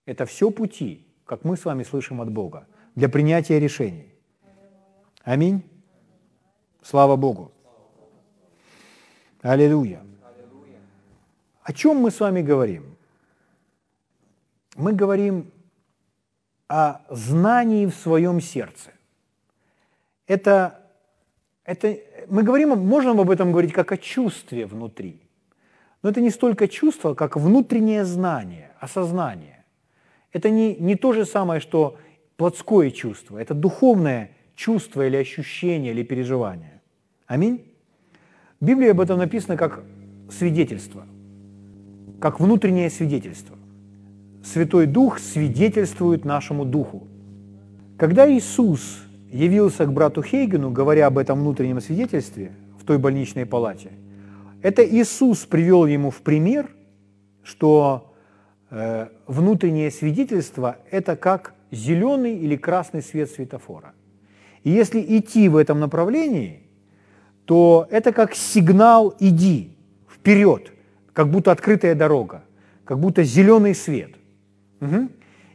Это 0.06 0.26
все 0.26 0.50
пути, 0.50 1.06
как 1.24 1.44
мы 1.44 1.56
с 1.56 1.64
вами 1.64 1.84
слышим 1.84 2.20
от 2.20 2.30
Бога, 2.30 2.66
для 2.94 3.08
принятия 3.08 3.60
решений. 3.60 4.08
Аминь. 5.24 5.62
Слава 6.82 7.16
Богу. 7.16 7.52
Аллилуйя. 9.42 10.02
О 11.62 11.72
чем 11.72 11.98
мы 11.98 12.10
с 12.10 12.18
вами 12.20 12.42
говорим? 12.42 12.96
Мы 14.76 14.92
говорим 14.92 15.51
о 16.72 17.02
знании 17.10 17.84
в 17.84 17.94
своем 17.94 18.40
сердце. 18.40 18.92
Это, 20.26 20.80
это 21.64 21.98
мы 22.30 22.44
говорим, 22.44 22.70
можем 22.70 23.20
об 23.20 23.30
этом 23.30 23.52
говорить 23.52 23.74
как 23.74 23.92
о 23.92 23.98
чувстве 23.98 24.64
внутри. 24.64 25.20
Но 26.02 26.08
это 26.08 26.22
не 26.22 26.30
столько 26.30 26.68
чувство, 26.68 27.12
как 27.12 27.36
внутреннее 27.36 28.06
знание, 28.06 28.70
осознание. 28.80 29.66
Это 30.32 30.48
не, 30.48 30.74
не 30.76 30.96
то 30.96 31.12
же 31.12 31.26
самое, 31.26 31.60
что 31.60 31.98
плотское 32.38 32.90
чувство, 32.90 33.36
это 33.36 33.52
духовное 33.52 34.30
чувство 34.54 35.06
или 35.06 35.16
ощущение 35.16 35.92
или 35.92 36.02
переживание. 36.02 36.80
Аминь. 37.26 37.70
В 38.60 38.64
Библии 38.64 38.88
об 38.88 39.00
этом 39.00 39.18
написано 39.18 39.58
как 39.58 39.84
свидетельство, 40.30 41.06
как 42.18 42.40
внутреннее 42.40 42.88
свидетельство. 42.88 43.58
Святой 44.44 44.86
Дух 44.86 45.18
свидетельствует 45.18 46.24
нашему 46.24 46.64
Духу. 46.64 47.06
Когда 47.96 48.30
Иисус 48.30 49.02
явился 49.30 49.86
к 49.86 49.92
брату 49.92 50.22
Хейгену, 50.22 50.70
говоря 50.70 51.06
об 51.06 51.18
этом 51.18 51.40
внутреннем 51.40 51.80
свидетельстве 51.80 52.52
в 52.78 52.84
той 52.84 52.98
больничной 52.98 53.46
палате, 53.46 53.92
это 54.62 54.84
Иисус 54.84 55.44
привел 55.44 55.86
ему 55.86 56.10
в 56.10 56.22
пример, 56.22 56.70
что 57.42 58.14
э, 58.70 59.08
внутреннее 59.26 59.90
свидетельство– 59.90 60.76
это 60.90 61.16
как 61.16 61.54
зеленый 61.70 62.36
или 62.36 62.56
красный 62.56 63.02
свет 63.02 63.30
светофора. 63.30 63.92
И 64.64 64.70
если 64.70 65.00
идти 65.00 65.48
в 65.48 65.56
этом 65.56 65.80
направлении, 65.80 66.62
то 67.44 67.86
это 67.90 68.12
как 68.12 68.34
сигнал 68.34 69.14
«иди 69.18 69.76
вперед», 70.08 70.72
как 71.12 71.30
будто 71.30 71.50
открытая 71.50 71.94
дорога, 71.94 72.44
как 72.84 73.00
будто 73.00 73.24
зеленый 73.24 73.74
свет. 73.74 74.12
Угу. 74.82 75.08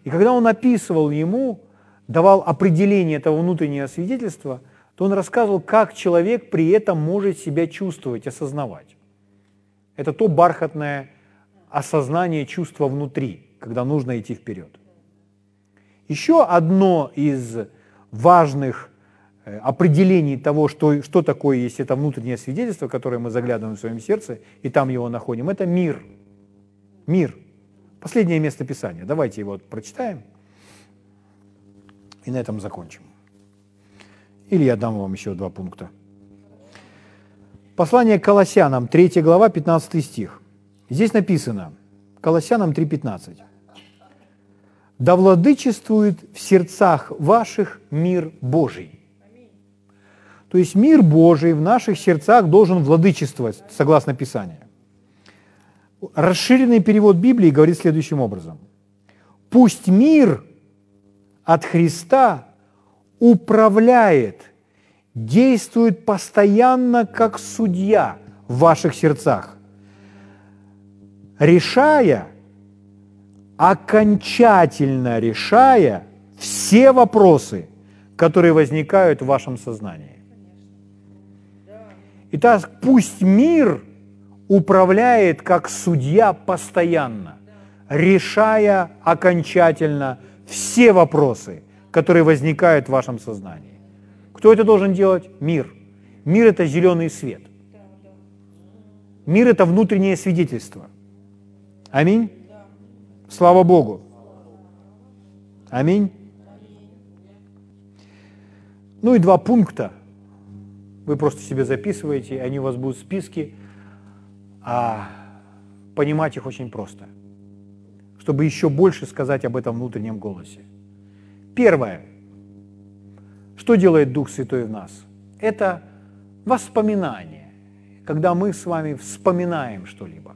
И 0.06 0.10
когда 0.10 0.32
он 0.32 0.48
описывал 0.48 1.12
ему, 1.12 1.62
давал 2.08 2.42
определение 2.46 3.18
этого 3.18 3.40
внутреннего 3.42 3.88
свидетельства, 3.88 4.62
то 4.96 5.06
он 5.06 5.14
рассказывал, 5.14 5.60
как 5.60 5.94
человек 5.94 6.50
при 6.50 6.70
этом 6.70 7.00
может 7.00 7.38
себя 7.38 7.68
чувствовать, 7.68 8.26
осознавать. 8.26 8.96
Это 9.96 10.14
то 10.14 10.28
бархатное 10.28 11.10
осознание 11.70 12.46
чувства 12.46 12.88
внутри, 12.88 13.48
когда 13.60 13.84
нужно 13.84 14.20
идти 14.20 14.34
вперед. 14.34 14.70
Еще 16.08 16.44
одно 16.44 17.12
из 17.14 17.58
важных 18.12 18.90
э, 19.44 19.58
определений 19.58 20.38
того, 20.38 20.70
что, 20.70 21.02
что 21.02 21.22
такое 21.22 21.58
есть 21.58 21.82
это 21.82 21.96
внутреннее 21.96 22.38
свидетельство, 22.38 22.88
которое 22.88 23.18
мы 23.20 23.30
заглядываем 23.30 23.76
в 23.76 23.80
своем 23.80 24.00
сердце, 24.00 24.40
и 24.62 24.70
там 24.70 24.88
его 24.88 25.10
находим, 25.10 25.50
это 25.50 25.66
мир. 25.66 26.02
Мир. 27.08 27.36
Последнее 28.00 28.40
место 28.40 28.66
Писания. 28.66 29.06
Давайте 29.06 29.42
его 29.42 29.58
прочитаем. 29.58 30.24
И 32.26 32.32
на 32.32 32.38
этом 32.38 32.60
закончим. 32.60 33.02
Или 34.50 34.64
я 34.64 34.76
дам 34.76 34.98
вам 34.98 35.14
еще 35.14 35.34
два 35.34 35.50
пункта. 35.50 35.90
Послание 37.76 38.20
к 38.20 38.24
Колоссянам, 38.24 38.88
3 38.88 39.22
глава, 39.22 39.50
15 39.50 40.04
стих. 40.04 40.42
Здесь 40.90 41.14
написано, 41.14 41.74
Колоссянам 42.22 42.72
3.15. 42.72 43.38
«Да 45.00 45.16
владычествует 45.16 46.18
в 46.34 46.40
сердцах 46.40 47.12
ваших 47.20 47.80
мир 47.92 48.32
Божий». 48.42 49.00
То 50.50 50.58
есть 50.58 50.76
мир 50.76 51.04
Божий 51.04 51.54
в 51.54 51.62
наших 51.62 52.00
сердцах 52.00 52.48
должен 52.48 52.84
владычествовать, 52.84 53.64
согласно 53.70 54.16
Писанию. 54.16 54.67
Расширенный 56.14 56.80
перевод 56.80 57.16
Библии 57.16 57.50
говорит 57.50 57.78
следующим 57.78 58.20
образом. 58.20 58.60
«Пусть 59.50 59.88
мир 59.88 60.44
от 61.44 61.66
Христа 61.66 62.48
управляет, 63.20 64.42
действует 65.16 66.06
постоянно 66.06 67.06
как 67.06 67.40
судья 67.40 68.18
в 68.48 68.60
ваших 68.60 68.94
сердцах, 68.94 69.58
решая, 71.40 72.28
окончательно 73.58 75.20
решая 75.20 76.06
все 76.38 76.92
вопросы, 76.92 77.68
которые 78.16 78.54
возникают 78.54 79.22
в 79.22 79.26
вашем 79.26 79.58
сознании. 79.58 80.18
Итак, 82.32 82.70
пусть 82.82 83.22
мир 83.22 83.82
управляет 84.48 85.42
как 85.42 85.70
судья 85.70 86.34
постоянно, 86.34 87.38
решая 87.90 88.92
окончательно 89.04 90.20
все 90.46 90.94
вопросы, 90.94 91.64
которые 91.92 92.24
возникают 92.24 92.88
в 92.88 92.92
вашем 92.92 93.20
сознании. 93.20 93.80
Кто 94.34 94.54
это 94.54 94.64
должен 94.64 94.94
делать? 94.94 95.30
Мир. 95.40 95.74
Мир– 96.24 96.48
это 96.48 96.66
зеленый 96.66 97.10
свет. 97.10 97.42
Мир– 99.26 99.48
это 99.50 99.66
внутреннее 99.66 100.16
свидетельство. 100.16 100.88
Аминь. 101.92 102.32
Слава 103.30 103.64
Богу. 103.64 104.02
Аминь. 105.70 106.12
Ну 109.02 109.16
и 109.16 109.20
два 109.20 109.38
пункта. 109.38 109.92
Вы 111.06 111.18
просто 111.18 111.42
себе 111.42 111.66
записываете, 111.66 112.42
они 112.42 112.60
у 112.60 112.64
вас 112.64 112.76
будут 112.76 112.98
в 112.98 113.02
списке. 113.02 113.52
А 114.70 115.08
понимать 115.96 116.38
их 116.38 116.46
очень 116.46 116.70
просто– 116.70 117.06
чтобы 118.28 118.44
еще 118.44 118.68
больше 118.68 119.06
сказать 119.06 119.46
об 119.46 119.56
этом 119.56 119.78
внутреннем 119.78 120.20
голосе. 120.20 120.60
Первое. 121.56 122.02
Что 123.56 123.76
делает 123.76 124.12
Дух 124.12 124.30
Святой 124.30 124.66
в 124.66 124.70
нас? 124.70 125.06
Это 125.40 125.82
воспоминание, 126.44 127.54
когда 128.06 128.36
мы 128.36 128.52
с 128.52 128.66
вами 128.66 128.96
вспоминаем 128.96 129.86
что-либо. 129.86 130.36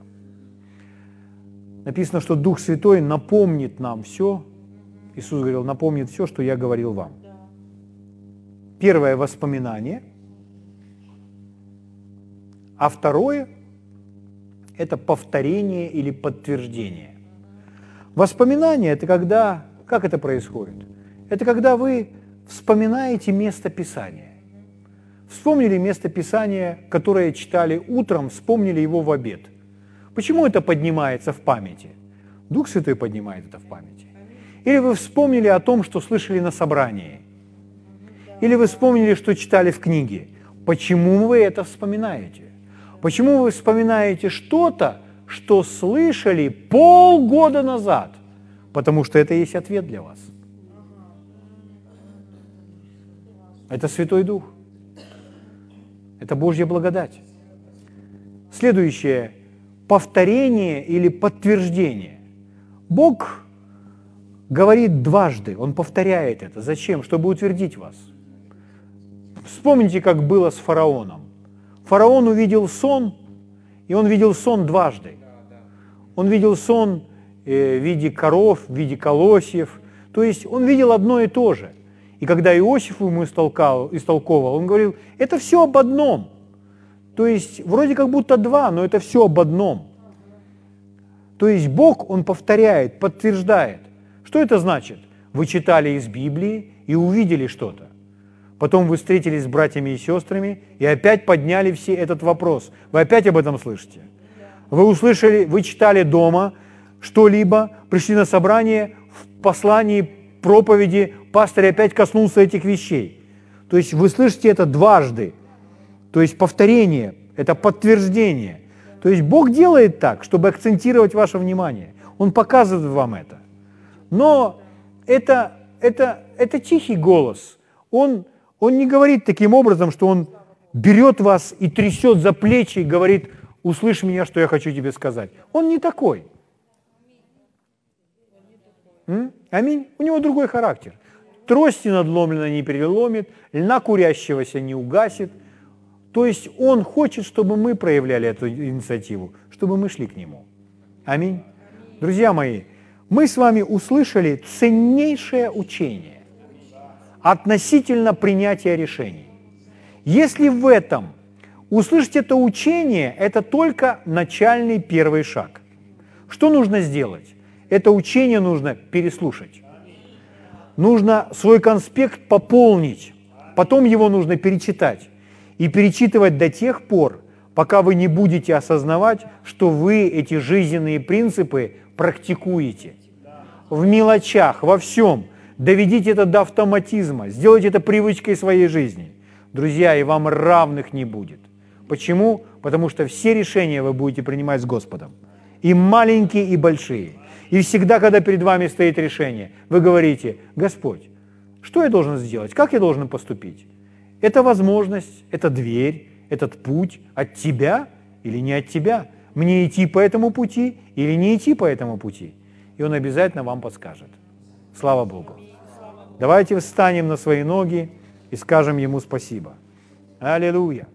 Написано, 1.83 2.21
что 2.21 2.37
Дух 2.37 2.59
Святой 2.59 3.01
напомнит 3.01 3.81
нам 3.81 4.03
все, 4.03 4.45
Иисус 5.17 5.41
говорил, 5.41 5.65
напомнит 5.65 6.09
все, 6.09 6.27
что 6.27 6.41
я 6.41 6.55
говорил 6.55 6.93
вам. 6.93 7.11
Первое– 8.79 9.15
воспоминание, 9.17 10.01
а 12.77 12.87
второе– 12.87 13.49
это 14.81 14.97
повторение 14.97 15.89
или 15.89 16.11
подтверждение. 16.11 17.15
Воспоминание– 18.15 18.91
это 18.93 19.07
когда, 19.07 19.65
как 19.85 20.03
это 20.03 20.17
происходит? 20.17 20.75
Это 21.29 21.45
когда 21.45 21.77
вы 21.77 22.09
вспоминаете 22.47 23.31
место 23.31 23.69
Писания. 23.69 24.33
Вспомнили 25.29 25.77
место 25.77 26.09
Писания, 26.09 26.79
которое 26.89 27.31
читали 27.31 27.81
утром, 27.87 28.29
вспомнили 28.29 28.81
его 28.81 29.01
в 29.01 29.11
обед. 29.11 29.41
Почему 30.13 30.45
это 30.45 30.61
поднимается 30.61 31.31
в 31.31 31.39
памяти? 31.39 31.91
Дух 32.49 32.67
Святой 32.67 32.95
поднимает 32.95 33.47
это 33.47 33.59
в 33.59 33.65
памяти. 33.65 34.07
Или 34.65 34.79
вы 34.79 34.95
вспомнили 34.95 35.47
о 35.47 35.59
том, 35.59 35.83
что 35.83 36.01
слышали 36.01 36.39
на 36.41 36.51
собрании. 36.51 37.21
Или 38.41 38.55
вы 38.55 38.67
вспомнили, 38.67 39.13
что 39.13 39.33
читали 39.35 39.71
в 39.71 39.79
книге. 39.79 40.27
Почему 40.65 41.27
вы 41.27 41.37
это 41.37 41.63
вспоминаете? 41.63 42.50
Почему 43.01 43.39
вы 43.39 43.51
вспоминаете 43.51 44.29
что-то, 44.29 44.97
что 45.25 45.63
слышали 45.63 46.49
полгода 46.49 47.63
назад, 47.63 48.15
потому 48.73 49.03
что 49.03 49.17
это 49.17 49.33
есть 49.33 49.55
ответ 49.55 49.87
для 49.87 50.01
вас. 50.01 50.19
Это 53.69 53.87
Святой 53.87 54.23
Дух. 54.23 54.43
Это 56.19 56.35
Божья 56.35 56.65
благодать. 56.65 57.21
Следующее– 58.51 59.31
повторение 59.87 60.85
или 60.85 61.07
подтверждение. 61.07 62.19
Бог 62.89 63.45
говорит 64.49 65.01
дважды, 65.01 65.57
Он 65.57 65.73
повторяет 65.73 66.43
это. 66.43 66.61
Зачем? 66.61 67.01
Чтобы 67.01 67.29
утвердить 67.29 67.77
вас. 67.77 67.95
Вспомните, 69.45 70.01
как 70.01 70.27
было 70.27 70.49
с 70.49 70.55
фараоном. 70.55 71.30
Фараон 71.91 72.29
увидел 72.29 72.69
сон, 72.69 73.15
и 73.89 73.93
он 73.93 74.07
видел 74.07 74.33
сон 74.33 74.65
дважды. 74.65 75.17
Он 76.15 76.29
видел 76.29 76.55
сон 76.55 77.03
э, 77.43 77.79
в 77.79 77.83
виде 77.83 78.09
коров, 78.09 78.61
в 78.69 78.73
виде 78.73 78.95
колосьев. 78.95 79.81
То 80.13 80.23
есть 80.23 80.45
он 80.45 80.63
видел 80.63 80.93
одно 80.93 81.19
и 81.19 81.27
то 81.27 81.53
же. 81.53 81.73
И 82.21 82.25
когда 82.25 82.57
Иосиф 82.57 83.01
ему 83.01 83.25
истолкал, 83.25 83.89
истолковал, 83.91 84.55
он 84.55 84.67
говорил, 84.67 84.95
это 85.17 85.37
все 85.37 85.63
об 85.63 85.77
одном. 85.77 86.29
То 87.17 87.27
есть 87.27 87.59
вроде 87.65 87.93
как 87.93 88.09
будто 88.09 88.37
два, 88.37 88.71
но 88.71 88.85
это 88.85 88.99
все 88.99 89.25
об 89.25 89.37
одном. 89.37 89.89
То 91.37 91.49
есть 91.49 91.67
Бог, 91.67 92.09
Он 92.09 92.23
повторяет, 92.23 93.01
подтверждает. 93.01 93.81
Что 94.23 94.39
это 94.39 94.59
значит? 94.59 94.99
Вы 95.33 95.45
читали 95.45 95.89
из 95.89 96.07
Библии 96.07 96.71
и 96.87 96.95
увидели 96.95 97.47
что-то. 97.47 97.90
Потом 98.61 98.87
вы 98.87 98.97
встретились 98.97 99.45
с 99.45 99.47
братьями 99.47 99.89
и 99.89 99.97
сестрами 99.97 100.61
и 100.77 100.85
опять 100.85 101.25
подняли 101.25 101.71
все 101.71 101.95
этот 101.95 102.21
вопрос. 102.21 102.71
Вы 102.91 102.99
опять 102.99 103.25
об 103.25 103.35
этом 103.37 103.57
слышите? 103.57 104.01
Вы 104.69 104.85
услышали, 104.85 105.45
вы 105.45 105.63
читали 105.63 106.03
дома 106.03 106.53
что-либо, 106.99 107.71
пришли 107.89 108.13
на 108.13 108.23
собрание, 108.23 108.97
в 109.09 109.41
послании, 109.41 110.07
проповеди 110.43 111.15
пастор 111.31 111.65
опять 111.65 111.95
коснулся 111.95 112.41
этих 112.41 112.63
вещей. 112.63 113.25
То 113.67 113.77
есть 113.77 113.95
вы 113.95 114.09
слышите 114.09 114.49
это 114.49 114.67
дважды. 114.67 115.33
То 116.11 116.21
есть 116.21 116.37
повторение, 116.37 117.15
это 117.35 117.55
подтверждение. 117.55 118.61
То 119.01 119.09
есть 119.09 119.23
Бог 119.23 119.49
делает 119.49 119.97
так, 119.97 120.23
чтобы 120.23 120.49
акцентировать 120.49 121.15
ваше 121.15 121.39
внимание. 121.39 121.95
Он 122.19 122.31
показывает 122.31 122.85
вам 122.85 123.15
это. 123.15 123.39
Но 124.11 124.61
это, 125.07 125.53
это, 125.79 126.25
это 126.37 126.59
тихий 126.59 126.95
голос. 126.95 127.57
Он, 127.89 128.25
он 128.61 128.77
не 128.77 128.85
говорит 128.85 129.25
таким 129.25 129.53
образом, 129.55 129.91
что 129.91 130.07
он 130.07 130.29
берет 130.71 131.19
вас 131.19 131.53
и 131.59 131.69
трясет 131.69 132.19
за 132.19 132.31
плечи 132.31 132.79
и 132.79 132.83
говорит, 132.83 133.31
услышь 133.63 134.03
меня, 134.03 134.23
что 134.23 134.39
я 134.39 134.47
хочу 134.47 134.71
тебе 134.71 134.91
сказать. 134.91 135.31
Он 135.51 135.67
не 135.67 135.79
такой. 135.79 136.25
М? 139.07 139.33
Аминь. 139.49 139.87
У 139.97 140.03
него 140.03 140.19
другой 140.19 140.47
характер. 140.47 140.93
Трости 141.47 141.87
надломленно 141.87 142.51
не 142.51 142.61
переломит, 142.61 143.29
льна 143.51 143.79
курящегося 143.79 144.61
не 144.61 144.75
угасит. 144.75 145.31
То 146.13 146.27
есть 146.27 146.47
он 146.59 146.83
хочет, 146.83 147.25
чтобы 147.25 147.57
мы 147.57 147.73
проявляли 147.73 148.27
эту 148.27 148.47
инициативу, 148.47 149.33
чтобы 149.49 149.75
мы 149.75 149.89
шли 149.89 150.05
к 150.05 150.15
нему. 150.15 150.45
Аминь. 151.03 151.43
Друзья 151.99 152.31
мои, 152.31 152.65
мы 153.09 153.27
с 153.27 153.37
вами 153.37 153.63
услышали 153.63 154.35
ценнейшее 154.35 155.49
учение 155.49 156.20
относительно 157.21 158.13
принятия 158.13 158.75
решений. 158.75 159.27
Если 160.05 160.49
в 160.49 160.65
этом 160.67 161.13
услышать 161.69 162.15
это 162.15 162.35
учение, 162.35 163.15
это 163.17 163.41
только 163.41 163.99
начальный 164.05 164.79
первый 164.79 165.23
шаг. 165.23 165.61
Что 166.27 166.49
нужно 166.49 166.81
сделать? 166.81 167.35
Это 167.69 167.91
учение 167.91 168.39
нужно 168.39 168.75
переслушать. 168.75 169.61
Нужно 170.77 171.27
свой 171.33 171.59
конспект 171.59 172.27
пополнить, 172.27 173.13
потом 173.55 173.85
его 173.85 174.09
нужно 174.09 174.35
перечитать. 174.37 175.09
И 175.57 175.67
перечитывать 175.67 176.37
до 176.37 176.49
тех 176.49 176.87
пор, 176.87 177.21
пока 177.53 177.81
вы 177.81 177.93
не 177.93 178.07
будете 178.07 178.55
осознавать, 178.55 179.21
что 179.43 179.69
вы 179.69 180.07
эти 180.07 180.39
жизненные 180.39 180.99
принципы 180.99 181.75
практикуете. 181.95 182.95
В 183.69 183.85
мелочах, 183.85 184.63
во 184.63 184.79
всем. 184.79 185.25
Доведите 185.61 186.09
это 186.09 186.25
до 186.25 186.41
автоматизма, 186.41 187.29
сделайте 187.29 187.67
это 187.67 187.79
привычкой 187.79 188.35
своей 188.35 188.67
жизни. 188.67 189.11
Друзья, 189.53 189.95
и 189.95 190.01
вам 190.01 190.27
равных 190.27 190.91
не 190.91 191.05
будет. 191.05 191.39
Почему? 191.87 192.45
Потому 192.63 192.89
что 192.89 193.05
все 193.05 193.35
решения 193.35 193.83
вы 193.83 193.93
будете 193.93 194.23
принимать 194.23 194.61
с 194.61 194.65
Господом. 194.65 195.11
И 195.61 195.75
маленькие, 195.75 196.47
и 196.47 196.57
большие. 196.57 197.11
И 197.51 197.61
всегда, 197.61 197.99
когда 197.99 198.21
перед 198.21 198.41
вами 198.41 198.65
стоит 198.65 198.97
решение, 198.97 199.51
вы 199.69 199.81
говорите, 199.81 200.37
Господь, 200.55 201.11
что 201.61 201.83
я 201.83 201.89
должен 201.89 202.17
сделать? 202.17 202.55
Как 202.55 202.73
я 202.73 202.79
должен 202.79 203.07
поступить? 203.07 203.67
Это 204.19 204.41
возможность, 204.41 205.25
это 205.29 205.51
дверь, 205.51 206.07
этот 206.31 206.63
путь 206.63 206.99
от 207.13 207.35
тебя 207.35 207.87
или 208.23 208.39
не 208.39 208.53
от 208.53 208.67
тебя. 208.67 209.09
Мне 209.35 209.67
идти 209.67 209.85
по 209.85 209.99
этому 209.99 210.31
пути 210.31 210.79
или 210.95 211.13
не 211.13 211.35
идти 211.35 211.53
по 211.53 211.65
этому 211.65 211.97
пути. 211.97 212.33
И 212.77 212.81
Он 212.81 212.93
обязательно 212.93 213.43
вам 213.43 213.61
подскажет. 213.61 214.09
Слава 214.73 215.05
Богу. 215.05 215.35
Давайте 216.21 216.55
встанем 216.59 217.07
на 217.07 217.17
свои 217.17 217.41
ноги 217.41 217.89
и 218.29 218.35
скажем 218.35 218.77
Ему 218.77 218.99
спасибо. 218.99 219.55
Аллилуйя. 220.19 220.87